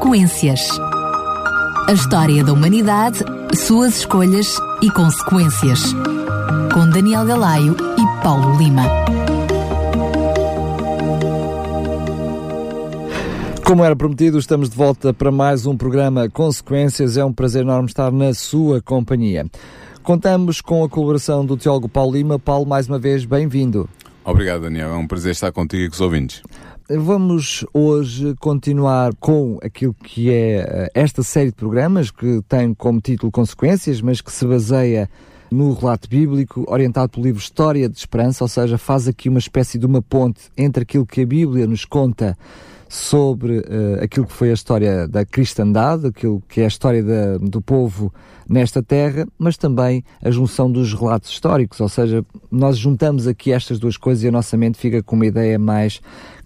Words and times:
Consequências. 0.00 0.66
A 1.86 1.92
história 1.92 2.42
da 2.42 2.54
humanidade, 2.54 3.18
suas 3.54 3.98
escolhas 3.98 4.56
e 4.80 4.90
consequências. 4.90 5.92
Com 6.72 6.88
Daniel 6.88 7.26
Galaio 7.26 7.76
e 7.76 8.22
Paulo 8.22 8.56
Lima. 8.56 8.82
Como 13.62 13.84
era 13.84 13.94
prometido, 13.94 14.38
estamos 14.38 14.70
de 14.70 14.76
volta 14.76 15.12
para 15.12 15.30
mais 15.30 15.66
um 15.66 15.76
programa 15.76 16.30
Consequências. 16.30 17.18
É 17.18 17.24
um 17.24 17.32
prazer 17.32 17.60
enorme 17.60 17.88
estar 17.88 18.10
na 18.10 18.32
sua 18.32 18.80
companhia. 18.80 19.46
Contamos 20.02 20.62
com 20.62 20.82
a 20.82 20.88
colaboração 20.88 21.44
do 21.44 21.58
teólogo 21.58 21.90
Paulo 21.90 22.12
Lima. 22.12 22.38
Paulo, 22.38 22.66
mais 22.66 22.88
uma 22.88 22.98
vez, 22.98 23.26
bem-vindo. 23.26 23.86
Obrigado, 24.24 24.62
Daniel. 24.62 24.94
É 24.94 24.96
um 24.96 25.06
prazer 25.06 25.32
estar 25.32 25.52
contigo 25.52 25.84
e 25.84 25.88
com 25.88 25.94
os 25.94 26.00
ouvintes. 26.00 26.42
Vamos 26.98 27.64
hoje 27.72 28.34
continuar 28.40 29.14
com 29.14 29.60
aquilo 29.62 29.94
que 29.94 30.28
é 30.28 30.56
eh, 30.58 30.90
esta 30.92 31.22
série 31.22 31.50
de 31.50 31.54
programas 31.54 32.10
que 32.10 32.42
tem 32.48 32.74
como 32.74 33.00
título 33.00 33.30
Consequências, 33.30 34.00
mas 34.00 34.20
que 34.20 34.32
se 34.32 34.44
baseia 34.44 35.08
no 35.52 35.72
relato 35.72 36.08
bíblico, 36.08 36.64
orientado 36.66 37.10
pelo 37.10 37.26
livro 37.26 37.40
História 37.40 37.88
de 37.88 37.96
Esperança, 37.96 38.42
ou 38.42 38.48
seja, 38.48 38.76
faz 38.76 39.06
aqui 39.06 39.28
uma 39.28 39.38
espécie 39.38 39.78
de 39.78 39.86
uma 39.86 40.02
ponte 40.02 40.50
entre 40.58 40.82
aquilo 40.82 41.06
que 41.06 41.20
a 41.20 41.26
Bíblia 41.26 41.64
nos 41.64 41.84
conta 41.84 42.36
sobre 42.88 43.58
uh, 43.58 44.02
aquilo 44.02 44.26
que 44.26 44.32
foi 44.32 44.50
a 44.50 44.54
história 44.54 45.06
da 45.06 45.24
cristandade, 45.24 46.08
aquilo 46.08 46.42
que 46.48 46.60
é 46.60 46.64
a 46.64 46.68
história 46.68 47.04
da, 47.04 47.38
do 47.38 47.62
povo 47.62 48.12
nesta 48.48 48.82
terra, 48.82 49.28
mas 49.38 49.56
também 49.56 50.02
a 50.20 50.28
junção 50.28 50.68
dos 50.68 50.92
relatos 50.92 51.30
históricos, 51.30 51.78
ou 51.78 51.88
seja, 51.88 52.24
nós 52.50 52.76
juntamos 52.76 53.28
aqui 53.28 53.52
estas 53.52 53.78
duas 53.78 53.96
coisas 53.96 54.24
e 54.24 54.28
a 54.28 54.32
nossa 54.32 54.56
mente 54.56 54.76
fica 54.76 55.04
com 55.04 55.14
uma 55.14 55.26
ideia 55.26 55.56
mais 55.56 56.00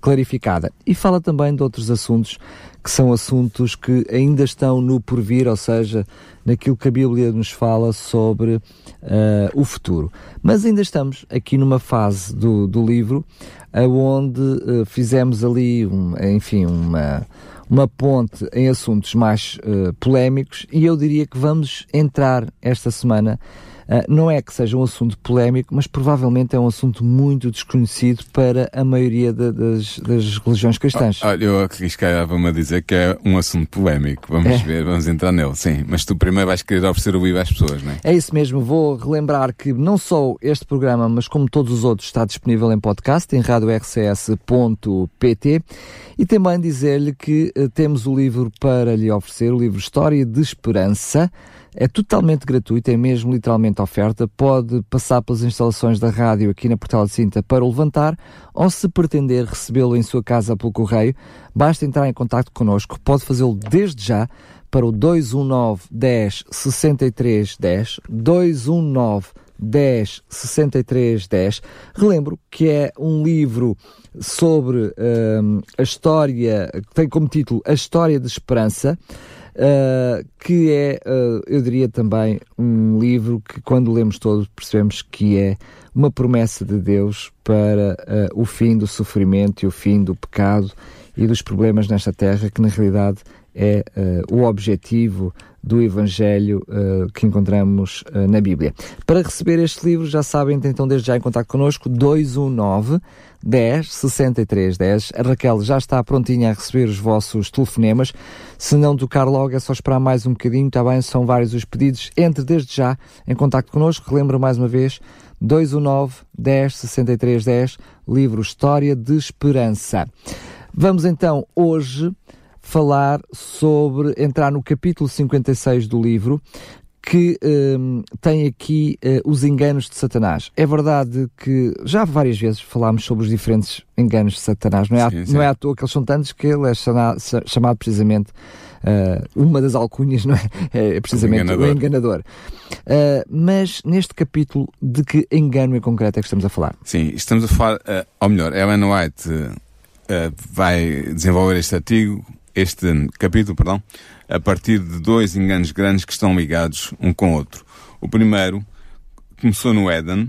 clarificada. 0.05 0.71
E 0.87 0.95
fala 0.95 1.19
também 1.19 1.57
de 1.57 1.63
outros 1.63 1.91
assuntos 1.91 2.37
que 2.83 2.91
são 2.91 3.11
assuntos 3.11 3.75
que 3.75 4.05
ainda 4.13 4.45
estão 4.45 4.79
no 4.79 5.01
porvir, 5.01 5.49
ou 5.49 5.57
seja, 5.57 6.07
naquilo 6.45 6.77
que 6.77 6.89
a 6.89 6.91
Bíblia 6.91 7.33
nos 7.33 7.51
fala 7.51 7.91
sobre 7.91 8.57
uh, 8.57 8.61
o 9.55 9.65
futuro. 9.65 10.13
Mas 10.43 10.67
ainda 10.67 10.83
estamos 10.83 11.25
aqui 11.31 11.57
numa 11.57 11.79
fase 11.79 12.37
do, 12.37 12.67
do 12.67 12.85
livro 12.85 13.25
onde 13.73 14.43
uh, 14.43 14.85
fizemos 14.85 15.43
ali, 15.43 15.87
um, 15.87 16.13
enfim, 16.23 16.67
uma, 16.67 17.27
uma 17.71 17.89
ponte 17.89 18.47
em 18.53 18.69
assuntos 18.69 19.15
mais 19.15 19.59
uh, 19.65 19.95
polémicos 19.95 20.67
e 20.71 20.85
eu 20.85 20.99
diria 20.99 21.27
que 21.27 21.39
vamos 21.39 21.87
entrar 21.95 22.47
esta 22.61 22.91
semana 22.91 23.41
não 24.09 24.31
é 24.31 24.41
que 24.41 24.53
seja 24.53 24.77
um 24.77 24.83
assunto 24.83 25.19
polémico, 25.19 25.75
mas 25.75 25.87
provavelmente 25.87 26.55
é 26.57 26.61
um 26.61 26.67
assunto 26.67 27.05
muito 27.05 27.51
desconhecido 27.51 28.25
para 28.33 28.69
a 28.73 28.85
maioria 28.85 29.33
de, 29.33 29.53
das, 29.53 29.99
das, 29.99 30.39
religiões 30.39 30.79
cristãs. 30.79 31.21
Ah, 31.23 31.29
olha, 31.29 31.45
eu 31.45 31.61
arriscava-me 31.61 32.49
a 32.49 32.53
dizer 32.53 32.83
que 32.83 32.95
é 32.95 33.19
um 33.25 33.37
assunto 33.37 33.69
polémico. 33.69 34.27
Vamos 34.29 34.53
é. 34.53 34.59
ver, 34.59 34.85
vamos 34.85 35.07
entrar 35.07 35.33
nele, 35.33 35.55
sim. 35.55 35.85
Mas 35.87 36.05
tu 36.05 36.17
primeiro 36.17 36.47
vais 36.47 36.63
querer 36.63 36.85
oferecer 36.87 37.15
o 37.17 37.21
vivo 37.21 37.39
às 37.39 37.51
pessoas, 37.51 37.83
não 37.83 37.93
é? 37.93 37.99
É 38.05 38.15
isso 38.15 38.35
mesmo. 38.35 38.61
Vou 38.61 38.97
relembrar 38.97 39.55
que 39.55 39.73
não 39.73 39.97
só 39.99 40.35
este 40.41 40.65
programa, 40.65 41.09
mas 41.09 41.29
como 41.29 41.49
todos 41.49 41.73
os 41.73 41.85
outros, 41.85 42.09
está 42.09 42.25
disponível 42.25 42.73
em 42.73 42.79
podcast, 42.79 43.35
em 43.37 43.41
radiorcs.pt 43.41 43.95
e 46.19 46.27
também 46.27 46.61
dizer-lhe 46.61 47.15
que 47.15 47.53
uh, 47.57 47.69
temos 47.69 48.07
o 48.07 48.15
livro 48.15 48.51
para 48.61 48.95
lhe 48.97 49.11
oferecer, 49.11 49.53
o 49.53 49.59
livro 49.59 49.79
História 49.79 50.25
de 50.25 50.41
Esperança, 50.41 51.31
é 51.75 51.89
totalmente 51.89 52.47
gratuito, 52.47 52.91
é 52.91 52.97
mesmo 52.97 53.33
literalmente 53.33 53.83
oferta. 53.83 54.29
Pode 54.29 54.83
passar 54.89 55.21
pelas 55.23 55.43
instalações 55.43 55.99
da 55.99 56.09
rádio 56.09 56.51
aqui 56.51 56.69
na 56.69 56.77
Portela 56.77 57.07
de 57.07 57.13
Cinta 57.13 57.43
para 57.43 57.65
o 57.65 57.69
levantar 57.69 58.17
ou 58.55 58.71
se 58.71 58.89
pretender 58.89 59.45
recebê-lo 59.45 59.97
em 59.97 60.03
sua 60.03 60.23
casa 60.23 60.57
pelo 60.57 60.73
correio, 60.73 61.15
basta 61.55 61.85
entrar 61.85 62.09
em 62.09 62.13
contato 62.13 62.53
connosco. 62.53 62.99
Pode 63.01 63.25
fazê-lo 63.25 63.55
desde 63.55 64.05
já 64.05 64.29
para 64.71 64.87
o 64.87 64.93
219 64.93 65.83
10 65.91 66.45
63 66.51 67.57
10 67.59 68.01
219 68.09 69.27
10 69.59 70.23
63 70.29 71.29
10. 71.29 71.63
Relembro 71.95 72.39
que 72.51 72.69
é 72.69 72.93
um 72.99 73.23
livro 73.23 73.77
sobre 74.21 74.93
um, 75.43 75.61
a 75.77 75.83
história, 75.83 76.71
que 76.73 76.95
tem 76.95 77.09
como 77.09 77.29
título 77.29 77.61
A 77.67 77.73
História 77.73 78.21
de 78.21 78.27
Esperança 78.27 78.99
uh, 79.55 80.27
que 80.39 80.71
é, 80.71 81.01
uh, 81.07 81.43
eu 81.47 81.63
diria 81.63 81.89
também, 81.89 82.41
um 82.59 82.99
livro 82.99 83.43
que, 83.47 83.61
quando 83.61 83.93
lemos 83.93 84.19
todo, 84.19 84.49
percebemos 84.55 85.03
que 85.03 85.39
é 85.39 85.57
uma 85.95 86.11
promessa 86.11 86.65
de 86.65 86.79
Deus 86.79 87.33
para 87.43 87.97
uh, 88.35 88.41
o 88.41 88.45
fim 88.45 88.77
do 88.77 88.87
sofrimento 88.87 89.63
e 89.63 89.67
o 89.67 89.71
fim 89.71 90.03
do 90.03 90.15
pecado 90.15 90.71
e 91.17 91.27
dos 91.27 91.43
problemas 91.43 91.89
nesta 91.89 92.13
terra, 92.13 92.51
que 92.51 92.61
na 92.61 92.69
realidade 92.69 93.19
é 93.55 93.85
o 94.33 94.43
objetivo 94.43 95.33
do 95.65 95.81
Evangelho 95.81 96.63
uh, 96.69 97.11
que 97.13 97.27
encontramos 97.27 98.05
uh, 98.15 98.31
na 98.31 98.41
Bíblia. 98.41 98.75
Para 99.07 99.23
receber 99.23 99.59
este 99.59 99.85
livro, 99.87 100.07
já 100.07 100.23
sabem, 100.23 100.61
então 100.63 100.87
desde 100.87 101.07
já 101.07 101.17
em 101.17 101.21
contato 101.21 101.47
connosco, 101.47 101.89
219 101.89 103.01
10 103.45 103.93
63 103.93 104.79
10. 104.79 105.13
A 105.15 105.23
Raquel 105.23 105.61
já 105.63 105.77
está 105.77 106.03
prontinha 106.03 106.51
a 106.51 106.53
receber 106.55 106.89
os 106.89 106.99
vossos 106.99 107.51
telefonemas. 107.51 108.13
Se 108.57 108.75
não 108.77 108.97
tocar 108.97 109.25
logo, 109.25 109.55
é 109.55 109.61
só 109.61 109.73
esperar 109.73 110.01
mais 110.01 110.27
um 110.27 110.33
bocadinho, 110.33 110.69
está 110.69 110.83
bem? 110.83 111.03
São 111.03 111.27
vários 111.27 111.53
os 111.53 111.65
pedidos. 111.65 112.11
Entre 112.17 112.43
desde 112.43 112.75
já 112.75 112.97
em 113.29 113.35
contato 113.35 113.71
connosco. 113.71 114.11
Relembro 114.11 114.41
mais 114.41 114.57
uma 114.57 114.67
vez, 114.67 114.99
219 115.41 116.15
10 116.37 116.75
63 116.75 117.45
10, 117.45 117.79
livro 118.09 118.41
História 118.41 118.97
de 118.97 119.17
Esperança. 119.17 120.09
Vamos 120.73 121.05
então 121.05 121.47
hoje 121.55 122.11
falar 122.65 123.21
sobre, 123.31 124.15
entrar 124.17 124.51
no 124.51 124.63
capítulo 124.63 125.07
56 125.07 125.87
do 125.87 126.01
livro, 126.01 126.41
que 127.05 127.39
um, 127.45 128.03
tem 128.21 128.47
aqui 128.47 128.99
uh, 129.05 129.31
os 129.31 129.45
enganos 129.45 129.91
de 129.91 129.97
Satanás. 129.97 130.51
É 130.57 130.65
verdade 130.65 131.29
que 131.37 131.75
já 131.85 132.05
várias 132.05 132.39
vezes 132.39 132.61
falámos 132.61 133.05
sobre 133.05 133.25
os 133.25 133.31
diferentes 133.31 133.83
enganos 133.97 134.35
de 134.35 134.41
Satanás, 134.41 134.89
não 134.89 134.97
é, 134.97 135.11
sim, 135.11 135.19
à, 135.19 135.27
sim. 135.27 135.33
Não 135.35 135.43
é 135.43 135.47
à 135.47 135.55
toa 135.55 135.77
que 135.77 135.83
eles 135.83 135.93
são 135.93 136.03
tantos 136.03 136.33
que 136.33 136.47
ele 136.47 136.69
é 136.69 136.75
chamado, 136.75 137.19
chamado 137.47 137.77
precisamente 137.77 138.31
uh, 138.85 139.25
uma 139.37 139.61
das 139.61 139.75
alcunhas, 139.75 140.25
não 140.27 140.35
é? 140.35 140.41
É 140.73 141.01
precisamente 141.01 141.43
o 141.43 141.45
enganador. 141.45 141.69
O 141.69 141.73
enganador. 141.73 142.23
Uh, 142.71 143.25
mas 143.29 143.83
neste 143.85 144.15
capítulo, 144.15 144.69
de 144.81 145.05
que 145.05 145.29
engano 145.31 145.77
em 145.77 145.81
concreto 145.81 146.19
é 146.19 146.23
que 146.23 146.27
estamos 146.27 146.45
a 146.45 146.49
falar? 146.49 146.75
Sim, 146.85 147.13
estamos 147.15 147.45
a 147.45 147.49
falar, 147.49 147.77
uh, 147.77 148.07
ou 148.21 148.29
melhor, 148.31 148.55
Ellen 148.55 148.85
White 148.85 149.29
vai 150.53 151.03
desenvolver 151.15 151.57
este 151.57 151.77
artigo, 151.77 152.25
este 152.55 153.09
capítulo, 153.19 153.57
perdão, 153.57 153.83
a 154.29 154.41
partir 154.41 154.79
de 154.79 155.01
dois 155.01 155.37
enganos 155.37 155.73
grandes 155.73 156.05
que 156.05 156.13
estão 156.13 156.37
ligados 156.37 156.93
um 157.01 157.13
com 157.13 157.33
o 157.33 157.35
outro. 157.35 157.65
O 158.01 158.09
primeiro 158.09 158.65
começou 159.41 159.73
no 159.73 159.91
Éden, 159.91 160.29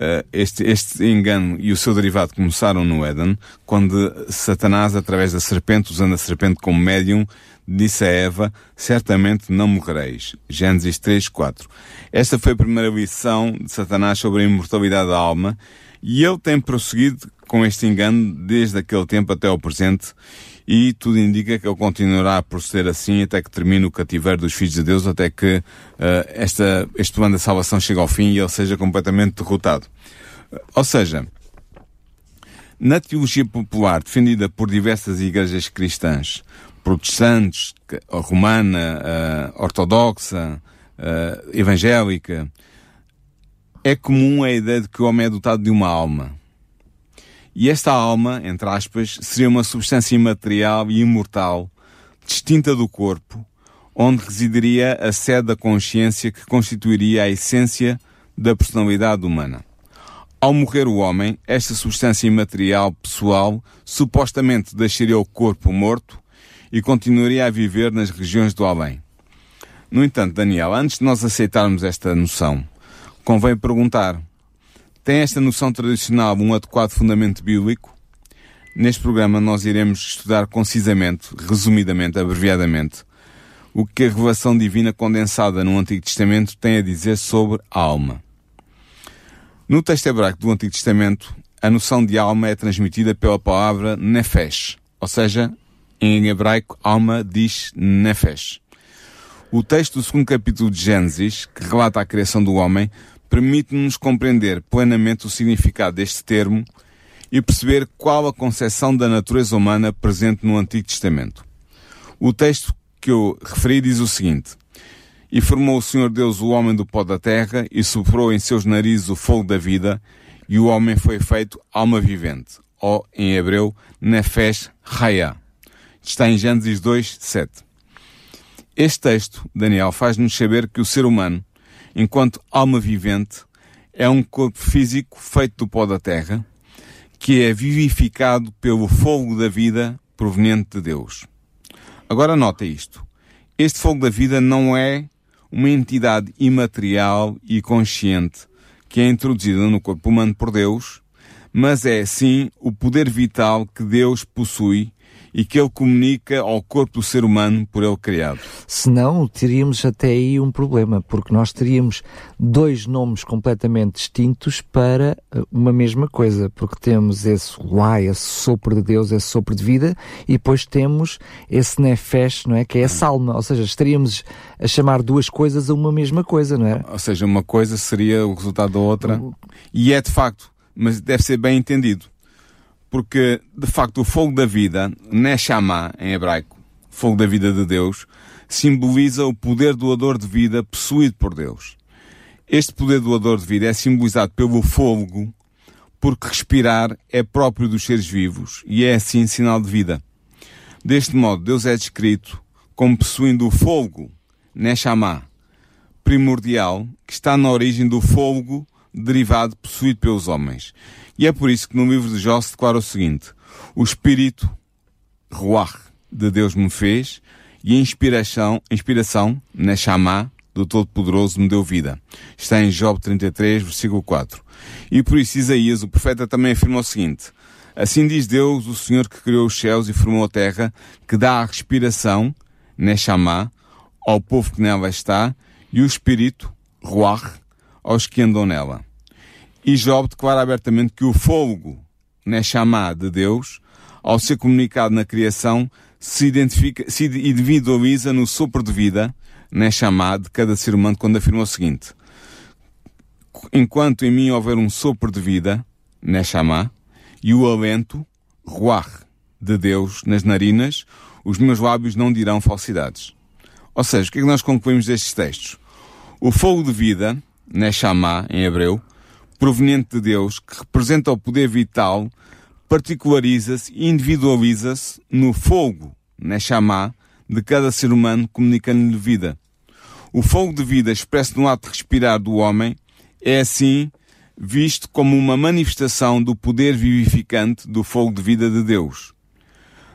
Uh, 0.00 0.22
este, 0.32 0.62
este 0.62 1.04
engano 1.04 1.56
e 1.58 1.72
o 1.72 1.76
seu 1.76 1.92
derivado 1.92 2.32
começaram 2.32 2.84
no 2.84 3.04
Éden, 3.04 3.36
quando 3.66 4.14
Satanás, 4.28 4.94
através 4.94 5.32
da 5.32 5.40
serpente, 5.40 5.90
usando 5.90 6.14
a 6.14 6.16
serpente 6.16 6.60
como 6.62 6.78
médium, 6.78 7.26
disse 7.66 8.04
a 8.04 8.08
Eva, 8.08 8.52
certamente 8.76 9.52
não 9.52 9.66
morrereis. 9.66 10.36
Gênesis 10.48 11.00
3, 11.00 11.28
4. 11.28 11.68
Esta 12.12 12.38
foi 12.38 12.52
a 12.52 12.56
primeira 12.56 12.88
lição 12.88 13.50
de 13.52 13.72
Satanás 13.72 14.20
sobre 14.20 14.42
a 14.42 14.46
imortalidade 14.46 15.08
da 15.08 15.16
alma, 15.16 15.58
e 16.00 16.24
ele 16.24 16.38
tem 16.38 16.60
prosseguido 16.60 17.30
com 17.48 17.66
este 17.66 17.86
engano 17.86 18.34
desde 18.46 18.78
aquele 18.78 19.04
tempo 19.04 19.32
até 19.32 19.48
ao 19.48 19.58
presente, 19.58 20.14
e 20.70 20.92
tudo 20.92 21.18
indica 21.18 21.58
que 21.58 21.66
ele 21.66 21.74
continuará 21.74 22.42
por 22.42 22.62
ser 22.62 22.86
assim 22.86 23.22
até 23.22 23.42
que 23.42 23.50
termine 23.50 23.86
o 23.86 23.90
cativeiro 23.90 24.42
dos 24.42 24.52
filhos 24.52 24.74
de 24.74 24.82
Deus, 24.82 25.06
até 25.06 25.30
que 25.30 25.56
uh, 25.56 25.64
esta, 26.26 26.86
este 26.94 27.14
plano 27.14 27.36
da 27.36 27.38
salvação 27.38 27.80
chegue 27.80 27.98
ao 27.98 28.06
fim 28.06 28.32
e 28.32 28.38
ele 28.38 28.50
seja 28.50 28.76
completamente 28.76 29.32
derrotado. 29.32 29.86
Ou 30.74 30.84
seja, 30.84 31.26
na 32.78 33.00
teologia 33.00 33.46
popular 33.46 34.02
defendida 34.02 34.46
por 34.46 34.68
diversas 34.68 35.22
igrejas 35.22 35.70
cristãs, 35.70 36.44
protestantes, 36.84 37.72
romana, 38.10 39.00
uh, 39.56 39.62
ortodoxa, 39.62 40.60
uh, 40.98 41.58
evangélica, 41.58 42.46
é 43.82 43.96
comum 43.96 44.44
a 44.44 44.52
ideia 44.52 44.82
de 44.82 44.88
que 44.90 45.00
o 45.00 45.06
homem 45.06 45.28
é 45.28 45.30
dotado 45.30 45.62
de 45.62 45.70
uma 45.70 45.88
alma. 45.88 46.36
E 47.60 47.68
esta 47.68 47.90
alma, 47.90 48.40
entre 48.44 48.68
aspas, 48.68 49.18
seria 49.20 49.48
uma 49.48 49.64
substância 49.64 50.14
imaterial 50.14 50.88
e 50.92 51.00
imortal, 51.00 51.68
distinta 52.24 52.72
do 52.76 52.88
corpo, 52.88 53.44
onde 53.92 54.24
residiria 54.24 54.94
a 54.94 55.10
sede 55.10 55.48
da 55.48 55.56
consciência 55.56 56.30
que 56.30 56.46
constituiria 56.46 57.24
a 57.24 57.28
essência 57.28 57.98
da 58.36 58.54
personalidade 58.54 59.26
humana. 59.26 59.64
Ao 60.40 60.54
morrer 60.54 60.86
o 60.86 60.98
homem, 60.98 61.36
esta 61.48 61.74
substância 61.74 62.28
imaterial 62.28 62.92
pessoal 62.92 63.60
supostamente 63.84 64.76
deixaria 64.76 65.18
o 65.18 65.24
corpo 65.24 65.72
morto 65.72 66.16
e 66.70 66.80
continuaria 66.80 67.44
a 67.44 67.50
viver 67.50 67.90
nas 67.90 68.10
regiões 68.10 68.54
do 68.54 68.64
além. 68.64 69.02
No 69.90 70.04
entanto, 70.04 70.34
Daniel, 70.34 70.72
antes 70.72 71.00
de 71.00 71.04
nós 71.04 71.24
aceitarmos 71.24 71.82
esta 71.82 72.14
noção, 72.14 72.64
convém 73.24 73.56
perguntar: 73.56 74.22
tem 75.08 75.20
esta 75.20 75.40
noção 75.40 75.72
tradicional 75.72 76.36
um 76.36 76.52
adequado 76.52 76.90
fundamento 76.90 77.42
bíblico? 77.42 77.96
Neste 78.76 79.00
programa 79.00 79.40
nós 79.40 79.64
iremos 79.64 80.00
estudar 80.00 80.46
concisamente, 80.46 81.30
resumidamente, 81.48 82.18
abreviadamente, 82.18 83.04
o 83.72 83.86
que 83.86 84.04
a 84.04 84.08
revelação 84.08 84.58
divina 84.58 84.92
condensada 84.92 85.64
no 85.64 85.78
Antigo 85.78 86.04
Testamento 86.04 86.54
tem 86.58 86.76
a 86.76 86.82
dizer 86.82 87.16
sobre 87.16 87.58
a 87.70 87.80
alma. 87.80 88.22
No 89.66 89.82
texto 89.82 90.08
hebraico 90.08 90.40
do 90.40 90.50
Antigo 90.50 90.72
Testamento, 90.72 91.34
a 91.62 91.70
noção 91.70 92.04
de 92.04 92.18
alma 92.18 92.48
é 92.48 92.54
transmitida 92.54 93.14
pela 93.14 93.38
palavra 93.38 93.96
nefesh, 93.96 94.76
ou 95.00 95.08
seja, 95.08 95.50
em 95.98 96.28
hebraico, 96.28 96.78
alma 96.84 97.24
diz 97.24 97.72
nefesh. 97.74 98.60
O 99.50 99.62
texto 99.62 99.94
do 99.94 100.02
segundo 100.02 100.26
capítulo 100.26 100.70
de 100.70 100.78
Gênesis, 100.78 101.46
que 101.46 101.64
relata 101.64 101.98
a 101.98 102.04
criação 102.04 102.44
do 102.44 102.52
homem, 102.52 102.90
permite-nos 103.28 103.96
compreender 103.96 104.62
plenamente 104.62 105.26
o 105.26 105.30
significado 105.30 105.96
deste 105.96 106.24
termo 106.24 106.64
e 107.30 107.42
perceber 107.42 107.88
qual 107.96 108.26
a 108.26 108.32
concepção 108.32 108.96
da 108.96 109.08
natureza 109.08 109.56
humana 109.56 109.92
presente 109.92 110.46
no 110.46 110.56
Antigo 110.56 110.88
Testamento. 110.88 111.44
O 112.18 112.32
texto 112.32 112.74
que 113.00 113.10
eu 113.10 113.38
referi 113.44 113.80
diz 113.80 113.98
o 113.98 114.08
seguinte: 114.08 114.52
E 115.30 115.40
formou 115.40 115.78
o 115.78 115.82
Senhor 115.82 116.10
Deus 116.10 116.40
o 116.40 116.48
homem 116.48 116.74
do 116.74 116.86
pó 116.86 117.04
da 117.04 117.18
terra, 117.18 117.66
e 117.70 117.84
soprou 117.84 118.32
em 118.32 118.38
seus 118.38 118.64
narizes 118.64 119.08
o 119.08 119.16
fogo 119.16 119.44
da 119.44 119.58
vida, 119.58 120.00
e 120.48 120.58
o 120.58 120.66
homem 120.66 120.96
foi 120.96 121.20
feito 121.20 121.60
alma 121.72 122.00
vivente, 122.00 122.58
ou 122.80 123.06
em 123.14 123.34
hebreu, 123.34 123.74
Nefesh 124.00 124.70
Haya. 124.84 125.36
Está 126.02 126.28
em 126.28 126.38
Gênesis 126.38 126.80
2, 126.80 127.18
7. 127.20 127.50
Este 128.74 129.00
texto, 129.00 129.48
Daniel, 129.54 129.92
faz-nos 129.92 130.34
saber 130.34 130.68
que 130.68 130.80
o 130.80 130.84
ser 130.84 131.04
humano, 131.04 131.44
enquanto 131.98 132.40
alma 132.48 132.78
vivente, 132.78 133.40
é 133.92 134.08
um 134.08 134.22
corpo 134.22 134.56
físico 134.56 135.18
feito 135.20 135.56
do 135.56 135.68
pó 135.68 135.84
da 135.84 135.98
terra, 135.98 136.46
que 137.18 137.42
é 137.42 137.52
vivificado 137.52 138.52
pelo 138.60 138.86
fogo 138.86 139.36
da 139.36 139.48
vida 139.48 139.98
proveniente 140.16 140.76
de 140.76 140.80
Deus. 140.80 141.26
Agora 142.08 142.36
nota 142.36 142.64
isto. 142.64 143.04
Este 143.58 143.80
fogo 143.80 144.02
da 144.02 144.10
vida 144.10 144.40
não 144.40 144.76
é 144.76 145.06
uma 145.50 145.68
entidade 145.68 146.32
imaterial 146.38 147.36
e 147.42 147.60
consciente 147.60 148.46
que 148.88 149.00
é 149.00 149.08
introduzida 149.08 149.58
no 149.68 149.80
corpo 149.80 150.08
humano 150.08 150.32
por 150.32 150.52
Deus, 150.52 151.02
mas 151.52 151.84
é 151.84 152.06
sim 152.06 152.48
o 152.60 152.70
poder 152.70 153.10
vital 153.10 153.66
que 153.66 153.82
Deus 153.82 154.24
possui 154.24 154.92
e 155.38 155.44
que 155.44 155.60
ele 155.60 155.70
comunica 155.70 156.40
ao 156.40 156.60
corpo 156.60 156.94
do 156.94 157.02
ser 157.02 157.24
humano 157.24 157.64
por 157.70 157.84
ele 157.84 157.96
criado. 157.96 158.40
Senão, 158.66 159.28
teríamos 159.28 159.84
até 159.84 160.08
aí 160.08 160.40
um 160.40 160.50
problema, 160.50 161.00
porque 161.00 161.32
nós 161.32 161.52
teríamos 161.52 162.02
dois 162.36 162.88
nomes 162.88 163.22
completamente 163.22 163.98
distintos 163.98 164.60
para 164.60 165.16
eh, 165.30 165.42
uma 165.52 165.72
mesma 165.72 166.08
coisa, 166.08 166.50
porque 166.50 166.74
temos 166.80 167.24
esse 167.24 167.56
lá, 167.64 168.02
esse 168.02 168.20
sopro 168.20 168.74
de 168.74 168.82
Deus, 168.82 169.12
esse 169.12 169.28
sopro 169.28 169.54
de 169.54 169.62
vida, 169.62 169.94
e 170.26 170.32
depois 170.32 170.66
temos 170.66 171.20
esse 171.48 171.80
nefesh, 171.80 172.44
não 172.44 172.56
é? 172.56 172.64
Que 172.64 172.78
é 172.78 172.80
essa 172.80 173.06
alma, 173.06 173.36
ou 173.36 173.42
seja, 173.42 173.62
estaríamos 173.62 174.24
a 174.58 174.66
chamar 174.66 175.04
duas 175.04 175.28
coisas 175.28 175.70
a 175.70 175.74
uma 175.74 175.92
mesma 175.92 176.24
coisa, 176.24 176.58
não 176.58 176.66
é? 176.66 176.84
Ou 176.90 176.98
seja, 176.98 177.24
uma 177.24 177.44
coisa 177.44 177.76
seria 177.76 178.26
o 178.26 178.34
resultado 178.34 178.72
da 178.72 178.80
outra, 178.80 179.22
e 179.72 179.92
é 179.92 180.02
de 180.02 180.10
facto, 180.10 180.50
mas 180.74 181.00
deve 181.00 181.22
ser 181.22 181.36
bem 181.36 181.56
entendido 181.56 182.06
porque 182.90 183.40
de 183.56 183.66
facto 183.66 184.00
o 184.00 184.04
fogo 184.04 184.34
da 184.34 184.46
vida, 184.46 184.90
Neshama 185.10 185.92
em 185.98 186.12
hebraico, 186.12 186.58
fogo 186.90 187.16
da 187.16 187.26
vida 187.26 187.52
de 187.52 187.64
Deus, 187.64 188.06
simboliza 188.48 189.26
o 189.26 189.34
poder 189.34 189.74
doador 189.74 190.18
de 190.18 190.26
vida 190.26 190.64
possuído 190.64 191.14
por 191.16 191.34
Deus. 191.34 191.76
Este 192.48 192.72
poder 192.72 193.00
doador 193.00 193.38
de 193.38 193.46
vida 193.46 193.66
é 193.66 193.72
simbolizado 193.72 194.32
pelo 194.32 194.62
fogo, 194.62 195.32
porque 196.00 196.28
respirar 196.28 196.96
é 197.10 197.22
próprio 197.22 197.68
dos 197.68 197.84
seres 197.84 198.06
vivos 198.06 198.62
e 198.66 198.84
é 198.84 198.94
assim 198.94 199.26
sinal 199.26 199.60
de 199.60 199.68
vida. 199.68 200.02
Deste 200.84 201.14
modo, 201.14 201.44
Deus 201.44 201.66
é 201.66 201.76
descrito 201.76 202.42
como 202.74 202.96
possuindo 202.96 203.46
o 203.46 203.50
fogo, 203.50 204.10
Neshama, 204.54 205.24
primordial, 206.02 206.88
que 207.06 207.12
está 207.12 207.36
na 207.36 207.50
origem 207.50 207.86
do 207.86 208.00
fogo 208.00 208.66
derivado 208.94 209.54
possuído 209.56 209.98
pelos 209.98 210.26
homens. 210.26 210.72
E 211.18 211.26
é 211.26 211.32
por 211.32 211.50
isso 211.50 211.68
que 211.68 211.76
no 211.76 211.90
livro 211.90 212.08
de 212.08 212.18
Jó 212.18 212.40
se 212.40 212.52
declara 212.52 212.78
o 212.78 212.82
seguinte: 212.82 213.32
O 213.74 213.82
Espírito, 213.82 214.48
Ruach, 215.30 215.76
de 216.10 216.30
Deus 216.30 216.54
me 216.54 216.70
fez, 216.70 217.20
e 217.62 217.76
a 217.76 217.80
inspiração, 217.80 218.62
inspiração, 218.70 219.42
na 219.52 219.74
chamá 219.74 220.30
do 220.54 220.64
Todo-Poderoso 220.64 221.40
me 221.40 221.48
deu 221.48 221.62
vida. 221.62 222.00
Está 222.36 222.62
em 222.62 222.70
Job 222.70 223.00
33, 223.00 223.62
versículo 223.62 224.02
4. 224.02 224.42
E 224.90 225.02
por 225.02 225.18
isso 225.18 225.38
Isaías, 225.38 225.82
o 225.82 225.88
profeta, 225.88 226.26
também 226.26 226.52
afirma 226.52 226.78
o 226.78 226.84
seguinte: 226.84 227.32
Assim 227.74 228.06
diz 228.06 228.26
Deus, 228.26 228.66
o 228.66 228.74
Senhor 228.74 229.08
que 229.08 229.20
criou 229.20 229.46
os 229.46 229.58
céus 229.58 229.88
e 229.88 229.92
formou 229.92 230.24
a 230.24 230.28
terra, 230.28 230.72
que 231.06 231.16
dá 231.16 231.40
a 231.40 231.44
respiração, 231.44 232.34
chamá 232.96 233.50
ao 234.06 234.20
povo 234.20 234.52
que 234.52 234.62
nela 234.62 234.88
está, 234.88 235.34
e 235.72 235.82
o 235.82 235.86
Espírito, 235.86 236.52
Ruach, 236.82 237.40
aos 237.82 238.06
que 238.06 238.22
andam 238.22 238.46
nela. 238.46 238.87
E 239.64 239.74
Job 239.74 240.08
declara 240.08 240.40
abertamente 240.40 240.92
que 240.92 241.04
o 241.04 241.12
fogo, 241.12 241.78
Neshama 242.24 242.94
de 242.94 243.10
Deus, 243.10 243.60
ao 244.02 244.18
ser 244.18 244.36
comunicado 244.36 244.94
na 244.94 245.04
criação, 245.04 245.70
se 245.98 246.26
identifica, 246.26 246.88
se 246.90 247.06
individualiza 247.06 248.12
no 248.12 248.26
sopro 248.26 248.62
de 248.62 248.72
vida, 248.72 249.14
Neshama, 249.50 250.18
de 250.18 250.30
cada 250.30 250.54
ser 250.56 250.74
humano, 250.74 250.96
quando 250.96 251.16
afirma 251.16 251.42
o 251.42 251.46
seguinte: 251.46 251.92
Enquanto 253.52 254.04
em 254.04 254.10
mim 254.10 254.30
houver 254.30 254.56
um 254.56 254.70
sopro 254.70 255.10
de 255.10 255.20
vida, 255.20 255.64
Neshama, 256.00 256.70
e 257.22 257.34
o 257.34 257.46
alento, 257.46 258.06
Ruach, 258.46 258.88
de 259.40 259.56
Deus, 259.58 260.02
nas 260.04 260.22
narinas, 260.22 260.84
os 261.24 261.38
meus 261.38 261.58
lábios 261.58 261.94
não 261.94 262.12
dirão 262.12 262.40
falsidades. 262.40 263.14
Ou 263.74 263.84
seja, 263.84 264.08
o 264.08 264.12
que 264.12 264.18
é 264.18 264.22
que 264.22 264.26
nós 264.26 264.42
concluímos 264.42 264.86
destes 264.86 265.12
textos? 265.12 265.58
O 266.20 266.32
fogo 266.32 266.62
de 266.62 266.72
vida, 266.72 267.16
Neshama, 267.52 268.26
em 268.30 268.44
hebreu, 268.44 268.80
proveniente 269.38 269.96
de 269.96 270.00
Deus, 270.00 270.38
que 270.40 270.58
representa 270.58 271.12
o 271.12 271.16
poder 271.16 271.48
vital, 271.48 272.10
particulariza-se 272.68 273.72
e 273.72 273.88
individualiza-se 273.88 275.00
no 275.10 275.32
fogo, 275.32 275.96
na 276.18 276.38
chamá, 276.38 276.92
de 277.28 277.42
cada 277.42 277.70
ser 277.70 277.92
humano, 277.92 278.28
comunicando-lhe 278.28 278.96
vida. 278.96 279.38
O 280.12 280.22
fogo 280.22 280.52
de 280.52 280.64
vida 280.64 280.90
expresso 280.90 281.38
no 281.38 281.46
ato 281.46 281.68
de 281.68 281.76
respirar 281.76 282.18
do 282.18 282.34
homem 282.34 282.74
é, 283.22 283.40
assim, 283.40 283.90
visto 284.36 284.88
como 284.88 285.16
uma 285.16 285.36
manifestação 285.36 286.22
do 286.22 286.34
poder 286.34 286.76
vivificante 286.76 287.68
do 287.68 287.82
fogo 287.82 288.12
de 288.12 288.22
vida 288.22 288.50
de 288.50 288.62
Deus. 288.62 289.12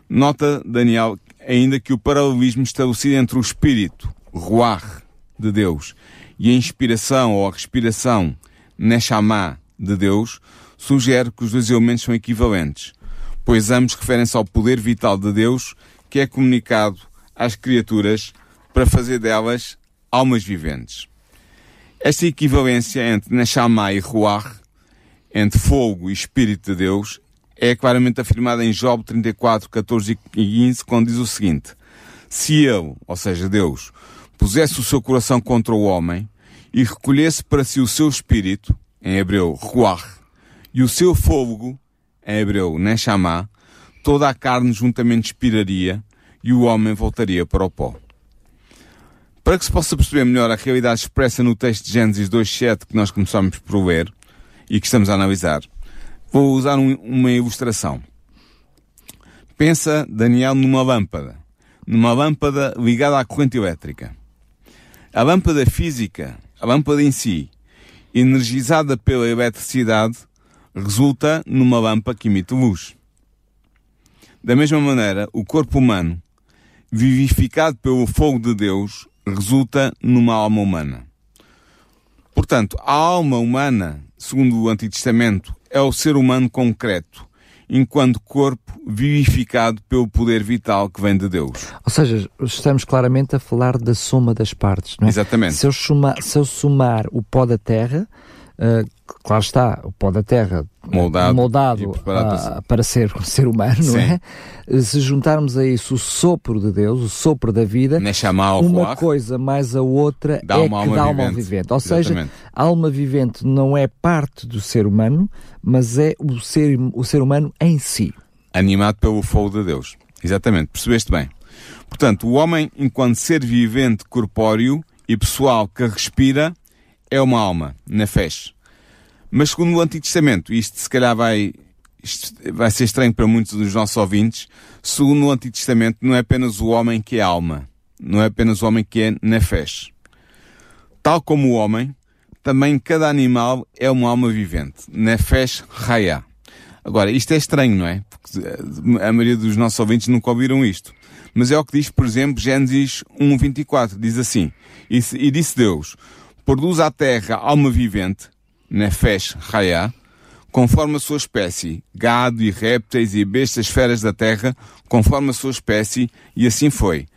Nota, 0.08 0.62
Daniel, 0.66 1.18
ainda 1.48 1.80
que 1.80 1.94
o 1.94 1.98
paralelismo 1.98 2.64
estabelecido 2.64 3.16
entre 3.16 3.38
o 3.38 3.42
espírito, 3.42 4.14
ruach, 4.32 5.02
de 5.40 5.52
Deus, 5.52 5.96
e 6.38 6.52
a 6.52 6.54
inspiração 6.54 7.34
ou 7.34 7.48
a 7.48 7.52
respiração, 7.52 8.36
Neshama 8.78 9.60
de 9.78 9.96
Deus, 9.96 10.40
sugere 10.78 11.32
que 11.32 11.44
os 11.44 11.52
dois 11.52 11.70
elementos 11.70 12.04
são 12.04 12.14
equivalentes, 12.14 12.94
pois 13.46 13.72
ambos 13.72 13.96
referem-se 13.96 14.36
ao 14.36 14.46
poder 14.46 14.80
vital 14.80 15.18
de 15.18 15.32
Deus 15.32 15.76
que 16.10 16.20
é 16.20 16.28
comunicado 16.28 17.00
às 17.36 17.56
criaturas 17.56 18.34
para 18.74 18.86
fazer 18.86 19.20
delas 19.20 19.78
almas 20.12 20.44
viventes. 20.44 21.08
Esta 22.00 22.26
equivalência 22.28 23.02
entre 23.02 23.34
Neshama 23.34 23.94
e 23.94 24.00
Ruach, 24.00 24.58
entre 25.34 25.58
fogo 25.58 26.10
e 26.10 26.14
Espírito 26.14 26.72
de 26.72 26.78
Deus, 26.78 27.20
é 27.56 27.76
claramente 27.76 28.20
afirmada 28.20 28.64
em 28.64 28.72
Job 28.72 29.04
34, 29.04 29.70
14 29.70 30.12
e 30.12 30.16
15, 30.16 30.84
quando 30.84 31.08
diz 31.08 31.16
o 31.16 31.26
seguinte: 31.26 31.72
Se 32.30 32.66
ele, 32.66 32.94
ou 33.08 33.16
seja, 33.16 33.48
Deus, 33.48 33.92
pusesse 34.38 34.80
o 34.80 34.84
seu 34.84 35.02
coração 35.02 35.40
contra 35.40 35.74
o 35.74 35.84
homem, 35.84 36.28
e 36.74 36.84
recolhesse 36.84 37.44
para 37.44 37.64
si 37.64 37.80
o 37.80 37.88
seu 37.88 38.10
espírito, 38.10 38.76
em 39.02 39.18
hebreu, 39.18 39.52
ruach, 39.54 40.04
e 40.74 40.82
o 40.82 40.90
seu 40.90 41.14
fogo, 41.14 41.80
em 42.26 42.40
hebreu, 42.40 42.80
neshama, 42.80 43.50
toda 44.04 44.28
a 44.28 44.34
carne 44.34 44.74
juntamente 44.74 45.28
expiraria 45.28 46.04
e 46.44 46.52
o 46.52 46.62
homem 46.62 46.94
voltaria 46.94 47.46
para 47.46 47.64
o 47.64 47.70
pó. 47.70 47.96
Para 49.44 49.60
que 49.60 49.66
se 49.66 49.72
possa 49.72 49.96
perceber 49.96 50.24
melhor 50.24 50.50
a 50.50 50.56
realidade 50.56 51.02
expressa 51.02 51.44
no 51.44 51.56
texto 51.56 51.86
de 51.86 51.92
Gênesis 51.92 52.30
2.7 52.30 52.88
que 52.88 52.96
nós 52.96 53.12
começamos 53.12 53.60
por 53.60 53.86
ler 53.86 54.12
e 54.70 54.80
que 54.80 54.88
estamos 54.88 55.10
a 55.10 55.14
analisar, 55.14 55.62
vou 56.32 56.54
usar 56.54 56.78
um, 56.78 56.96
uma 56.96 57.32
ilustração. 57.32 58.02
Pensa, 59.58 60.06
Daniel, 60.10 60.56
numa 60.56 60.82
lâmpada. 60.82 61.38
Numa 61.86 62.14
lâmpada 62.14 62.74
ligada 62.78 63.20
à 63.20 63.26
corrente 63.26 63.58
elétrica. 63.58 64.16
A 65.14 65.22
lâmpada 65.22 65.66
física 65.66 66.38
a 66.64 66.66
lâmpada 66.66 67.04
em 67.04 67.12
si, 67.12 67.50
energizada 68.16 68.96
pela 68.96 69.28
eletricidade, 69.28 70.18
resulta 70.74 71.44
numa 71.46 71.78
lâmpada 71.78 72.18
que 72.18 72.30
emite 72.30 72.54
luz. 72.54 72.96
Da 74.42 74.56
mesma 74.56 74.80
maneira, 74.80 75.28
o 75.34 75.44
corpo 75.44 75.80
humano, 75.80 76.24
vivificado 76.90 77.76
pelo 77.80 78.08
fogo 78.08 78.40
de 78.40 78.56
Deus, 78.56 79.10
resulta 79.28 79.94
numa 80.02 80.36
alma 80.36 80.62
humana. 80.62 81.06
Portanto, 82.34 82.78
a 82.80 82.94
alma 82.94 83.38
humana, 83.40 84.02
segundo 84.18 84.58
o 84.62 84.70
Antigo 84.70 84.94
Testamento, 84.94 85.54
é 85.70 85.82
o 85.82 85.92
ser 85.92 86.16
humano 86.16 86.50
concreto, 86.50 87.28
enquanto 87.74 88.22
corpo 88.22 88.72
vivificado 88.86 89.82
pelo 89.90 90.08
poder 90.08 90.44
vital 90.44 90.88
que 90.90 91.02
vem 91.02 91.18
de 91.18 91.28
Deus. 91.28 91.74
Ou 91.84 91.92
seja, 91.92 92.30
estamos 92.44 92.86
claramente 92.86 93.36
a 93.36 93.40
falar 93.40 93.80
da 93.80 93.96
soma 93.96 94.32
das 94.32 94.54
partes, 94.54 94.96
não 95.00 95.08
é? 95.08 95.10
Exatamente. 95.10 95.56
Se 95.56 95.66
eu, 95.66 95.74
suma, 95.74 96.14
se 96.22 96.38
eu 96.38 96.46
somar 96.46 97.08
o 97.12 97.24
pó 97.24 97.48
da 97.48 97.58
terra, 97.58 98.08
uh, 98.60 98.88
claro 99.24 99.42
está, 99.42 99.82
o 99.84 99.92
pó 99.92 100.12
da 100.12 100.24
terra 100.24 100.66
moldado, 100.92 101.36
moldado 101.36 101.92
uh, 101.92 102.62
para 102.68 102.84
ser 102.84 103.12
um 103.18 103.24
ser 103.24 103.48
humano, 103.48 103.82
Sim. 103.82 103.92
não 103.92 104.00
é? 104.00 104.20
Se 104.82 105.00
juntarmos 105.02 105.58
a 105.58 105.66
isso 105.66 105.96
o 105.96 105.98
sopro 105.98 106.60
de 106.60 106.72
Deus, 106.72 107.02
o 107.02 107.10
sopro 107.10 107.52
da 107.52 107.66
vida, 107.66 108.00
uma 108.62 108.96
coisa 108.96 109.38
mais 109.38 109.76
a 109.76 109.82
outra 109.82 110.42
dá 110.44 110.56
é 110.56 110.58
uma 110.60 110.84
que 110.84 110.90
dá 110.90 110.94
uma 110.94 111.24
alma 111.24 111.32
vivente. 111.32 111.72
Ou 111.72 111.78
Exatamente. 111.78 112.08
seja, 112.08 112.30
a 112.54 112.64
alma 112.64 112.90
vivente 112.90 113.46
não 113.46 113.78
é 113.78 113.88
parte 113.88 114.48
do 114.48 114.62
ser 114.62 114.88
humano, 114.88 115.30
mas 115.62 115.98
é 115.98 116.14
o 116.20 116.40
ser, 116.40 116.80
o 116.94 117.04
ser 117.04 117.22
humano 117.22 117.54
em 117.60 117.78
si. 117.78 118.14
Animado 118.54 118.96
pelo 118.96 119.22
fogo 119.22 119.50
de 119.50 119.66
Deus. 119.66 119.98
Exatamente, 120.24 120.68
percebeste 120.68 121.12
bem. 121.12 121.30
Portanto, 121.90 122.28
o 122.28 122.34
homem, 122.34 122.72
enquanto 122.78 123.16
ser 123.16 123.46
vivente, 123.46 124.06
corpóreo 124.10 124.82
e 125.08 125.18
pessoal 125.18 125.68
que 125.68 125.86
respira, 125.86 126.54
é 127.14 127.22
uma 127.22 127.40
alma, 127.40 127.76
na. 127.88 128.06
Mas 129.30 129.52
segundo 129.52 129.78
o 129.78 129.82
Antigo 129.82 130.04
Testamento, 130.04 130.52
isto 130.52 130.80
se 130.80 130.90
calhar 130.90 131.16
vai, 131.16 131.54
vai 132.52 132.72
ser 132.72 132.86
estranho 132.86 133.14
para 133.14 133.28
muitos 133.28 133.54
dos 133.54 133.74
nossos 133.74 133.96
ouvintes, 133.98 134.48
segundo 134.82 135.28
o 135.28 135.32
Antigo 135.32 135.54
Testamento 135.54 135.98
não 136.02 136.16
é 136.16 136.20
apenas 136.20 136.60
o 136.60 136.68
homem 136.68 137.02
que 137.02 137.18
é 137.18 137.22
alma, 137.22 137.70
não 138.02 138.22
é 138.22 138.26
apenas 138.26 138.62
o 138.62 138.68
homem 138.68 138.84
que 138.84 139.02
é 139.02 139.12
na. 139.22 139.40
Tal 141.04 141.22
como 141.22 141.50
o 141.50 141.54
homem, 141.54 141.96
também 142.42 142.80
cada 142.80 143.08
animal 143.10 143.68
é 143.78 143.92
uma 143.92 144.10
alma 144.10 144.30
vivente, 144.30 144.84
nefesh 144.92 145.64
raya. 145.70 146.24
Agora, 146.84 147.12
isto 147.12 147.32
é 147.34 147.38
estranho, 147.38 147.76
não 147.76 147.88
é? 147.88 148.04
Porque 148.10 148.40
eh, 148.40 149.08
a 149.08 149.14
maioria 149.14 149.38
dos 149.38 149.56
nossos 149.56 149.80
ouvintes 149.80 150.08
nunca 150.08 150.30
ouviram 150.30 150.66
isto. 150.66 150.94
Mas 151.34 151.50
é 151.50 151.58
o 151.58 151.64
que 151.64 151.78
diz, 151.78 151.90
por 151.90 152.06
exemplo, 152.06 152.42
Gênesis 152.42 153.04
1.24. 153.20 153.98
Diz 153.98 154.18
assim, 154.18 154.52
e 154.90 155.32
disse 155.32 155.56
Deus, 155.56 155.96
produz 156.46 156.80
à 156.80 156.92
terra 156.92 157.36
alma 157.36 157.70
vivente, 157.70 158.30
nefesh 158.70 159.36
raya, 159.40 159.94
conforme 160.52 160.98
a 160.98 161.00
sua 161.00 161.18
espécie, 161.18 161.84
gado 161.96 162.44
e 162.44 162.52
répteis 162.52 163.16
e 163.16 163.26
bestas 163.26 163.68
feras 163.68 164.02
da 164.02 164.14
terra, 164.14 164.56
conforme 164.88 165.32
a 165.32 165.34
sua 165.34 165.52
espécie, 165.52 166.10
e 166.36 166.46
assim 166.46 166.70
foi. 166.70 167.08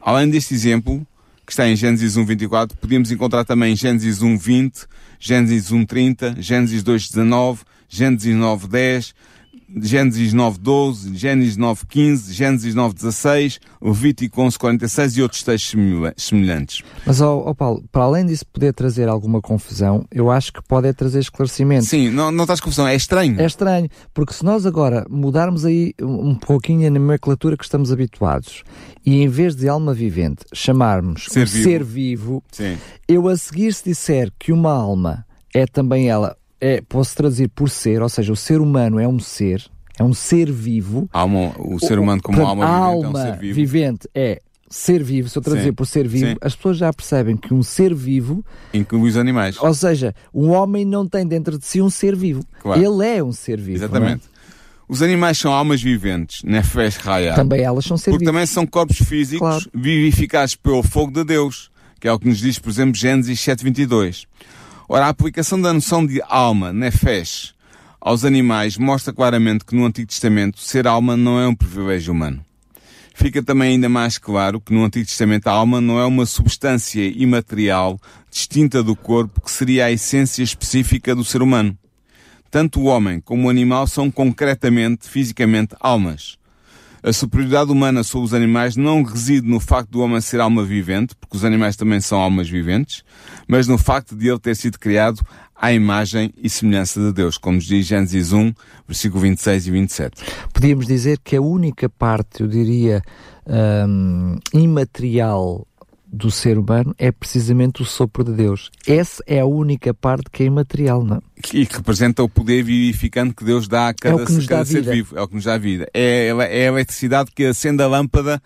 Além 0.00 0.30
deste 0.30 0.54
exemplo, 0.54 1.06
que 1.44 1.52
está 1.52 1.68
em 1.68 1.76
Gênesis 1.76 2.16
1.24, 2.16 2.76
podíamos 2.76 3.10
encontrar 3.10 3.44
também 3.44 3.74
Gênesis 3.74 4.20
1.20, 4.20 4.86
Gênesis 5.18 5.70
1.30, 5.70 6.40
Gênesis 6.40 6.82
2.19, 6.82 7.58
Gênesis 7.88 8.34
9.10, 8.34 9.14
Gênesis 9.76 10.32
9.12, 10.32 11.14
Gênesis 11.14 11.56
9.15, 11.56 12.32
Gênesis 12.32 12.74
9.16, 12.74 13.58
Levítico 13.82 14.42
11.46 14.42 15.16
e 15.16 15.22
outros 15.22 15.42
textos 15.42 15.74
semelhantes. 16.16 16.82
Mas, 17.04 17.20
oh, 17.20 17.44
oh, 17.46 17.54
Paulo, 17.54 17.84
para 17.92 18.04
além 18.04 18.24
disso 18.24 18.46
poder 18.46 18.72
trazer 18.72 19.08
alguma 19.08 19.42
confusão, 19.42 20.04
eu 20.10 20.30
acho 20.30 20.52
que 20.52 20.62
pode 20.62 20.88
é 20.88 20.92
trazer 20.92 21.18
esclarecimento. 21.18 21.84
Sim, 21.84 22.10
não, 22.10 22.30
não 22.30 22.44
estás 22.44 22.60
confusão, 22.60 22.86
é 22.86 22.96
estranho. 22.96 23.38
É 23.40 23.44
estranho, 23.44 23.88
porque 24.14 24.32
se 24.32 24.44
nós 24.44 24.64
agora 24.64 25.04
mudarmos 25.10 25.64
aí 25.64 25.92
um 26.00 26.34
pouquinho 26.34 26.86
a 26.86 26.90
nomenclatura 26.90 27.56
que 27.56 27.64
estamos 27.64 27.92
habituados 27.92 28.62
e 29.04 29.20
em 29.20 29.28
vez 29.28 29.54
de 29.54 29.68
alma 29.68 29.92
vivente 29.92 30.44
chamarmos 30.52 31.26
ser 31.28 31.42
um 31.42 31.44
vivo, 31.44 31.62
ser 31.62 31.84
vivo 31.84 32.44
eu 33.06 33.28
a 33.28 33.36
seguir 33.36 33.72
se 33.72 33.84
disser 33.84 34.32
que 34.38 34.52
uma 34.52 34.72
alma 34.72 35.26
é 35.54 35.66
também 35.66 36.08
ela 36.08 36.37
é, 36.60 36.80
posso 36.88 37.16
traduzir 37.16 37.48
por 37.48 37.68
ser, 37.70 38.02
ou 38.02 38.08
seja, 38.08 38.32
o 38.32 38.36
ser 38.36 38.60
humano 38.60 38.98
é 38.98 39.06
um 39.08 39.18
ser, 39.18 39.64
é 39.98 40.02
um 40.02 40.12
ser 40.14 40.50
vivo. 40.50 41.08
Alma, 41.12 41.52
o 41.58 41.78
ser 41.78 41.98
humano 41.98 42.20
como 42.22 42.38
Portanto, 42.38 42.62
alma, 42.62 42.66
vivente, 42.66 43.06
alma 43.06 43.06
é 43.06 43.22
um 43.22 43.32
ser 43.32 43.38
vivo. 43.40 43.54
vivente 43.54 44.08
é 44.14 44.42
ser 44.70 45.02
vivo, 45.02 45.28
se 45.30 45.38
eu 45.38 45.42
traduzir 45.42 45.68
Sim, 45.68 45.72
por 45.74 45.86
ser 45.86 46.06
vivo, 46.06 46.30
sim. 46.32 46.36
as 46.42 46.54
pessoas 46.54 46.76
já 46.76 46.92
percebem 46.92 47.36
que 47.36 47.54
um 47.54 47.62
ser 47.62 47.94
vivo, 47.94 48.44
Inclui 48.74 49.08
os 49.08 49.16
animais. 49.16 49.56
ou 49.60 49.72
seja, 49.72 50.14
um 50.34 50.50
homem 50.50 50.84
não 50.84 51.06
tem 51.08 51.26
dentro 51.26 51.58
de 51.58 51.64
si 51.66 51.80
um 51.80 51.88
ser 51.88 52.14
vivo. 52.14 52.44
Claro. 52.60 52.78
Ele 52.82 53.06
é 53.16 53.22
um 53.24 53.32
ser 53.32 53.58
vivo. 53.60 53.78
Exatamente. 53.78 54.24
Os 54.86 55.02
animais 55.02 55.36
são 55.38 55.52
almas 55.52 55.82
viventes, 55.82 56.42
nefesh 56.42 56.96
raya. 56.96 57.30
é? 57.30 57.34
Também 57.34 57.60
elas 57.62 57.84
são 57.84 57.96
ser 57.96 58.10
Porque 58.10 58.24
vivos. 58.24 58.32
também 58.34 58.46
são 58.46 58.66
corpos 58.66 58.98
físicos 58.98 59.38
Claro. 59.38 59.70
vivificados 59.74 60.54
pelo 60.56 60.82
fogo 60.82 61.12
de 61.12 61.24
Deus, 61.24 61.70
que 62.00 62.06
é 62.08 62.12
o 62.12 62.18
que 62.18 62.26
nos 62.28 62.38
diz, 62.38 62.58
por 62.58 62.70
exemplo, 62.70 62.94
Gênesis 62.94 63.38
7.22. 63.40 64.24
Ora, 64.90 65.04
a 65.04 65.08
aplicação 65.10 65.60
da 65.60 65.70
noção 65.70 66.06
de 66.06 66.18
alma, 66.22 66.72
nefesh, 66.72 67.54
aos 68.00 68.24
animais 68.24 68.78
mostra 68.78 69.12
claramente 69.12 69.62
que 69.62 69.76
no 69.76 69.84
Antigo 69.84 70.08
Testamento 70.08 70.58
ser 70.58 70.86
alma 70.86 71.14
não 71.14 71.38
é 71.38 71.46
um 71.46 71.54
privilégio 71.54 72.10
humano. 72.10 72.42
Fica 73.12 73.42
também 73.42 73.72
ainda 73.72 73.86
mais 73.86 74.16
claro 74.16 74.58
que 74.58 74.72
no 74.72 74.82
Antigo 74.82 75.04
Testamento 75.04 75.46
a 75.46 75.52
alma 75.52 75.78
não 75.78 76.00
é 76.00 76.06
uma 76.06 76.24
substância 76.24 77.06
imaterial 77.06 78.00
distinta 78.30 78.82
do 78.82 78.96
corpo 78.96 79.42
que 79.42 79.50
seria 79.50 79.84
a 79.84 79.92
essência 79.92 80.42
específica 80.42 81.14
do 81.14 81.22
ser 81.22 81.42
humano. 81.42 81.76
Tanto 82.50 82.80
o 82.80 82.84
homem 82.84 83.20
como 83.20 83.46
o 83.46 83.50
animal 83.50 83.86
são 83.86 84.10
concretamente, 84.10 85.06
fisicamente, 85.06 85.76
almas. 85.80 86.38
A 87.02 87.12
superioridade 87.12 87.70
humana 87.70 88.02
sobre 88.02 88.26
os 88.26 88.34
animais 88.34 88.76
não 88.76 89.02
reside 89.02 89.46
no 89.46 89.60
facto 89.60 89.90
do 89.90 90.00
homem 90.00 90.20
ser 90.20 90.40
alma 90.40 90.64
vivente, 90.64 91.14
porque 91.14 91.36
os 91.36 91.44
animais 91.44 91.76
também 91.76 92.00
são 92.00 92.18
almas 92.18 92.48
viventes, 92.48 93.04
mas 93.46 93.68
no 93.68 93.78
facto 93.78 94.16
de 94.16 94.28
ele 94.28 94.38
ter 94.38 94.56
sido 94.56 94.78
criado 94.78 95.20
à 95.54 95.72
imagem 95.72 96.32
e 96.36 96.50
semelhança 96.50 97.00
de 97.00 97.12
Deus, 97.12 97.38
como 97.38 97.56
nos 97.56 97.66
diz 97.66 97.86
Gênesis 97.86 98.32
1, 98.32 98.52
versículo 98.86 99.20
26 99.22 99.66
e 99.66 99.70
27. 99.70 100.24
Podíamos 100.52 100.86
dizer 100.86 101.18
que 101.22 101.36
a 101.36 101.40
única 101.40 101.88
parte, 101.88 102.42
eu 102.42 102.48
diria, 102.48 103.02
hum, 103.46 104.36
imaterial 104.52 105.66
do 106.10 106.30
ser 106.30 106.58
humano 106.58 106.94
é 106.98 107.12
precisamente 107.12 107.82
o 107.82 107.84
sopro 107.84 108.24
de 108.24 108.32
Deus. 108.32 108.70
Essa 108.86 109.22
é 109.26 109.40
a 109.40 109.46
única 109.46 109.92
parte 109.92 110.30
que 110.30 110.42
é 110.42 110.46
imaterial, 110.46 111.04
não 111.04 111.16
é? 111.16 111.20
E 111.52 111.66
que 111.66 111.76
representa 111.76 112.22
o 112.22 112.28
poder 112.28 112.62
vivificante 112.62 113.34
que 113.34 113.44
Deus 113.44 113.68
dá 113.68 113.88
a 113.88 113.94
cada, 113.94 114.22
É 114.22 114.26
que 114.26 114.32
nos 114.32 114.46
cada 114.46 114.62
dá 114.62 114.64
ser 114.66 114.80
vida. 114.80 114.92
vivo. 114.92 115.18
É 115.18 115.22
o 115.22 115.28
que 115.28 115.34
nos 115.34 115.44
dá 115.44 115.58
vida. 115.58 115.88
É, 115.92 116.28
é 116.28 116.64
a 116.64 116.72
eletricidade 116.72 117.30
que 117.34 117.44
acende 117.44 117.82
a 117.82 117.86
lâmpada 117.86 118.42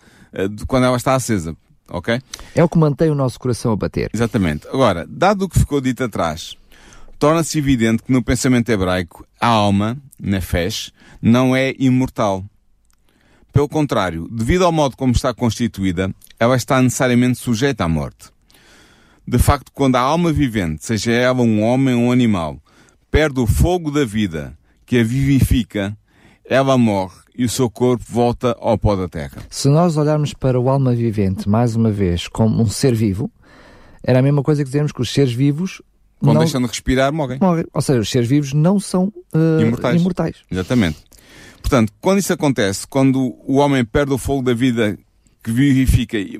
de 0.51 0.65
quando 0.65 0.85
ela 0.85 0.97
está 0.97 1.15
acesa. 1.15 1.55
Ok? 1.89 2.19
É 2.55 2.63
o 2.63 2.69
que 2.69 2.77
mantém 2.77 3.09
o 3.09 3.15
nosso 3.15 3.39
coração 3.39 3.71
a 3.71 3.75
bater. 3.75 4.09
Exatamente. 4.13 4.67
Agora, 4.67 5.05
dado 5.07 5.45
o 5.45 5.49
que 5.49 5.59
ficou 5.59 5.79
dito 5.79 6.03
atrás, 6.03 6.55
torna-se 7.19 7.57
evidente 7.59 8.03
que 8.03 8.11
no 8.11 8.23
pensamento 8.23 8.69
hebraico 8.69 9.25
a 9.39 9.47
alma, 9.47 9.97
nefesh, 10.19 10.91
não 11.21 11.55
é 11.55 11.73
imortal. 11.77 12.43
Pelo 13.53 13.69
contrário, 13.69 14.27
devido 14.31 14.65
ao 14.65 14.71
modo 14.71 14.97
como 14.97 15.13
está 15.13 15.31
constituída, 15.31 16.11
ela 16.39 16.55
está 16.55 16.81
necessariamente 16.81 17.37
sujeita 17.37 17.83
à 17.85 17.87
morte. 17.87 18.31
De 19.27 19.37
facto, 19.37 19.71
quando 19.71 19.95
a 19.95 19.99
alma 20.01 20.33
vivente, 20.33 20.83
seja 20.83 21.11
ela 21.11 21.41
um 21.43 21.61
homem 21.61 21.93
ou 21.93 22.01
um 22.01 22.11
animal, 22.11 22.59
perde 23.11 23.39
o 23.39 23.45
fogo 23.45 23.91
da 23.91 24.03
vida 24.03 24.57
que 24.87 24.97
a 24.97 25.03
vivifica, 25.03 25.95
ela 26.43 26.77
morre 26.79 27.15
e 27.37 27.45
o 27.45 27.49
seu 27.49 27.69
corpo 27.69 28.03
volta 28.09 28.57
ao 28.59 28.77
pó 28.77 28.95
da 28.95 29.07
terra. 29.07 29.43
Se 29.51 29.69
nós 29.69 29.97
olharmos 29.97 30.33
para 30.33 30.59
o 30.59 30.67
alma 30.67 30.93
vivente, 30.95 31.47
mais 31.47 31.75
uma 31.75 31.91
vez, 31.91 32.27
como 32.27 32.59
um 32.61 32.67
ser 32.67 32.95
vivo, 32.95 33.31
era 34.03 34.17
a 34.19 34.21
mesma 34.21 34.41
coisa 34.41 34.63
que 34.63 34.69
dizemos 34.69 34.91
que 34.91 35.01
os 35.01 35.13
seres 35.13 35.31
vivos 35.31 35.79
Quando 36.19 36.33
não 36.33 36.41
deixam 36.41 36.59
de 36.59 36.67
respirar, 36.67 37.13
morrem. 37.13 37.37
morrem. 37.39 37.65
Ou 37.71 37.81
seja, 37.83 37.99
os 37.99 38.09
seres 38.09 38.27
vivos 38.27 38.51
não 38.51 38.79
são 38.79 39.13
uh, 39.33 39.61
Imortais. 39.61 40.01
imortais. 40.01 40.35
Exatamente. 40.51 40.97
Portanto, 41.73 41.91
quando 41.99 42.19
isso 42.19 42.31
acontece, 42.31 42.85
quando 42.85 43.35
o 43.47 43.55
homem 43.55 43.83
perde 43.83 44.13
o 44.13 44.17
fogo 44.19 44.43
da 44.43 44.53
vida 44.53 44.95
que 45.43 45.51
vivifica, 45.51 46.15
ele 46.15 46.39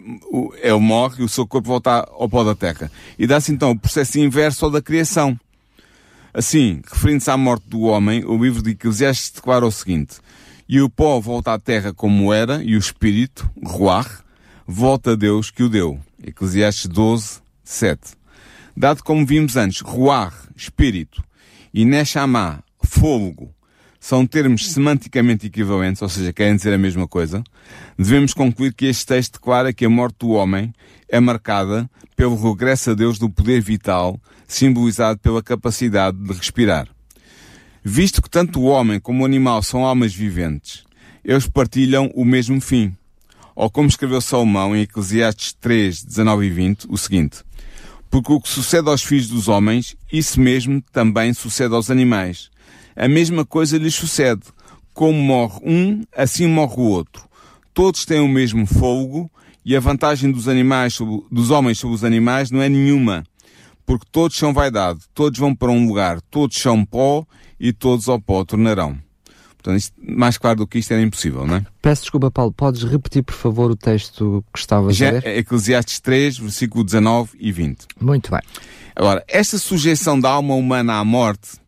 morre 0.80 1.24
e 1.24 1.25
o 1.25 1.28
seu 1.28 1.48
corpo 1.48 1.70
volta 1.70 2.08
ao 2.08 2.30
pó 2.30 2.44
da 2.44 2.54
terra. 2.54 2.92
E 3.18 3.25
dá-se 3.25 3.52
então 3.52 3.72
o 3.72 3.80
processo 3.80 4.20
inverso 4.20 4.66
ao 4.66 4.70
da 4.70 4.80
criação. 4.80 5.36
Assim, 6.32 6.82
referindo-se 6.88 7.32
à 7.32 7.36
morte 7.36 7.68
do 7.68 7.82
homem, 7.82 8.24
o 8.24 8.38
livro 8.38 8.62
de 8.62 8.74
Eclesiastes 8.74 9.32
declara 9.32 9.66
o 9.66 9.72
seguinte: 9.72 10.18
E 10.70 10.80
o 10.80 10.88
pó 10.88 11.20
volta 11.20 11.52
à 11.52 11.58
terra 11.58 11.92
como 11.92 12.32
era, 12.32 12.63
e 12.63 12.75
o 12.75 12.80
espírito, 12.80 13.50
ruach, 13.66 14.20
volta 14.68 15.13
a 15.13 15.16
Deus 15.16 15.50
que 15.50 15.63
o 15.63 15.70
deu. 15.70 16.00
Eclesiastes 16.24 16.86
12, 16.86 17.40
7. 17.63 18.00
Dado 18.78 19.04
como 19.04 19.25
vimos 19.25 19.58
antes, 19.58 19.82
ruach, 19.82 20.36
espírito, 20.56 21.24
e 21.74 21.86
neshama, 21.86 22.63
fôlego, 22.84 23.50
são 24.03 24.27
termos 24.27 24.69
semanticamente 24.69 25.48
equivalentes, 25.48 26.01
ou 26.01 26.10
seja, 26.10 26.33
querem 26.33 26.57
dizer 26.57 26.74
a 26.74 26.77
mesma 26.77 27.07
coisa, 27.07 27.41
devemos 27.98 28.33
concluir 28.33 28.74
que 28.74 28.86
este 28.86 29.05
texto 29.05 29.36
declara 29.36 29.72
que 29.72 29.86
a 29.86 29.89
morte 29.89 30.17
do 30.19 30.31
homem 30.31 30.74
é 31.07 31.22
marcada 31.22 31.89
pelo 32.13 32.36
regresso 32.36 32.91
a 32.91 32.93
Deus 32.93 33.17
do 33.17 33.29
poder 33.29 33.62
vital, 33.62 34.19
simbolizado 34.45 35.22
pela 35.22 35.41
capacidade 35.41 36.17
de 36.17 36.33
respirar. 36.33 36.89
Visto 37.81 38.22
que 38.22 38.29
tanto 38.29 38.60
o 38.60 38.65
homem 38.65 39.00
como 39.00 39.24
o 39.24 39.25
animal 39.25 39.63
são 39.63 39.86
almas 39.86 40.13
viventes, 40.13 40.83
eles 41.24 41.48
partilham 41.48 42.12
o 42.13 42.25
mesmo 42.25 42.60
fim. 42.60 42.93
Ou 43.55 43.69
como 43.69 43.88
escreveu 43.88 44.19
Salomão 44.19 44.75
em 44.75 44.81
Eclesiastes 44.81 45.53
3, 45.62 46.03
19 46.03 46.45
e 46.45 46.50
20, 46.50 46.88
o 46.89 46.98
seguinte: 46.98 47.38
Porque 48.10 48.33
o 48.33 48.41
que 48.41 48.50
sucede 48.50 48.89
aos 48.89 49.01
filhos 49.01 49.29
dos 49.29 49.48
homens, 49.48 49.95
isso 50.12 50.41
mesmo 50.41 50.83
também 50.91 51.33
sucede 51.33 51.74
aos 51.74 51.89
animais. 51.89 52.51
A 52.95 53.07
mesma 53.07 53.45
coisa 53.45 53.77
lhes 53.77 53.95
sucede. 53.95 54.41
Como 54.93 55.17
morre 55.21 55.59
um, 55.63 56.03
assim 56.15 56.47
morre 56.47 56.75
o 56.77 56.85
outro. 56.85 57.23
Todos 57.73 58.05
têm 58.05 58.19
o 58.19 58.27
mesmo 58.27 58.65
fogo 58.65 59.29
e 59.65 59.75
a 59.75 59.79
vantagem 59.79 60.31
dos 60.31 60.47
animais, 60.47 60.93
sobre, 60.93 61.25
dos 61.31 61.50
homens 61.50 61.79
sobre 61.79 61.95
os 61.95 62.03
animais 62.03 62.51
não 62.51 62.62
é 62.62 62.69
nenhuma. 62.69 63.23
Porque 63.85 64.05
todos 64.12 64.38
são 64.38 64.53
vaidade, 64.53 65.00
todos 65.13 65.39
vão 65.39 65.53
para 65.55 65.71
um 65.71 65.88
lugar, 65.88 66.21
todos 66.29 66.57
são 66.57 66.85
pó 66.85 67.25
e 67.59 67.73
todos 67.73 68.07
ao 68.07 68.19
pó 68.19 68.45
tornarão. 68.45 68.97
Portanto, 69.63 69.79
isto, 69.79 69.95
mais 69.97 70.38
claro 70.38 70.57
do 70.57 70.67
que 70.67 70.77
isto 70.79 70.91
era 70.91 71.01
impossível, 71.01 71.47
não 71.47 71.55
é? 71.55 71.65
Peço 71.81 72.01
desculpa, 72.01 72.29
Paulo, 72.29 72.51
podes 72.51 72.83
repetir, 72.83 73.23
por 73.23 73.33
favor, 73.33 73.71
o 73.71 73.75
texto 73.75 74.43
que 74.53 74.59
estava 74.59 74.89
a 74.89 74.91
ler? 74.91 75.25
Eclesiastes 75.25 76.01
3, 76.01 76.38
versículo 76.38 76.83
19 76.83 77.31
e 77.39 77.51
20. 77.51 77.88
Muito 78.00 78.29
bem. 78.29 78.41
Agora, 78.93 79.23
esta 79.27 79.57
sujeição 79.57 80.19
da 80.19 80.29
alma 80.29 80.53
humana 80.53 80.95
à 80.95 81.05
morte 81.05 81.62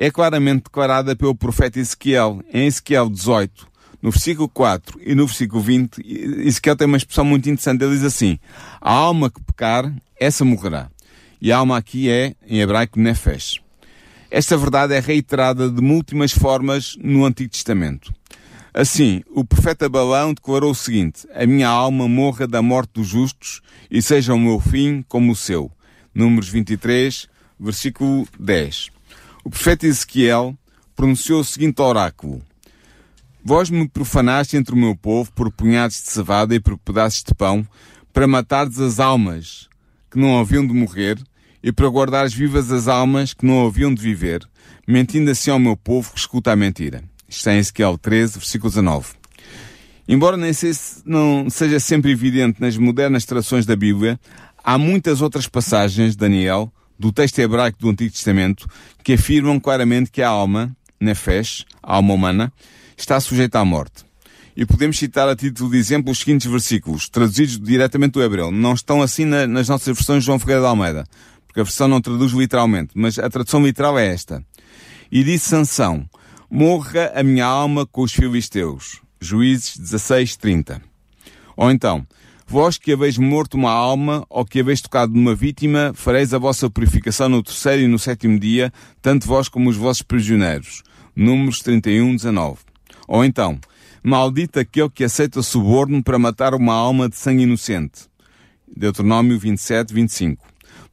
é 0.00 0.10
claramente 0.10 0.64
declarada 0.64 1.14
pelo 1.14 1.34
profeta 1.34 1.78
Ezequiel, 1.78 2.42
em 2.50 2.66
Ezequiel 2.66 3.10
18, 3.10 3.68
no 4.00 4.10
versículo 4.10 4.48
4 4.48 4.98
e 5.04 5.14
no 5.14 5.26
versículo 5.26 5.60
20. 5.60 6.00
Ezequiel 6.46 6.74
tem 6.74 6.86
uma 6.86 6.96
expressão 6.96 7.22
muito 7.22 7.50
interessante, 7.50 7.84
ele 7.84 7.92
diz 7.92 8.04
assim, 8.04 8.38
a 8.80 8.90
alma 8.90 9.28
que 9.28 9.42
pecar, 9.42 9.94
essa 10.18 10.42
morrerá. 10.42 10.90
E 11.38 11.52
a 11.52 11.58
alma 11.58 11.76
aqui 11.76 12.08
é, 12.08 12.34
em 12.46 12.60
hebraico, 12.60 12.98
nefesh. 12.98 13.60
Esta 14.30 14.56
verdade 14.56 14.94
é 14.94 15.00
reiterada 15.00 15.68
de 15.68 15.82
múltiplas 15.82 16.32
formas 16.32 16.96
no 16.98 17.26
Antigo 17.26 17.50
Testamento. 17.50 18.10
Assim, 18.72 19.22
o 19.34 19.44
profeta 19.44 19.86
Balão 19.86 20.32
declarou 20.32 20.70
o 20.70 20.74
seguinte: 20.74 21.26
A 21.34 21.44
minha 21.44 21.68
alma 21.68 22.08
morra 22.08 22.46
da 22.46 22.62
morte 22.62 22.92
dos 22.94 23.08
justos 23.08 23.60
e 23.90 24.00
seja 24.00 24.32
o 24.32 24.38
meu 24.38 24.60
fim 24.60 25.04
como 25.08 25.32
o 25.32 25.36
seu. 25.36 25.70
Números 26.14 26.48
23, 26.48 27.26
versículo 27.58 28.26
10. 28.38 28.99
O 29.44 29.50
profeta 29.50 29.86
Ezequiel 29.86 30.56
pronunciou 30.94 31.40
o 31.40 31.44
seguinte 31.44 31.80
oráculo: 31.80 32.42
Vós 33.44 33.70
me 33.70 33.88
profanaste 33.88 34.56
entre 34.56 34.74
o 34.74 34.78
meu 34.78 34.94
povo 34.94 35.32
por 35.32 35.50
punhados 35.50 35.96
de 35.96 36.10
cevada 36.10 36.54
e 36.54 36.60
por 36.60 36.76
pedaços 36.78 37.22
de 37.22 37.34
pão, 37.34 37.66
para 38.12 38.26
matardes 38.26 38.78
as 38.80 39.00
almas 39.00 39.68
que 40.10 40.18
não 40.18 40.38
haviam 40.38 40.66
de 40.66 40.74
morrer 40.74 41.18
e 41.62 41.72
para 41.72 41.88
guardares 41.88 42.34
vivas 42.34 42.70
as 42.70 42.88
almas 42.88 43.32
que 43.32 43.46
não 43.46 43.66
haviam 43.66 43.94
de 43.94 44.02
viver, 44.02 44.46
mentindo 44.86 45.30
assim 45.30 45.50
ao 45.50 45.58
meu 45.58 45.76
povo 45.76 46.12
que 46.12 46.18
escuta 46.18 46.52
a 46.52 46.56
mentira. 46.56 47.02
Isto 47.28 47.38
está 47.38 47.54
em 47.54 47.58
Ezequiel 47.58 47.96
13, 47.96 48.38
versículo 48.38 48.70
19. 48.70 49.08
Embora 50.08 50.36
nem 50.36 50.52
se, 50.52 50.72
não 51.04 51.48
seja 51.48 51.78
sempre 51.78 52.10
evidente 52.10 52.60
nas 52.60 52.76
modernas 52.76 53.24
traduções 53.24 53.64
da 53.64 53.76
Bíblia, 53.76 54.18
há 54.62 54.76
muitas 54.76 55.22
outras 55.22 55.46
passagens 55.46 56.12
de 56.12 56.18
Daniel, 56.18 56.72
do 57.00 57.10
texto 57.10 57.38
hebraico 57.40 57.78
do 57.80 57.88
Antigo 57.88 58.12
Testamento, 58.12 58.68
que 59.02 59.14
afirmam 59.14 59.58
claramente 59.58 60.10
que 60.10 60.22
a 60.22 60.28
alma, 60.28 60.70
nefesh, 61.00 61.64
a 61.82 61.96
alma 61.96 62.14
humana, 62.14 62.52
está 62.96 63.18
sujeita 63.18 63.58
à 63.58 63.64
morte. 63.64 64.04
E 64.56 64.66
podemos 64.66 64.98
citar 64.98 65.28
a 65.28 65.34
título 65.34 65.70
de 65.70 65.78
exemplo 65.78 66.12
os 66.12 66.18
seguintes 66.18 66.50
versículos, 66.50 67.08
traduzidos 67.08 67.58
diretamente 67.58 68.12
do 68.12 68.22
hebreu. 68.22 68.50
Não 68.50 68.74
estão 68.74 69.00
assim 69.00 69.24
na, 69.24 69.46
nas 69.46 69.68
nossas 69.68 69.96
versões 69.96 70.22
João 70.22 70.38
Ferreira 70.38 70.60
de 70.60 70.66
Almeida 70.66 71.04
porque 71.50 71.60
a 71.60 71.64
versão 71.64 71.88
não 71.88 72.00
traduz 72.00 72.30
literalmente, 72.30 72.92
mas 72.94 73.18
a 73.18 73.28
tradução 73.28 73.64
literal 73.64 73.98
é 73.98 74.06
esta. 74.06 74.44
E 75.10 75.24
disse 75.24 75.48
Sansão, 75.48 76.08
morra 76.48 77.10
a 77.12 77.24
minha 77.24 77.44
alma 77.44 77.84
com 77.84 78.02
os 78.02 78.12
filisteus. 78.12 79.00
Juízes 79.20 79.76
16, 79.76 80.36
30. 80.36 80.80
Ou 81.56 81.68
então, 81.72 82.06
vós 82.50 82.76
que 82.76 82.92
haveis 82.92 83.16
morto 83.16 83.54
uma 83.54 83.70
alma, 83.70 84.26
ou 84.28 84.44
que 84.44 84.58
haveis 84.58 84.80
tocado 84.80 85.14
numa 85.14 85.36
vítima, 85.36 85.92
fareis 85.94 86.34
a 86.34 86.38
vossa 86.38 86.68
purificação 86.68 87.28
no 87.28 87.44
terceiro 87.44 87.82
e 87.82 87.86
no 87.86 87.96
sétimo 87.96 88.40
dia, 88.40 88.72
tanto 89.00 89.28
vós 89.28 89.48
como 89.48 89.70
os 89.70 89.76
vossos 89.76 90.02
prisioneiros. 90.02 90.82
Números 91.14 91.60
31, 91.60 92.16
19. 92.16 92.58
Ou 93.06 93.24
então, 93.24 93.56
maldito 94.02 94.58
aquele 94.58 94.90
que 94.90 95.04
aceita 95.04 95.42
suborno 95.42 96.02
para 96.02 96.18
matar 96.18 96.52
uma 96.52 96.74
alma 96.74 97.08
de 97.08 97.16
sangue 97.16 97.44
inocente. 97.44 98.08
Deuteronômio 98.66 99.38
27, 99.38 99.94
25. 99.94 100.44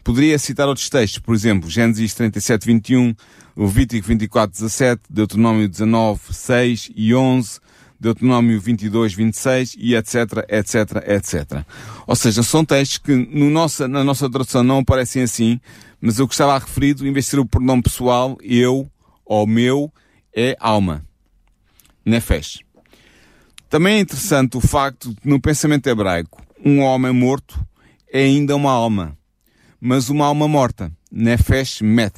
Poderia 0.04 0.38
citar 0.38 0.68
outros 0.68 0.90
textos, 0.92 1.18
por 1.18 1.34
exemplo, 1.34 1.68
Gênesis 1.68 2.14
37, 2.14 2.68
21, 2.68 3.16
Levítico 3.58 4.08
24, 4.08 4.52
17, 4.52 5.02
Deuteronômio 5.10 5.68
19, 5.68 6.22
6 6.30 6.92
e 6.96 7.16
11, 7.16 7.60
Deuteronômio 8.00 8.60
22, 8.60 9.14
26 9.14 9.76
e 9.78 9.96
etc, 9.96 10.16
etc, 10.50 10.76
etc. 11.08 11.66
Ou 12.06 12.16
seja, 12.16 12.44
são 12.44 12.64
textos 12.64 13.00
que 13.00 13.16
no 13.16 13.50
nossa, 13.50 13.88
na 13.88 14.04
nossa 14.04 14.30
tradução 14.30 14.64
não 14.64 14.80
aparecem 14.80 15.24
assim, 15.24 15.60
mas 16.00 16.20
o 16.20 16.28
que 16.28 16.34
estava 16.34 16.58
referido, 16.58 17.08
em 17.08 17.12
vez 17.12 17.26
de 17.26 17.32
ser 17.32 17.40
o 17.40 17.46
pronome 17.46 17.82
pessoal, 17.82 18.38
eu 18.42 18.90
ou 19.26 19.46
meu, 19.48 19.92
é 20.36 20.56
alma. 20.60 21.04
Nefesh. 22.06 22.60
Também 23.70 23.98
é 23.98 24.00
interessante 24.00 24.56
o 24.56 24.62
facto 24.62 25.10
de, 25.10 25.18
no 25.26 25.42
pensamento 25.42 25.88
hebraico, 25.88 26.42
um 26.64 26.80
homem 26.80 27.12
morto 27.12 27.60
é 28.12 28.24
ainda 28.24 28.56
uma 28.56 28.72
alma 28.72 29.18
mas 29.80 30.10
uma 30.10 30.26
alma 30.26 30.48
morta. 30.48 30.92
Nefesh 31.12 31.82
met. 31.82 32.14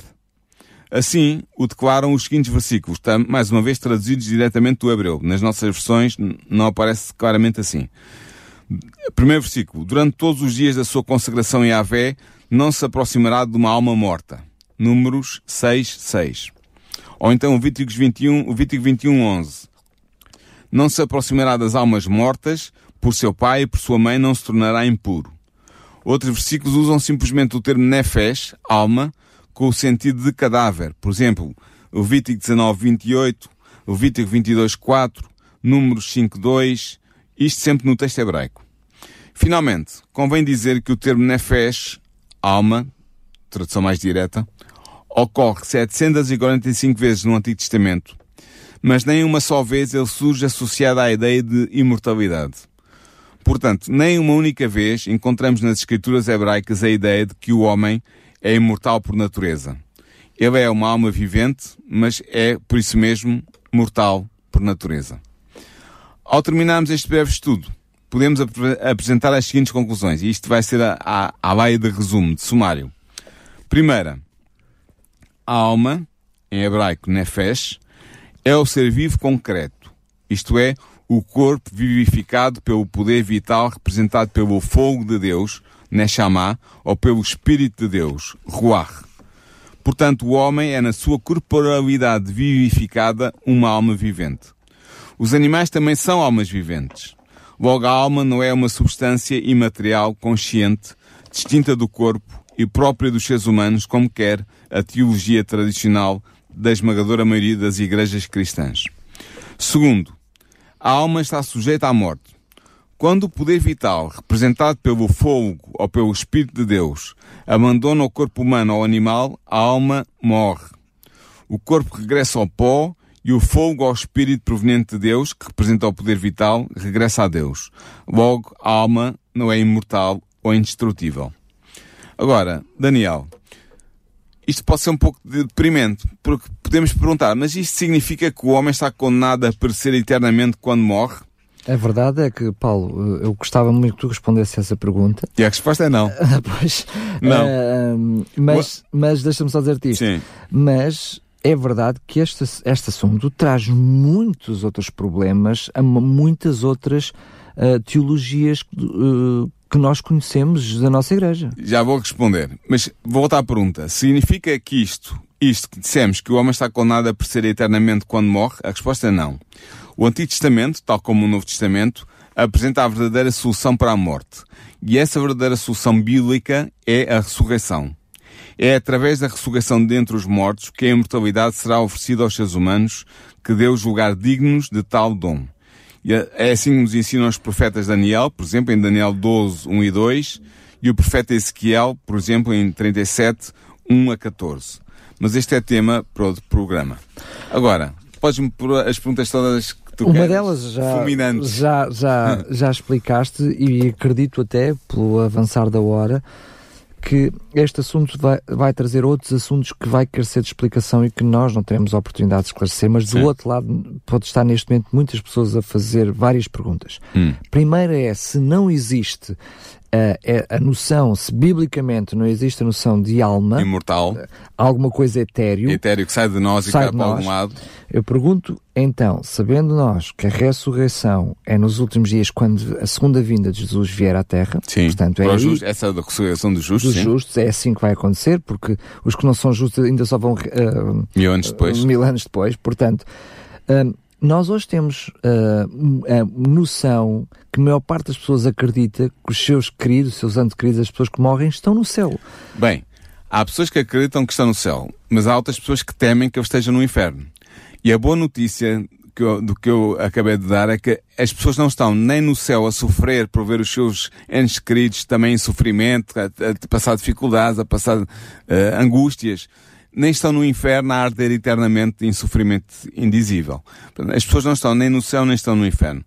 Assim 0.92 1.44
o 1.56 1.68
declaram 1.68 2.14
os 2.14 2.24
seguintes 2.24 2.52
versículos, 2.52 3.00
mais 3.28 3.52
uma 3.52 3.62
vez 3.62 3.78
traduzidos 3.78 4.26
diretamente 4.26 4.80
do 4.80 4.92
hebreu. 4.92 5.20
Nas 5.22 5.42
nossas 5.42 5.76
versões 5.76 6.18
não 6.50 6.66
aparece 6.66 7.14
claramente 7.14 7.60
assim. 7.60 7.88
Primeiro 9.16 9.42
versículo. 9.42 9.86
Durante 9.86 10.16
todos 10.16 10.42
os 10.42 10.54
dias 10.54 10.76
da 10.76 10.84
sua 10.84 11.04
consagração 11.04 11.64
em 11.64 11.72
Avé, 11.72 12.16
não 12.50 12.72
se 12.72 12.84
aproximará 12.86 13.46
de 13.46 13.56
uma 13.56 13.70
alma 13.70 13.96
morta. 13.96 14.44
Números 14.78 15.42
6, 15.46 15.88
6. 16.00 16.52
Ou 17.20 17.32
então 17.32 17.56
o 17.56 17.60
Vítico 17.60 17.92
21, 17.92 18.50
o 18.50 18.56
Vítico 18.56 18.84
21, 18.84 19.22
11. 19.22 19.68
Não 20.72 20.88
se 20.88 21.02
aproximará 21.02 21.58
das 21.58 21.76
almas 21.76 22.08
mortas, 22.08 22.72
por 23.02 23.14
seu 23.14 23.34
pai 23.34 23.64
e 23.64 23.68
por 23.68 23.80
sua 23.80 24.00
mãe 24.00 24.18
não 24.18 24.34
se 24.34 24.44
tornará 24.44 24.86
impuro. 24.86 25.32
Outros 26.04 26.34
versículos 26.34 26.76
usam 26.76 26.98
simplesmente 27.00 27.56
o 27.56 27.62
termo 27.62 27.84
nefesh, 27.84 28.56
alma, 28.68 29.12
com 29.60 29.68
o 29.68 29.74
sentido 29.74 30.24
de 30.24 30.32
cadáver. 30.32 30.96
Por 31.02 31.12
exemplo, 31.12 31.54
Levítico 31.92 32.40
19, 32.40 32.82
28, 32.82 33.50
Levítico 33.86 34.30
22, 34.30 34.74
4, 34.74 35.30
Números 35.62 36.14
5, 36.14 36.40
2, 36.40 36.98
isto 37.38 37.60
sempre 37.60 37.86
no 37.86 37.94
texto 37.98 38.20
hebraico. 38.20 38.66
Finalmente, 39.34 39.96
convém 40.14 40.46
dizer 40.46 40.82
que 40.82 40.94
o 40.94 40.96
termo 40.96 41.26
nefesh, 41.26 42.00
alma, 42.42 42.88
tradução 43.50 43.82
mais 43.82 44.00
direta, 44.00 44.48
ocorre 45.10 45.66
745 45.66 46.98
vezes 46.98 47.26
no 47.26 47.36
Antigo 47.36 47.58
Testamento, 47.58 48.16
mas 48.82 49.04
nem 49.04 49.26
uma 49.26 49.42
só 49.42 49.62
vez 49.62 49.94
ele 49.94 50.08
surge 50.08 50.46
associado 50.46 51.02
à 51.02 51.12
ideia 51.12 51.44
de 51.44 51.68
imortalidade. 51.74 52.54
Portanto, 53.44 53.92
nem 53.92 54.20
uma 54.20 54.36
única 54.36 54.70
vez 54.70 55.06
encontramos 55.06 55.60
nas 55.60 55.80
escrituras 55.80 56.30
hebraicas 56.30 56.82
a 56.82 56.90
ideia 56.90 57.26
de 57.26 57.36
que 57.36 57.52
o 57.52 57.60
homem 57.60 58.02
é 58.42 58.54
imortal 58.56 59.02
por 59.02 59.16
natureza. 59.16 59.78
Ele 60.38 60.60
é 60.60 60.70
uma 60.70 60.88
alma 60.88 61.12
vivente, 61.12 61.78
mas 61.88 62.22
é, 62.28 62.58
por 62.68 62.80
isso 62.80 62.98
mesmo, 62.98 63.44
mortal 63.72 64.26
por 64.52 64.62
natureza. 64.62 65.20
Ao 66.24 66.42
terminarmos 66.42 66.90
este 66.90 67.10
breve 67.10 67.30
estudo, 67.30 67.68
podemos 68.10 68.40
ap 68.40 68.52
apresentar 68.82 69.34
as 69.34 69.46
seguintes 69.46 69.72
conclusões, 69.72 70.22
e 70.22 70.30
isto 70.30 70.48
vai 70.48 70.64
ser 70.64 70.82
a, 70.82 71.34
a, 71.42 71.78
de 71.78 71.90
resumo, 71.90 72.34
de 72.34 72.42
sumário. 72.42 72.92
Primeira, 73.68 74.20
a 75.46 75.54
alma, 75.54 76.08
em 76.52 76.64
hebraico 76.64 77.12
nefesh, 77.12 77.80
é 78.46 78.56
o 78.56 78.66
ser 78.66 78.90
vivo 78.92 79.20
concreto, 79.20 79.92
isto 80.30 80.58
é, 80.58 80.76
o 81.08 81.22
corpo 81.22 81.72
vivificado 81.74 82.62
pelo 82.62 82.86
poder 82.86 83.24
vital 83.24 83.70
representado 83.70 84.30
pelo 84.30 84.62
fogo 84.62 85.04
de 85.04 85.18
Deus, 85.18 85.62
Neshama, 85.90 86.60
ou 86.84 86.96
pelo 86.96 87.22
Espírito 87.22 87.86
de 87.86 88.00
Deus, 88.00 88.36
Ruach. 88.46 89.04
Portanto, 89.84 90.26
o 90.26 90.32
homem 90.32 90.74
é, 90.74 90.82
na 90.82 90.94
sua 90.94 91.20
corporalidade 91.20 92.32
vivificada, 92.32 93.34
uma 93.46 93.70
alma 93.70 93.96
vivente. 93.96 94.48
Os 95.18 95.34
animais 95.34 95.70
também 95.70 95.96
são 95.96 96.22
almas 96.22 96.50
viventes. 96.50 97.16
Logo, 97.60 97.86
a 97.86 97.90
alma 97.90 98.24
não 98.24 98.42
é 98.42 98.54
uma 98.54 98.70
substância 98.70 99.36
imaterial, 99.36 100.16
consciente, 100.16 100.96
distinta 101.32 101.76
do 101.76 101.88
corpo 101.88 102.42
e 102.58 102.66
própria 102.66 103.12
dos 103.12 103.24
seres 103.26 103.46
humanos, 103.46 103.86
como 103.86 104.10
quer 104.10 104.46
a 104.70 104.84
teologia 104.84 105.44
tradicional 105.44 106.24
da 106.50 106.72
esmagadora 106.72 107.26
maioria 107.26 107.58
das 107.58 107.80
igrejas 107.80 108.26
cristãs. 108.26 108.84
Segundo, 109.58 110.14
a 110.80 110.90
alma 110.90 111.22
está 111.22 111.44
sujeita 111.44 111.88
à 111.88 111.94
morte. 111.94 112.39
Quando 113.00 113.24
o 113.24 113.30
poder 113.30 113.62
vital, 113.62 114.10
representado 114.10 114.78
pelo 114.80 115.08
fogo 115.08 115.58
ou 115.74 115.88
pelo 115.88 116.12
Espírito 116.12 116.54
de 116.54 116.66
Deus, 116.66 117.16
abandona 117.48 118.04
o 118.04 118.10
corpo 118.10 118.42
humano 118.42 118.76
ou 118.76 118.84
animal, 118.84 119.40
a 119.46 119.58
alma 119.58 120.06
morre. 120.22 120.68
O 121.48 121.58
corpo 121.58 121.96
regressa 121.96 122.40
ao 122.40 122.46
pó 122.46 122.94
e 123.24 123.32
o 123.32 123.40
fogo 123.40 123.86
ao 123.86 123.94
Espírito 123.94 124.44
proveniente 124.44 124.96
de 124.96 125.00
Deus, 125.00 125.32
que 125.32 125.46
representa 125.48 125.88
o 125.88 125.94
poder 125.94 126.18
vital, 126.18 126.68
regressa 126.76 127.24
a 127.24 127.30
Deus. 127.30 127.72
Logo, 128.06 128.54
a 128.62 128.70
alma 128.70 129.16
não 129.34 129.50
é 129.50 129.58
imortal 129.58 130.22
ou 130.44 130.54
indestrutível. 130.54 131.32
Agora, 132.18 132.62
Daniel, 132.78 133.30
isto 134.46 134.62
pode 134.62 134.82
ser 134.82 134.90
um 134.90 134.98
pouco 134.98 135.22
deprimente, 135.24 136.06
porque 136.22 136.50
podemos 136.62 136.92
perguntar, 136.92 137.34
mas 137.34 137.56
isto 137.56 137.78
significa 137.78 138.30
que 138.30 138.46
o 138.46 138.50
homem 138.50 138.72
está 138.72 138.92
condenado 138.92 139.46
a 139.46 139.54
perecer 139.54 139.94
eternamente 139.94 140.58
quando 140.60 140.82
morre? 140.82 141.29
A 141.70 141.76
verdade 141.76 142.24
é 142.24 142.32
que, 142.32 142.52
Paulo, 142.54 143.18
eu 143.22 143.34
gostava 143.34 143.72
muito 143.72 143.96
que 143.96 144.02
tu 144.02 144.08
respondesse 144.08 144.60
essa 144.60 144.76
pergunta. 144.76 145.28
E 145.38 145.44
a 145.44 145.50
resposta 145.50 145.84
é 145.84 145.90
não. 145.90 146.12
pois. 146.60 146.88
Não. 147.22 147.46
Uh, 147.46 148.26
mas 148.36 148.84
mas 148.92 149.22
deixa-me 149.22 149.50
só 149.50 149.60
dizer-te 149.60 149.92
isto. 149.92 150.04
Sim. 150.04 150.22
Mas 150.50 151.22
é 151.44 151.56
verdade 151.56 152.00
que 152.06 152.20
este, 152.20 152.44
este 152.44 152.90
assunto 152.90 153.30
traz 153.30 153.68
muitos 153.68 154.64
outros 154.64 154.90
problemas 154.90 155.70
a 155.74 155.82
muitas 155.82 156.64
outras 156.64 157.12
uh, 157.56 157.80
teologias 157.86 158.62
uh, 158.62 159.50
que 159.70 159.78
nós 159.78 160.02
conhecemos 160.02 160.80
da 160.80 160.90
nossa 160.90 161.14
igreja. 161.14 161.50
Já 161.58 161.84
vou 161.84 162.00
responder, 162.00 162.50
mas 162.68 162.90
vou 163.04 163.22
voltar 163.22 163.38
à 163.38 163.44
pergunta. 163.44 163.88
Significa 163.88 164.60
que 164.60 164.82
isto, 164.82 165.18
isto 165.40 165.70
que 165.70 165.80
dissemos, 165.80 166.20
que 166.20 166.32
o 166.32 166.36
homem 166.36 166.52
está 166.52 166.70
condenado 166.70 167.10
a 167.10 167.14
perecer 167.14 167.46
eternamente 167.46 168.06
quando 168.08 168.28
morre? 168.28 168.58
A 168.64 168.72
resposta 168.72 169.08
é 169.08 169.12
não. 169.12 169.40
O 170.02 170.08
Antigo 170.08 170.30
Testamento, 170.30 170.82
tal 170.82 170.98
como 170.98 171.26
o 171.26 171.28
Novo 171.28 171.46
Testamento, 171.46 172.08
apresenta 172.34 172.86
a 172.86 172.88
verdadeira 172.88 173.30
solução 173.32 173.76
para 173.76 173.92
a 173.92 173.98
morte. 173.98 174.46
E 174.82 174.98
essa 174.98 175.20
verdadeira 175.20 175.58
solução 175.58 176.02
bíblica 176.02 176.72
é 176.88 177.14
a 177.14 177.20
ressurreição. 177.20 177.94
É 178.58 178.76
através 178.76 179.20
da 179.20 179.28
ressurreição 179.28 179.86
dentre 179.86 180.16
os 180.16 180.26
mortos 180.26 180.70
que 180.70 180.86
a 180.86 180.90
imortalidade 180.92 181.58
será 181.58 181.82
oferecida 181.82 182.24
aos 182.24 182.34
seres 182.34 182.54
humanos, 182.54 183.04
que 183.44 183.54
Deus 183.54 183.82
julgar 183.82 184.16
dignos 184.16 184.70
de 184.70 184.84
tal 184.84 185.14
dom. 185.14 185.46
E 186.02 186.14
é, 186.14 186.50
assim 186.50 186.72
que 186.72 186.82
nos 186.82 186.96
ensinam 186.96 187.28
os 187.28 187.38
profetas 187.38 187.88
Daniel, 187.88 188.32
por 188.32 188.46
exemplo, 188.46 188.74
em 188.74 188.80
Daniel 188.80 189.12
12, 189.12 189.68
1 189.68 189.84
e 189.84 189.92
2, 189.92 190.42
e 190.82 190.90
o 190.90 190.96
profeta 190.96 191.34
Ezequiel, 191.34 192.00
por 192.06 192.18
exemplo, 192.18 192.54
em 192.54 192.72
37, 192.72 193.52
1 193.90 194.12
a 194.12 194.18
14. 194.18 194.80
Mas 195.20 195.36
este 195.36 195.56
é 195.56 195.60
tema 195.60 196.06
para 196.14 196.24
outro 196.24 196.44
programa. 196.48 196.98
Agora, 197.52 197.94
podes-me 198.22 198.50
pôr 198.50 198.88
as 198.88 198.98
perguntas 198.98 199.30
todas 199.30 199.76
Uma 200.06 200.28
delas 200.28 200.72
já, 200.72 201.06
já, 201.42 201.90
já, 201.90 202.46
já 202.50 202.72
explicaste 202.72 203.44
e 203.44 203.90
acredito 203.90 204.42
até, 204.42 204.74
pelo 204.88 205.20
avançar 205.20 205.70
da 205.70 205.80
hora, 205.80 206.24
que 207.02 207.32
este 207.56 207.80
assunto 207.80 208.18
vai, 208.18 208.40
vai 208.48 208.74
trazer 208.74 209.06
outros 209.06 209.32
assuntos 209.34 209.72
que 209.72 209.88
vai 209.88 210.06
carecer 210.06 210.44
de 210.44 210.50
explicação 210.50 211.06
e 211.06 211.10
que 211.10 211.24
nós 211.24 211.56
não 211.56 211.64
teremos 211.64 211.94
a 211.94 211.98
oportunidade 211.98 212.44
de 212.44 212.48
esclarecer, 212.50 212.90
mas 212.90 213.08
Sim. 213.08 213.20
do 213.20 213.26
outro 213.26 213.50
lado 213.50 214.02
pode 214.06 214.26
estar 214.26 214.44
neste 214.44 214.70
momento 214.70 214.88
muitas 214.92 215.22
pessoas 215.22 215.56
a 215.56 215.62
fazer 215.62 216.12
várias 216.12 216.48
perguntas. 216.48 217.00
Hum. 217.16 217.34
Primeira 217.50 217.98
é, 217.98 218.14
se 218.14 218.38
não 218.38 218.70
existe 218.70 219.36
a, 219.92 220.56
a, 220.56 220.60
noção, 220.60 221.16
se 221.16 221.34
biblicamente 221.34 222.16
não 222.16 222.26
existe 222.26 222.62
a 222.62 222.66
noção 222.66 223.02
de 223.02 223.22
alma, 223.22 223.62
imortal, 223.62 224.16
alguma 224.58 224.90
coisa 224.90 225.20
etéreo, 225.22 225.70
etéreo 225.70 226.06
que 226.06 226.12
sai 226.12 226.30
de 226.30 226.40
nós 226.40 226.68
e 226.68 226.72
cai 226.72 226.92
para 226.92 227.06
algum 227.06 227.28
lado. 227.28 227.54
Eu 227.92 228.04
pergunto 228.04 228.60
então, 228.76 229.22
sabendo 229.24 229.76
nós 229.76 230.12
que 230.12 230.28
a 230.28 230.30
ressurreição 230.30 231.36
é 231.46 231.58
nos 231.58 231.80
últimos 231.80 232.10
dias, 232.10 232.30
quando 232.30 232.78
a 232.80 232.86
segunda 232.86 233.22
vinda 233.22 233.52
de 233.52 233.62
Jesus 233.62 233.90
vier 233.90 234.16
à 234.16 234.24
Terra, 234.24 234.60
sim, 234.68 234.86
portanto, 234.86 235.22
é 235.24 235.30
aí, 235.30 235.60
essa 235.64 235.92
da 235.92 236.02
ressurreição 236.02 236.54
dos 236.54 236.64
justos, 236.64 236.94
dos 236.94 237.04
justos, 237.04 237.38
é 237.38 237.48
assim 237.48 237.74
que 237.74 237.82
vai 237.82 237.94
acontecer, 237.94 238.40
porque 238.40 238.78
os 239.04 239.16
que 239.16 239.26
não 239.26 239.34
são 239.34 239.52
justos 239.52 239.84
ainda 239.84 240.06
só 240.06 240.18
vão 240.18 240.34
uh, 240.34 241.08
mil 241.16 241.34
anos 241.34 241.52
depois. 241.52 241.84
Mil 241.84 242.04
anos 242.04 242.24
depois, 242.24 242.56
portanto. 242.56 243.04
Uh, 243.68 243.94
nós 244.22 244.50
hoje 244.50 244.68
temos 244.68 245.10
uh, 245.24 246.06
a 246.08 246.26
noção 246.26 247.28
que 247.52 247.60
a 247.60 247.64
maior 247.64 247.80
parte 247.80 248.08
das 248.08 248.18
pessoas 248.18 248.46
acredita 248.46 249.10
que 249.10 249.32
os 249.32 249.38
seus 249.38 249.70
queridos, 249.70 250.14
os 250.14 250.20
seus 250.20 250.38
antes 250.38 250.54
queridos, 250.54 250.82
as 250.82 250.92
pessoas 250.92 251.10
que 251.10 251.22
morrem, 251.22 251.50
estão 251.50 251.74
no 251.74 251.86
céu. 251.86 252.20
Bem, 252.56 252.84
há 253.30 253.44
pessoas 253.46 253.70
que 253.70 253.80
acreditam 253.80 254.26
que 254.26 254.34
estão 254.34 254.48
no 254.48 254.54
céu, 254.54 254.90
mas 255.10 255.26
há 255.26 255.36
outras 255.36 255.60
pessoas 255.60 255.82
que 255.82 255.96
temem 255.96 256.30
que 256.30 256.38
eu 256.38 256.44
esteja 256.44 256.72
no 256.72 256.84
inferno. 256.84 257.26
E 257.84 257.94
a 257.94 257.98
boa 257.98 258.16
notícia 258.16 258.86
que 259.16 259.24
eu, 259.24 259.42
do 259.42 259.56
que 259.56 259.70
eu 259.70 259.98
acabei 260.00 260.38
de 260.38 260.48
dar 260.48 260.70
é 260.70 260.78
que 260.78 261.02
as 261.18 261.34
pessoas 261.34 261.58
não 261.58 261.68
estão 261.68 261.96
nem 261.96 262.22
no 262.22 262.36
céu 262.36 262.66
a 262.66 262.72
sofrer 262.72 263.28
por 263.28 263.46
ver 263.46 263.60
os 263.60 263.72
seus 263.72 264.10
entes 264.30 264.60
queridos 264.60 265.06
também 265.06 265.34
em 265.34 265.38
sofrimento, 265.38 266.18
a, 266.20 266.26
a 266.26 266.68
passar 266.70 266.96
dificuldades, 266.96 267.60
a 267.60 267.66
passar 267.66 267.98
uh, 267.98 268.08
angústias 268.78 269.48
nem 269.96 270.12
estão 270.12 270.32
no 270.32 270.46
inferno 270.46 270.94
a 270.94 270.98
arder 270.98 271.32
eternamente 271.32 272.06
em 272.06 272.14
sofrimento 272.14 272.74
indizível. 272.96 273.64
As 274.16 274.26
pessoas 274.26 274.46
não 274.46 274.54
estão 274.54 274.76
nem 274.76 274.90
no 274.90 275.02
céu 275.02 275.26
nem 275.26 275.36
estão 275.36 275.56
no 275.56 275.66
inferno. 275.66 276.06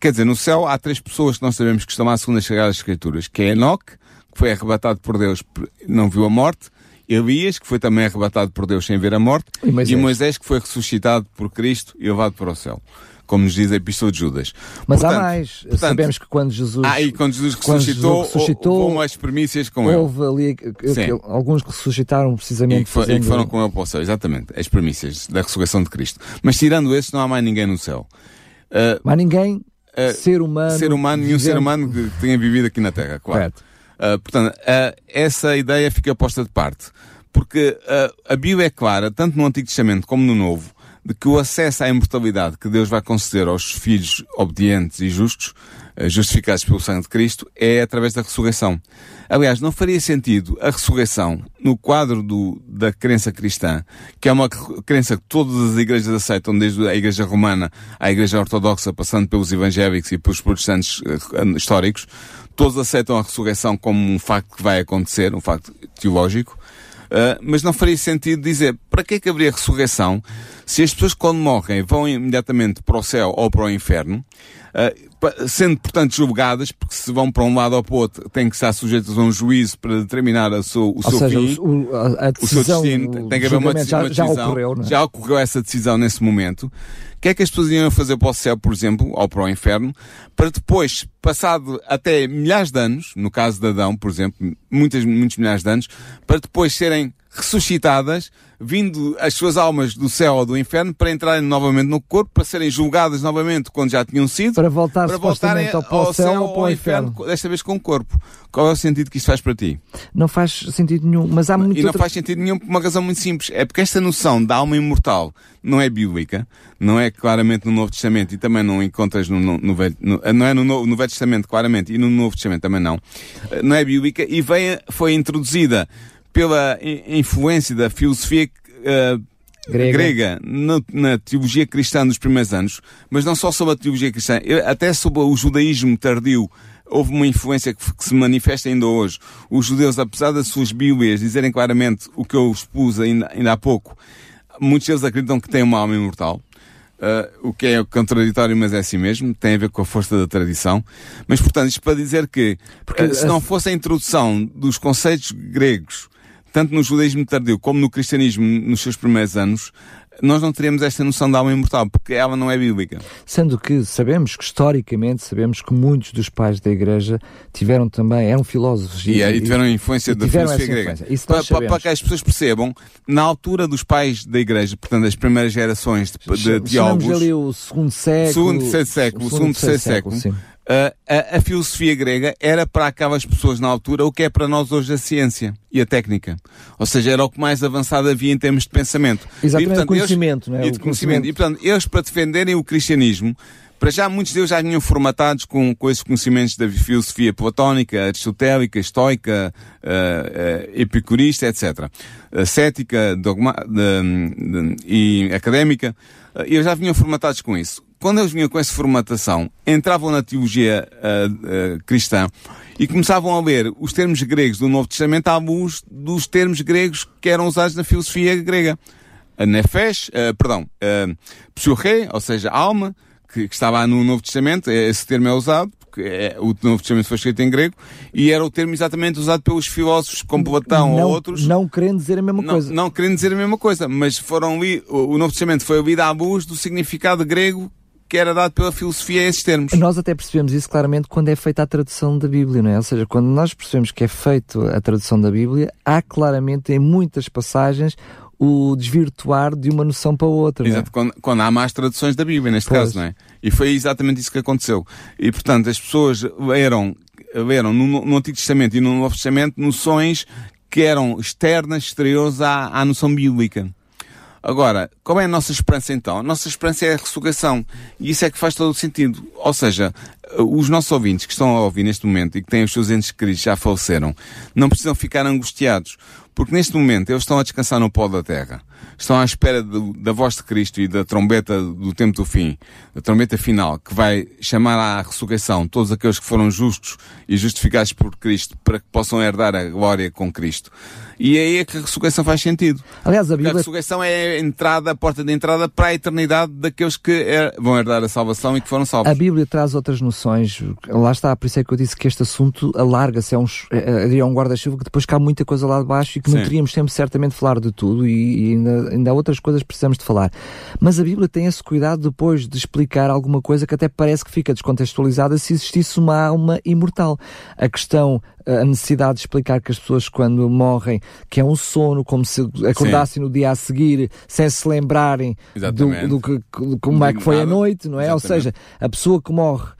Quer 0.00 0.12
dizer, 0.12 0.24
no 0.24 0.36
céu 0.36 0.66
há 0.66 0.78
três 0.78 1.00
pessoas 1.00 1.38
que 1.38 1.42
nós 1.42 1.56
sabemos 1.56 1.84
que 1.84 1.90
estão 1.90 2.08
à 2.08 2.16
segunda 2.16 2.40
chegada 2.40 2.68
das 2.68 2.76
Escrituras, 2.76 3.28
que 3.28 3.42
é 3.42 3.48
Enoque, 3.48 3.92
que 4.32 4.38
foi 4.38 4.52
arrebatado 4.52 5.00
por 5.00 5.18
Deus, 5.18 5.42
não 5.88 6.08
viu 6.08 6.24
a 6.24 6.30
morte, 6.30 6.70
Elias, 7.08 7.58
que 7.58 7.66
foi 7.66 7.78
também 7.78 8.06
arrebatado 8.06 8.50
por 8.50 8.66
Deus 8.66 8.86
sem 8.86 8.98
ver 8.98 9.14
a 9.14 9.18
morte, 9.18 9.46
e 9.62 9.70
Moisés, 9.70 9.90
e 9.90 9.96
Moisés 9.96 10.38
que 10.38 10.46
foi 10.46 10.58
ressuscitado 10.58 11.26
por 11.36 11.50
Cristo 11.50 11.94
e 11.98 12.08
levado 12.08 12.32
para 12.32 12.50
o 12.50 12.56
céu 12.56 12.80
como 13.26 13.44
nos 13.44 13.54
diz 13.54 13.72
a 13.72 13.76
Epístola 13.76 14.12
de 14.12 14.18
Judas. 14.18 14.52
Mas 14.86 15.00
portanto, 15.00 15.18
há 15.18 15.22
mais. 15.22 15.62
Portanto, 15.62 15.80
Sabemos 15.80 16.18
que 16.18 16.26
quando 16.26 16.50
Jesus. 16.50 16.86
Ah, 16.86 17.00
e 17.00 17.12
quando 17.12 17.32
Jesus 17.32 17.54
ressuscitou, 17.54 18.16
quando 18.16 18.24
ressuscitou 18.24 18.80
houve 18.80 18.94
umas 18.96 19.16
primícias 19.16 19.68
com 19.68 19.86
houve 19.86 19.92
ele. 19.92 20.56
Houve 20.86 21.00
ali 21.00 21.20
alguns 21.24 21.62
que 21.62 21.70
ressuscitaram 21.70 22.34
precisamente. 22.36 22.82
E 22.82 22.84
que, 22.84 22.90
fazendo... 22.90 23.16
e 23.16 23.20
que 23.20 23.26
foram 23.26 23.46
com 23.46 23.62
ele 23.62 23.72
para 23.72 23.82
o 23.82 23.86
céu, 23.86 24.02
exatamente. 24.02 24.46
As 24.58 24.68
primícias 24.68 25.26
da 25.26 25.42
ressurreição 25.42 25.82
de 25.82 25.90
Cristo. 25.90 26.20
Mas 26.42 26.56
tirando 26.56 26.94
esses, 26.94 27.12
não 27.12 27.20
há 27.20 27.28
mais 27.28 27.42
ninguém 27.44 27.66
no 27.66 27.78
céu. 27.78 28.06
Uh, 28.70 29.00
mais 29.04 29.18
ninguém. 29.18 29.64
Uh, 29.96 30.12
ser 30.12 30.42
humano. 30.42 30.78
Ser 30.78 30.92
humano, 30.92 31.22
nenhum 31.22 31.38
ser 31.38 31.56
humano 31.56 31.90
que 31.90 32.10
tenha 32.20 32.36
vivido 32.36 32.66
aqui 32.66 32.80
na 32.80 32.90
Terra, 32.90 33.20
claro. 33.20 33.52
Uh, 33.94 34.18
portanto, 34.18 34.58
essa 35.06 35.56
ideia 35.56 35.90
fica 35.90 36.14
posta 36.14 36.42
de 36.42 36.50
parte. 36.50 36.86
Porque 37.32 37.76
a 38.28 38.36
Bíblia 38.36 38.66
é 38.66 38.70
clara, 38.70 39.10
tanto 39.10 39.36
no 39.36 39.44
Antigo 39.44 39.66
Testamento 39.66 40.06
como 40.06 40.22
no 40.22 40.36
Novo, 40.36 40.73
de 41.04 41.14
que 41.14 41.28
o 41.28 41.38
acesso 41.38 41.84
à 41.84 41.88
imortalidade 41.88 42.56
que 42.56 42.68
Deus 42.68 42.88
vai 42.88 43.02
conceder 43.02 43.46
aos 43.46 43.72
filhos 43.72 44.24
obedientes 44.36 45.00
e 45.00 45.10
justos, 45.10 45.52
eh, 45.96 46.08
justificados 46.08 46.64
pelo 46.64 46.80
sangue 46.80 47.02
de 47.02 47.08
Cristo, 47.08 47.50
é 47.54 47.82
através 47.82 48.14
da 48.14 48.22
ressurreição. 48.22 48.80
Aliás, 49.28 49.60
não 49.60 49.70
faria 49.70 50.00
sentido 50.00 50.56
a 50.60 50.70
ressurreição 50.70 51.42
no 51.62 51.76
quadro 51.76 52.22
do, 52.22 52.62
da 52.66 52.92
crença 52.92 53.30
cristã, 53.30 53.84
que 54.18 54.28
é 54.28 54.32
uma 54.32 54.48
crença 54.48 55.16
que 55.16 55.22
todas 55.28 55.72
as 55.72 55.78
igrejas 55.78 56.08
aceitam, 56.08 56.58
desde 56.58 56.88
a 56.88 56.94
igreja 56.94 57.24
romana 57.24 57.70
à 58.00 58.10
igreja 58.10 58.40
ortodoxa, 58.40 58.92
passando 58.92 59.28
pelos 59.28 59.52
evangélicos 59.52 60.10
e 60.10 60.18
pelos 60.18 60.40
protestantes 60.40 61.02
eh, 61.04 61.44
históricos, 61.56 62.06
todos 62.56 62.78
aceitam 62.78 63.18
a 63.18 63.22
ressurreição 63.22 63.76
como 63.76 63.98
um 63.98 64.18
facto 64.18 64.56
que 64.56 64.62
vai 64.62 64.80
acontecer, 64.80 65.34
um 65.34 65.40
facto 65.40 65.70
teológico, 66.00 66.58
Uh, 67.04 67.38
mas 67.42 67.62
não 67.62 67.72
faria 67.72 67.96
sentido 67.96 68.42
dizer 68.42 68.76
para 68.90 69.04
que 69.04 69.14
é 69.14 69.20
que 69.20 69.28
haveria 69.28 69.52
ressurreição 69.52 70.20
se 70.66 70.82
as 70.82 70.92
pessoas 70.92 71.14
quando 71.14 71.38
morrem 71.38 71.82
vão 71.82 72.08
imediatamente 72.08 72.82
para 72.82 72.98
o 72.98 73.02
céu 73.02 73.32
ou 73.36 73.50
para 73.50 73.64
o 73.64 73.70
inferno, 73.70 74.24
uh, 74.74 75.48
sendo 75.48 75.78
portanto 75.78 76.14
julgadas, 76.14 76.72
porque 76.72 76.94
se 76.94 77.10
vão 77.12 77.30
para 77.30 77.44
um 77.44 77.54
lado 77.54 77.76
ou 77.76 77.82
para 77.82 77.94
o 77.94 77.98
outro 77.98 78.28
têm 78.28 78.48
que 78.48 78.56
estar 78.56 78.72
sujeitas 78.72 79.16
a 79.16 79.20
um 79.20 79.32
juízo 79.32 79.78
para 79.78 80.00
determinar 80.00 80.52
a 80.52 80.62
seu, 80.62 80.90
o 80.90 80.96
ou 80.96 81.02
seu 81.02 81.18
seja, 81.18 81.38
fim, 81.38 81.56
o, 81.58 81.96
a, 82.18 82.30
decisão, 82.30 82.60
o 82.60 82.64
seu 82.64 82.82
destino, 82.82 83.28
tem 83.28 83.40
que 83.40 83.46
haver 83.46 83.56
uma, 83.56 83.74
decisão. 83.74 84.12
Já, 84.12 84.24
ocorreu, 84.26 84.74
é? 84.80 84.84
já 84.84 85.02
ocorreu 85.02 85.38
essa 85.38 85.62
decisão 85.62 85.96
nesse 85.96 86.22
momento 86.22 86.70
que 87.24 87.30
é 87.30 87.34
que 87.34 87.42
as 87.42 87.48
pessoas 87.48 87.70
iam 87.70 87.90
fazer 87.90 88.18
para 88.18 88.28
o 88.28 88.34
céu, 88.34 88.54
por 88.54 88.70
exemplo, 88.70 89.10
ou 89.14 89.26
para 89.26 89.44
o 89.44 89.48
inferno, 89.48 89.94
para 90.36 90.50
depois, 90.50 91.06
passado 91.22 91.80
até 91.86 92.26
milhares 92.26 92.70
de 92.70 92.78
anos, 92.78 93.14
no 93.16 93.30
caso 93.30 93.58
de 93.58 93.66
Adão, 93.68 93.96
por 93.96 94.10
exemplo, 94.10 94.54
muitas, 94.70 95.06
muitos 95.06 95.38
milhares 95.38 95.62
de 95.62 95.70
anos, 95.70 95.88
para 96.26 96.38
depois 96.38 96.74
serem 96.74 97.14
ressuscitadas, 97.34 98.30
vindo 98.60 99.16
as 99.18 99.34
suas 99.34 99.56
almas 99.56 99.94
do 99.94 100.08
céu 100.08 100.36
ou 100.36 100.46
do 100.46 100.56
inferno 100.56 100.94
para 100.94 101.10
entrarem 101.10 101.42
novamente 101.42 101.88
no 101.88 102.00
corpo, 102.00 102.30
para 102.32 102.44
serem 102.44 102.70
julgadas 102.70 103.22
novamente 103.22 103.70
quando 103.70 103.90
já 103.90 104.04
tinham 104.04 104.28
sido, 104.28 104.54
para, 104.54 104.70
voltar 104.70 105.06
para 105.08 105.18
voltarem 105.18 105.68
ao, 105.70 105.84
ao 105.88 106.14
céu, 106.14 106.42
ou 106.42 106.52
para 106.52 106.62
o 106.62 106.70
inferno, 106.70 107.08
inferno, 107.08 107.26
desta 107.26 107.48
vez 107.48 107.60
com 107.60 107.74
o 107.74 107.80
corpo. 107.80 108.18
Qual 108.52 108.68
é 108.68 108.72
o 108.72 108.76
sentido 108.76 109.10
que 109.10 109.18
isto 109.18 109.26
faz 109.26 109.40
para 109.40 109.54
ti? 109.54 109.80
Não 110.14 110.28
faz 110.28 110.52
sentido 110.70 111.06
nenhum, 111.06 111.26
mas 111.26 111.50
há 111.50 111.58
muito 111.58 111.76
E 111.76 111.82
não 111.82 111.88
outra... 111.88 111.98
faz 111.98 112.12
sentido 112.12 112.38
nenhum 112.40 112.56
por 112.56 112.68
uma 112.68 112.80
razão 112.80 113.02
muito 113.02 113.20
simples. 113.20 113.50
É 113.52 113.64
porque 113.64 113.80
esta 113.80 114.00
noção 114.00 114.42
da 114.42 114.54
alma 114.54 114.76
imortal 114.76 115.34
não 115.60 115.80
é 115.80 115.90
bíblica, 115.90 116.46
não 116.78 117.00
é 117.00 117.10
claramente 117.10 117.66
no 117.66 117.72
Novo 117.72 117.90
Testamento 117.90 118.32
e 118.32 118.38
também 118.38 118.62
não 118.62 118.80
encontras 118.80 119.28
no, 119.28 119.40
no, 119.40 119.58
no, 119.58 119.74
no 119.74 120.32
não 120.32 120.46
é 120.46 120.54
no, 120.54 120.64
no, 120.64 120.96
Velho 120.96 121.10
Testamento 121.10 121.48
claramente 121.48 121.92
e 121.92 121.98
no 121.98 122.08
Novo 122.08 122.36
Testamento 122.36 122.62
também 122.62 122.80
não. 122.80 122.96
Não 123.62 123.74
é 123.74 123.84
bíblica 123.84 124.24
e 124.28 124.40
veio, 124.40 124.78
foi 124.88 125.14
introduzida 125.14 125.88
pela 126.34 126.76
influência 127.06 127.76
da 127.76 127.88
filosofia 127.88 128.50
uh, 128.80 129.22
grega, 129.70 129.92
grega 129.96 130.40
na, 130.42 130.80
na, 130.92 131.18
teologia 131.18 131.64
cristã 131.64 132.04
dos 132.04 132.18
primeiros 132.18 132.52
anos, 132.52 132.80
mas 133.08 133.24
não 133.24 133.36
só 133.36 133.52
sobre 133.52 133.74
a 133.74 133.76
teologia 133.76 134.10
cristã, 134.10 134.40
até 134.66 134.92
sobre 134.92 135.20
o 135.20 135.34
judaísmo 135.36 135.96
tardio. 135.96 136.50
Houve 136.86 137.12
uma 137.12 137.26
influência 137.26 137.72
que, 137.72 137.94
que 137.94 138.04
se 138.04 138.14
manifesta 138.14 138.68
ainda 138.68 138.86
hoje. 138.86 139.18
Os 139.48 139.64
judeus, 139.64 139.98
apesar 139.98 140.32
das 140.32 140.48
suas 140.48 140.70
Bíblias 140.70 141.20
dizerem 141.20 141.50
claramente 141.50 142.10
o 142.14 142.24
que 142.24 142.34
eu 142.34 142.50
expus 142.50 143.00
ainda, 143.00 143.30
ainda 143.32 143.52
há 143.52 143.56
pouco, 143.56 143.96
muitos 144.60 144.88
deles 144.88 145.04
acreditam 145.04 145.40
que 145.40 145.48
têm 145.48 145.62
uma 145.62 145.78
alma 145.78 145.94
imortal. 145.94 146.42
Uh, 146.98 147.48
o 147.48 147.52
que 147.52 147.66
é 147.66 147.84
contraditório, 147.84 148.56
mas 148.56 148.72
é 148.72 148.78
assim 148.78 148.98
mesmo, 148.98 149.34
tem 149.34 149.54
a 149.54 149.58
ver 149.58 149.68
com 149.68 149.82
a 149.82 149.84
força 149.84 150.18
da 150.18 150.26
tradição. 150.26 150.84
Mas, 151.28 151.40
portanto, 151.40 151.68
isto 151.68 151.80
para 151.80 151.94
dizer 151.94 152.26
que, 152.28 152.58
Porque, 152.84 153.04
uh, 153.04 153.14
se 153.14 153.24
não 153.24 153.40
fosse 153.40 153.68
a 153.68 153.72
introdução 153.72 154.44
dos 154.44 154.78
conceitos 154.78 155.32
gregos 155.32 156.08
tanto 156.54 156.72
no 156.72 156.84
judaísmo 156.84 157.26
tardio 157.26 157.58
como 157.58 157.80
no 157.80 157.90
cristianismo 157.90 158.44
nos 158.44 158.80
seus 158.80 158.94
primeiros 158.94 159.36
anos, 159.36 159.72
nós 160.22 160.40
não 160.40 160.52
teríamos 160.52 160.82
esta 160.82 161.02
noção 161.02 161.28
da 161.28 161.40
alma 161.40 161.52
imortal, 161.52 161.90
porque 161.90 162.14
ela 162.14 162.36
não 162.36 162.48
é 162.48 162.56
bíblica. 162.56 163.00
Sendo 163.26 163.58
que 163.58 163.84
sabemos 163.84 164.36
que, 164.36 164.44
historicamente, 164.44 165.24
sabemos 165.24 165.60
que 165.60 165.74
muitos 165.74 166.12
dos 166.12 166.28
pais 166.28 166.60
da 166.60 166.70
Igreja 166.70 167.18
tiveram 167.52 167.88
também, 167.88 168.30
eram 168.30 168.44
filósofos. 168.44 169.04
E, 169.04 169.14
e, 169.14 169.22
e 169.24 169.40
tiveram 169.40 169.68
influência 169.68 170.12
e 170.12 170.14
da 170.14 170.28
filosofia 170.28 170.66
grega. 170.68 170.96
Para, 171.26 171.42
para, 171.42 171.66
para, 171.66 171.80
que 171.80 171.88
as 171.88 172.00
pessoas 172.00 172.22
percebam, 172.22 172.72
na 173.04 173.22
altura 173.22 173.66
dos 173.66 173.82
pais 173.82 174.24
da 174.24 174.38
Igreja, 174.38 174.76
portanto, 174.76 175.06
as 175.06 175.16
primeiras 175.16 175.52
gerações 175.52 176.12
de, 176.12 176.60
de 176.60 176.70
teólogos... 176.70 177.10
ali 177.10 177.34
o 177.34 177.52
segundo 177.52 177.90
século... 177.90 178.32
Segundo, 178.32 178.60
terceiro 178.60 178.86
século, 178.86 179.28
segundo, 179.28 179.54
terceiro 179.54 179.78
século, 179.80 180.14
século 180.14 180.53
Uh, 180.64 180.96
a, 181.06 181.36
a, 181.36 181.40
filosofia 181.42 181.94
grega 181.94 182.34
era 182.40 182.66
para 182.66 182.86
aquelas 182.86 183.26
pessoas 183.26 183.60
na 183.60 183.68
altura 183.68 184.02
o 184.02 184.10
que 184.10 184.22
é 184.22 184.30
para 184.30 184.48
nós 184.48 184.72
hoje 184.72 184.94
a 184.94 184.96
ciência 184.96 185.52
e 185.70 185.78
a 185.78 185.84
técnica. 185.84 186.36
Ou 186.78 186.86
seja, 186.86 187.10
era 187.10 187.22
o 187.22 187.28
que 187.28 187.38
mais 187.38 187.62
avançado 187.62 188.08
havia 188.08 188.32
em 188.32 188.38
termos 188.38 188.62
de 188.62 188.70
pensamento. 188.70 189.28
Exatamente, 189.42 189.62
e, 189.62 189.68
portanto, 189.68 189.88
conhecimento, 189.88 190.50
eles, 190.50 190.58
não 190.58 190.64
é? 190.64 190.68
E 190.68 190.70
de 190.70 190.78
conhecimento. 190.78 191.26
E, 191.26 191.32
portanto, 191.34 191.60
eles 191.62 191.86
para 191.86 192.00
defenderem 192.00 192.54
o 192.54 192.64
cristianismo, 192.64 193.36
para 193.78 193.90
já 193.90 194.08
muitos 194.08 194.32
deles 194.32 194.48
já 194.48 194.62
vinham 194.62 194.80
formatados 194.80 195.44
com, 195.44 195.76
com 195.76 195.90
esses 195.90 196.02
conhecimentos 196.02 196.56
da 196.56 196.66
filosofia 196.66 197.34
platónica, 197.34 198.02
aristotélica, 198.06 198.78
estoica, 198.78 199.52
uh, 199.82 199.86
uh, 199.86 200.80
epicurista, 200.80 201.46
etc. 201.46 201.90
Uh, 202.32 202.46
cética, 202.46 203.14
dogma, 203.16 203.54
de, 203.68 204.76
de, 204.76 204.76
e 204.86 205.34
académica. 205.34 205.94
eles 206.46 206.64
já 206.64 206.74
vinham 206.74 206.94
formatados 206.94 207.42
com 207.42 207.54
isso 207.54 207.82
quando 208.04 208.18
eles 208.18 208.32
vinham 208.32 208.50
com 208.50 208.58
essa 208.58 208.70
formatação, 208.70 209.50
entravam 209.66 210.10
na 210.10 210.22
teologia 210.22 210.86
uh, 210.92 211.32
uh, 211.76 211.84
cristã 211.86 212.28
e 212.78 212.86
começavam 212.86 213.34
a 213.34 213.40
ler 213.40 213.72
os 213.80 213.94
termos 213.94 214.22
gregos 214.22 214.58
do 214.58 214.68
Novo 214.68 214.86
Testamento 214.86 215.28
à 215.28 215.38
luz 215.38 215.82
dos 215.90 216.26
termos 216.26 216.60
gregos 216.60 217.08
que 217.18 217.30
eram 217.30 217.46
usados 217.46 217.74
na 217.74 217.82
filosofia 217.82 218.36
grega. 218.36 218.78
A 219.38 219.46
nefesh, 219.46 220.08
uh, 220.08 220.36
perdão, 220.36 220.68
uh, 220.82 222.12
ou 222.12 222.20
seja, 222.20 222.50
alma, 222.50 222.94
que, 223.32 223.48
que, 223.48 223.54
estava 223.54 223.86
no 223.86 224.04
Novo 224.04 224.22
Testamento, 224.22 224.70
esse 224.70 225.06
termo 225.06 225.28
é 225.28 225.32
usado, 225.32 225.72
porque 225.80 226.02
é, 226.02 226.36
o 226.38 226.54
Novo 226.62 226.82
Testamento 226.82 227.06
foi 227.06 227.14
escrito 227.14 227.40
em 227.40 227.48
grego, 227.48 227.74
e 228.12 228.30
era 228.30 228.44
o 228.44 228.50
termo 228.50 228.74
exatamente 228.74 229.18
usado 229.18 229.42
pelos 229.42 229.66
filósofos 229.66 230.20
como 230.20 230.44
Platão 230.44 230.94
não, 230.94 231.04
ou 231.04 231.10
outros. 231.10 231.46
Não 231.46 231.66
querendo 231.66 231.96
dizer 231.96 232.18
a 232.18 232.22
mesma 232.22 232.42
não, 232.42 232.52
coisa. 232.52 232.70
Não 232.70 232.90
querendo 232.90 233.14
dizer 233.14 233.32
a 233.32 233.36
mesma 233.36 233.56
coisa, 233.56 233.88
mas 233.88 234.18
foram 234.18 234.62
li, 234.62 234.84
o, 234.90 235.14
o 235.14 235.16
Novo 235.16 235.32
Testamento 235.32 235.64
foi 235.64 235.80
lido 235.80 236.00
à 236.00 236.10
luz 236.10 236.44
do 236.44 236.54
significado 236.54 237.24
grego 237.24 237.72
que 238.08 238.18
era 238.18 238.34
dado 238.34 238.52
pela 238.52 238.70
filosofia 238.70 239.22
a 239.22 239.24
esses 239.24 239.42
termos. 239.42 239.72
Nós 239.72 239.98
até 239.98 240.14
percebemos 240.14 240.52
isso 240.52 240.68
claramente 240.68 241.08
quando 241.08 241.28
é 241.28 241.36
feita 241.36 241.62
a 241.62 241.66
tradução 241.66 242.18
da 242.18 242.28
Bíblia, 242.28 242.62
não 242.62 242.70
é? 242.70 242.76
Ou 242.76 242.82
seja, 242.82 243.06
quando 243.06 243.26
nós 243.26 243.54
percebemos 243.54 243.90
que 243.90 244.04
é 244.04 244.08
feita 244.08 244.76
a 244.76 244.80
tradução 244.80 245.20
da 245.20 245.30
Bíblia, 245.30 245.72
há 245.84 246.00
claramente 246.02 246.72
em 246.72 246.78
muitas 246.78 247.28
passagens 247.28 247.96
o 248.38 248.76
desvirtuar 248.76 249.56
de 249.56 249.70
uma 249.70 249.84
noção 249.84 250.16
para 250.16 250.26
outra. 250.26 250.66
É? 250.66 250.70
Exato, 250.70 250.88
é? 250.88 250.92
quando, 250.92 251.14
quando, 251.20 251.40
há 251.40 251.50
más 251.50 251.72
traduções 251.72 252.14
da 252.14 252.24
Bíblia, 252.24 252.52
neste 252.52 252.68
pois. 252.68 252.80
caso, 252.80 252.98
não 252.98 253.04
é? 253.04 253.14
E 253.42 253.50
foi 253.50 253.70
exatamente 253.70 254.20
isso 254.20 254.30
que 254.30 254.38
aconteceu. 254.38 254.86
E, 255.18 255.30
portanto, 255.32 255.68
as 255.70 255.80
pessoas 255.80 256.22
leram, 256.38 256.94
leram 257.34 257.72
no, 257.72 258.04
no 258.04 258.16
Antigo 258.16 258.36
Testamento 258.36 258.76
e 258.76 258.80
no 258.80 258.98
Novo 258.98 259.14
Testamento 259.14 259.54
noções 259.56 260.26
que 260.70 260.82
eram 260.82 261.18
externas, 261.20 261.84
exteriores 261.84 262.40
à, 262.40 262.68
à 262.68 262.84
noção 262.84 263.14
bíblica. 263.14 263.68
Agora, 264.46 264.90
qual 265.02 265.18
é 265.18 265.24
a 265.24 265.28
nossa 265.28 265.52
esperança 265.52 265.94
então? 265.94 266.18
A 266.18 266.22
nossa 266.22 266.48
esperança 266.48 266.84
é 266.84 266.92
a 266.92 266.96
ressurreição. 266.98 267.64
E 267.98 268.10
isso 268.10 268.26
é 268.26 268.30
que 268.30 268.36
faz 268.36 268.54
todo 268.54 268.72
o 268.72 268.74
sentido. 268.74 269.26
Ou 269.36 269.54
seja, 269.54 269.90
os 270.36 270.68
nossos 270.68 270.92
ouvintes 270.92 271.24
que 271.24 271.32
estão 271.32 271.56
a 271.56 271.62
ouvir 271.62 271.82
neste 271.82 272.04
momento 272.04 272.36
e 272.36 272.42
que 272.42 272.50
têm 272.50 272.62
os 272.62 272.70
seus 272.70 272.90
entes 272.90 273.10
queridos 273.10 273.40
já 273.40 273.56
faleceram, 273.56 274.14
não 274.54 274.68
precisam 274.68 274.94
ficar 274.94 275.24
angustiados. 275.24 275.96
Porque 276.34 276.54
neste 276.54 276.76
momento 276.76 277.08
eles 277.08 277.22
estão 277.22 277.38
a 277.38 277.42
descansar 277.42 277.80
no 277.80 277.90
pó 277.90 278.06
da 278.06 278.22
terra. 278.22 278.60
Estão 278.96 279.18
à 279.18 279.24
espera 279.24 279.62
de, 279.62 279.92
da 279.94 280.12
voz 280.12 280.36
de 280.36 280.44
Cristo 280.44 280.80
e 280.80 280.88
da 280.88 281.04
trombeta 281.04 281.60
do 281.60 281.92
tempo 281.92 282.16
do 282.16 282.24
fim, 282.24 282.56
da 282.94 283.00
trombeta 283.00 283.36
final, 283.36 283.78
que 283.78 283.92
vai 283.92 284.26
chamar 284.40 284.78
à 284.78 285.02
ressurreição 285.02 285.66
todos 285.66 285.90
aqueles 285.90 286.18
que 286.18 286.24
foram 286.24 286.50
justos 286.50 286.96
e 287.28 287.36
justificados 287.36 287.92
por 287.92 288.16
Cristo 288.16 288.56
para 288.62 288.78
que 288.78 288.86
possam 288.92 289.20
herdar 289.22 289.54
a 289.54 289.64
glória 289.64 290.10
com 290.10 290.32
Cristo. 290.32 290.70
E 291.18 291.38
é 291.38 291.42
aí 291.42 291.64
que 291.64 291.76
a 291.78 291.80
ressurreição 291.80 292.24
faz 292.24 292.40
sentido. 292.40 292.82
Aliás, 293.04 293.30
a, 293.30 293.36
Bíblia... 293.36 293.52
a 293.52 293.56
ressurreição 293.56 294.02
é 294.02 294.36
a 294.36 294.40
entrada, 294.40 294.90
a 294.90 294.94
porta 294.94 295.22
de 295.22 295.32
entrada 295.32 295.68
para 295.68 295.88
a 295.88 295.94
eternidade 295.94 296.52
daqueles 296.52 296.96
que 296.96 297.10
er... 297.10 297.54
vão 297.58 297.78
herdar 297.78 298.02
a 298.02 298.08
salvação 298.08 298.56
e 298.56 298.60
que 298.60 298.68
foram 298.68 298.84
salvos. 298.84 299.10
A 299.10 299.14
Bíblia 299.14 299.46
traz 299.46 299.74
outras 299.74 300.00
noções. 300.00 300.62
Lá 300.88 301.12
está, 301.12 301.34
por 301.36 301.46
isso 301.46 301.60
é 301.60 301.64
que 301.64 301.72
eu 301.72 301.76
disse 301.76 301.96
que 301.96 302.08
este 302.08 302.22
assunto 302.22 302.72
alarga-se. 302.76 303.34
É 303.34 303.38
um, 303.38 303.46
é, 303.70 304.18
é 304.18 304.24
um 304.24 304.34
guarda-chuva 304.34 304.78
que 304.78 304.84
depois 304.84 305.04
cabe 305.04 305.24
muita 305.24 305.44
coisa 305.44 305.66
lá 305.66 305.80
de 305.80 305.86
baixo 305.86 306.18
e 306.18 306.22
que 306.22 306.30
Sim. 306.30 306.36
não 306.36 306.44
teríamos 306.44 306.72
tempo 306.72 306.90
certamente 306.90 307.32
de 307.32 307.38
falar 307.38 307.60
de 307.60 307.70
tudo 307.70 308.06
e, 308.06 308.52
e 308.52 308.56
ainda, 308.68 308.90
ainda 308.90 309.10
há 309.10 309.14
outras 309.14 309.38
coisas 309.38 309.62
que 309.62 309.68
precisamos 309.68 309.98
de 309.98 310.04
falar. 310.04 310.30
Mas 310.80 310.98
a 310.98 311.04
Bíblia 311.04 311.28
tem 311.28 311.46
esse 311.46 311.62
cuidado 311.62 312.10
depois 312.10 312.48
de 312.48 312.56
explicar 312.56 313.10
alguma 313.10 313.40
coisa 313.40 313.66
que 313.66 313.74
até 313.74 313.88
parece 313.88 314.24
que 314.24 314.30
fica 314.30 314.52
descontextualizada 314.52 315.36
se 315.38 315.52
existisse 315.52 315.98
uma 315.98 316.18
alma 316.20 316.60
imortal. 316.64 317.18
A 317.56 317.68
questão 317.68 318.20
a 318.46 318.64
necessidade 318.64 319.14
de 319.14 319.20
explicar 319.20 319.60
que 319.60 319.72
as 319.72 319.78
pessoas 319.78 320.08
quando 320.08 320.48
morrem 320.50 321.00
que 321.30 321.40
é 321.40 321.44
um 321.44 321.56
sono, 321.56 322.04
como 322.04 322.24
se 322.24 322.42
acordassem 322.42 323.14
Sim. 323.14 323.20
no 323.20 323.30
dia 323.30 323.50
a 323.50 323.54
seguir 323.54 324.10
sem 324.28 324.48
se 324.50 324.68
lembrarem 324.68 325.36
do, 325.72 326.08
do, 326.08 326.20
que 326.20 326.40
como 326.80 327.04
é 327.04 327.12
que 327.12 327.22
foi 327.22 327.40
a 327.40 327.46
noite, 327.46 327.88
não 327.88 327.98
é? 327.98 328.04
Exatamente. 328.04 328.24
Ou 328.24 328.28
seja, 328.28 328.52
a 328.78 328.88
pessoa 328.88 329.20
que 329.22 329.32
morre 329.32 329.72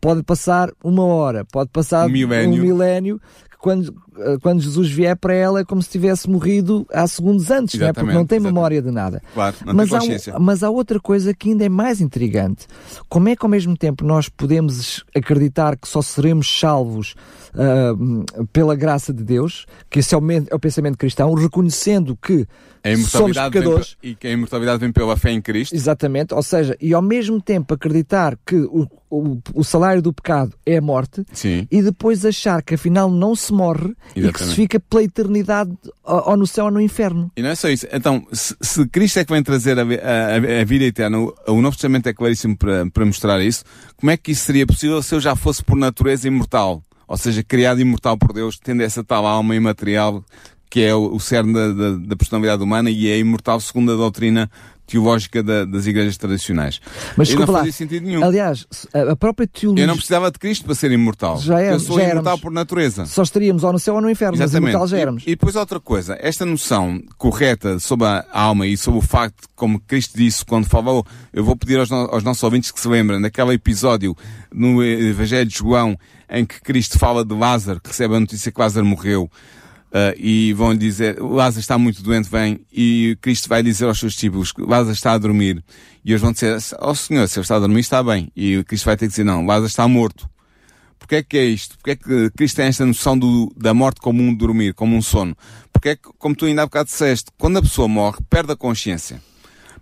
pode 0.00 0.22
passar 0.22 0.70
uma 0.82 1.04
hora, 1.04 1.44
pode 1.44 1.70
passar 1.70 2.06
um 2.06 2.10
milénio, 2.10 2.60
um 2.60 2.62
milénio 2.62 3.20
quando, 3.64 3.94
eh, 4.18 4.36
quando 4.42 4.60
Jesus 4.60 4.90
vier 4.90 5.16
para 5.16 5.32
ela 5.32 5.60
é 5.60 5.64
como 5.64 5.82
se 5.82 5.88
tivesse 5.88 6.28
morrido 6.28 6.86
há 6.92 7.06
segundos 7.06 7.50
antes, 7.50 7.80
não 7.80 7.86
é? 7.86 7.94
porque 7.94 8.12
não 8.12 8.26
tem 8.26 8.36
exatamente. 8.36 8.42
memória 8.42 8.82
de 8.82 8.90
nada. 8.90 9.22
Claro, 9.32 9.56
não 9.64 9.72
mas, 9.72 9.90
há, 9.90 10.38
mas 10.38 10.62
há 10.62 10.68
outra 10.68 11.00
coisa 11.00 11.32
que 11.32 11.48
ainda 11.48 11.64
é 11.64 11.68
mais 11.70 11.98
intrigante. 11.98 12.66
Como 13.08 13.26
é 13.30 13.34
que 13.34 13.42
ao 13.42 13.48
mesmo 13.48 13.74
tempo 13.74 14.04
nós 14.04 14.28
podemos 14.28 15.02
acreditar 15.16 15.78
que 15.78 15.88
só 15.88 16.02
seremos 16.02 16.46
salvos 16.60 17.14
uh, 17.54 18.46
pela 18.48 18.76
graça 18.76 19.14
de 19.14 19.24
Deus, 19.24 19.64
que 19.88 20.00
esse 20.00 20.14
é 20.14 20.18
o, 20.18 20.30
é 20.30 20.54
o 20.54 20.58
pensamento 20.58 20.98
cristão, 20.98 21.32
reconhecendo 21.32 22.18
que 22.20 22.46
somos 23.06 23.36
pecadores. 23.36 23.96
e 24.02 24.14
que 24.14 24.26
a 24.26 24.30
imortalidade 24.30 24.78
vem 24.78 24.92
pela 24.92 25.16
fé 25.16 25.32
em 25.32 25.40
Cristo. 25.40 25.74
Exatamente, 25.74 26.34
ou 26.34 26.42
seja, 26.42 26.76
e 26.78 26.92
ao 26.92 27.00
mesmo 27.00 27.40
tempo 27.40 27.72
acreditar 27.72 28.36
que 28.44 28.56
o, 28.56 28.86
o, 29.10 29.38
o 29.54 29.64
salário 29.64 30.02
do 30.02 30.12
pecado 30.12 30.54
é 30.66 30.76
a 30.76 30.82
morte 30.82 31.24
Sim. 31.32 31.66
e 31.70 31.82
depois 31.82 32.24
achar 32.26 32.62
que 32.62 32.74
afinal 32.74 33.10
não 33.10 33.34
se 33.34 33.52
morre 33.54 33.94
Exatamente. 34.14 34.28
e 34.28 34.32
que 34.32 34.44
se 34.44 34.54
fica 34.54 34.80
pela 34.80 35.02
eternidade 35.02 35.70
ou 36.02 36.36
no 36.36 36.46
céu 36.46 36.66
ou 36.66 36.70
no 36.70 36.80
inferno. 36.80 37.30
E 37.36 37.42
não 37.42 37.50
é 37.50 37.54
só 37.54 37.68
isso. 37.68 37.86
Então, 37.92 38.26
se, 38.32 38.54
se 38.60 38.86
Cristo 38.88 39.18
é 39.18 39.24
que 39.24 39.32
vem 39.32 39.42
trazer 39.42 39.78
a, 39.78 39.82
a, 39.82 40.60
a, 40.60 40.64
vida 40.64 40.84
eterna, 40.84 41.18
o 41.18 41.62
Novo 41.62 41.76
Testamento 41.76 42.08
é 42.08 42.12
claríssimo 42.12 42.56
para, 42.56 42.90
para 42.90 43.06
mostrar 43.06 43.40
isso, 43.40 43.64
como 43.96 44.10
é 44.10 44.16
que 44.16 44.32
isso 44.32 44.44
seria 44.44 44.66
possível 44.66 45.02
se 45.02 45.14
eu 45.14 45.20
já 45.20 45.34
fosse 45.36 45.62
por 45.62 45.76
natureza 45.76 46.28
imortal? 46.28 46.82
Ou 47.06 47.16
seja, 47.16 47.42
criado 47.42 47.80
imortal 47.80 48.16
por 48.16 48.32
Deus, 48.32 48.58
tendo 48.58 48.82
essa 48.82 49.04
tal 49.04 49.26
alma 49.26 49.54
imaterial 49.54 50.24
que 50.74 50.80
é 50.82 50.92
o, 50.92 51.14
o 51.14 51.20
cerne 51.20 51.52
da, 51.52 51.68
da, 51.72 51.90
da, 51.98 52.16
personalidade 52.16 52.60
humana 52.60 52.90
e 52.90 53.08
é 53.08 53.16
imortal 53.16 53.60
segundo 53.60 53.92
a 53.92 53.94
doutrina 53.94 54.50
teológica 54.86 55.42
da, 55.42 55.64
das 55.64 55.86
igrejas 55.86 56.16
tradicionais. 56.16 56.80
Mas 57.16 57.30
e 57.30 57.36
não 57.36 57.46
fazia 57.46 57.72
sentido 57.72 58.06
nenhum. 58.06 58.24
Aliás, 58.24 58.66
a 58.92 59.16
própria 59.16 59.46
teologia... 59.46 59.84
Eu 59.84 59.88
não 59.88 59.96
precisava 59.96 60.30
de 60.30 60.38
Cristo 60.38 60.64
para 60.64 60.74
ser 60.74 60.92
imortal. 60.92 61.38
Já 61.40 61.60
é, 61.60 61.72
eu 61.72 61.80
sou 61.80 61.96
já 61.96 62.04
imortal 62.04 62.22
éramos. 62.24 62.40
por 62.40 62.52
natureza. 62.52 63.06
Só 63.06 63.22
estaríamos 63.22 63.64
ou 63.64 63.72
no 63.72 63.78
céu 63.78 63.94
ou 63.94 64.00
no 64.00 64.10
inferno, 64.10 64.36
Exatamente. 64.36 64.62
mas 64.62 64.70
imortal 64.70 64.86
já 64.88 64.98
éramos. 64.98 65.22
E, 65.22 65.30
e 65.30 65.30
depois 65.30 65.56
outra 65.56 65.80
coisa, 65.80 66.16
esta 66.20 66.44
noção 66.44 67.02
correta 67.16 67.78
sobre 67.78 68.06
a 68.06 68.26
alma 68.32 68.66
e 68.66 68.76
sobre 68.76 68.98
o 68.98 69.02
facto, 69.02 69.48
como 69.54 69.80
Cristo 69.80 70.16
disse 70.16 70.44
quando 70.44 70.66
falou, 70.66 71.04
eu 71.32 71.44
vou 71.44 71.56
pedir 71.56 71.78
aos, 71.78 71.90
no, 71.90 71.96
aos 71.96 72.22
nossos 72.22 72.42
ouvintes 72.42 72.70
que 72.70 72.80
se 72.80 72.88
lembrem 72.88 73.20
daquele 73.20 73.54
episódio 73.54 74.16
no 74.52 74.82
Evangelho 74.82 75.48
de 75.48 75.58
João 75.58 75.96
em 76.28 76.44
que 76.44 76.60
Cristo 76.60 76.98
fala 76.98 77.24
de 77.24 77.34
Lázaro, 77.34 77.80
que 77.80 77.88
recebe 77.88 78.16
a 78.16 78.20
notícia 78.20 78.50
que 78.50 78.60
Lázaro 78.60 78.86
morreu, 78.86 79.30
Uh, 79.94 80.10
e 80.16 80.52
vão 80.54 80.74
dizer, 80.74 81.20
Lázaro 81.20 81.60
está 81.60 81.78
muito 81.78 82.02
doente, 82.02 82.28
vem, 82.28 82.66
e 82.72 83.16
Cristo 83.20 83.48
vai 83.48 83.62
dizer 83.62 83.84
aos 83.84 84.00
seus 84.00 84.14
discípulos, 84.14 84.52
Lázaro 84.58 84.92
está 84.92 85.12
a 85.12 85.18
dormir. 85.18 85.62
E 86.04 86.10
eles 86.10 86.20
vão 86.20 86.32
dizer, 86.32 86.58
ó 86.80 86.90
oh, 86.90 86.94
Senhor, 86.96 87.28
se 87.28 87.38
ele 87.38 87.44
está 87.44 87.54
a 87.54 87.60
dormir, 87.60 87.78
está 87.78 88.02
bem. 88.02 88.28
E 88.34 88.64
Cristo 88.64 88.86
vai 88.86 88.96
ter 88.96 89.06
que 89.06 89.10
dizer, 89.10 89.22
não, 89.22 89.46
Lázaro 89.46 89.66
está 89.66 89.86
morto. 89.86 90.28
Porquê 90.98 91.16
é 91.16 91.22
que 91.22 91.38
é 91.38 91.44
isto? 91.44 91.76
Porquê 91.78 91.92
é 91.92 91.96
que 91.96 92.30
Cristo 92.30 92.56
tem 92.56 92.66
esta 92.66 92.84
noção 92.84 93.16
do, 93.16 93.52
da 93.56 93.72
morte 93.72 94.00
como 94.00 94.20
um 94.20 94.34
dormir, 94.34 94.74
como 94.74 94.96
um 94.96 95.02
sono? 95.02 95.36
Porque 95.72 95.90
é 95.90 95.94
que, 95.96 96.08
como 96.18 96.34
tu 96.34 96.46
ainda 96.46 96.62
há 96.62 96.66
bocado 96.66 96.88
disseste, 96.88 97.30
quando 97.38 97.58
a 97.58 97.62
pessoa 97.62 97.86
morre, 97.86 98.18
perde 98.28 98.50
a 98.50 98.56
consciência. 98.56 99.22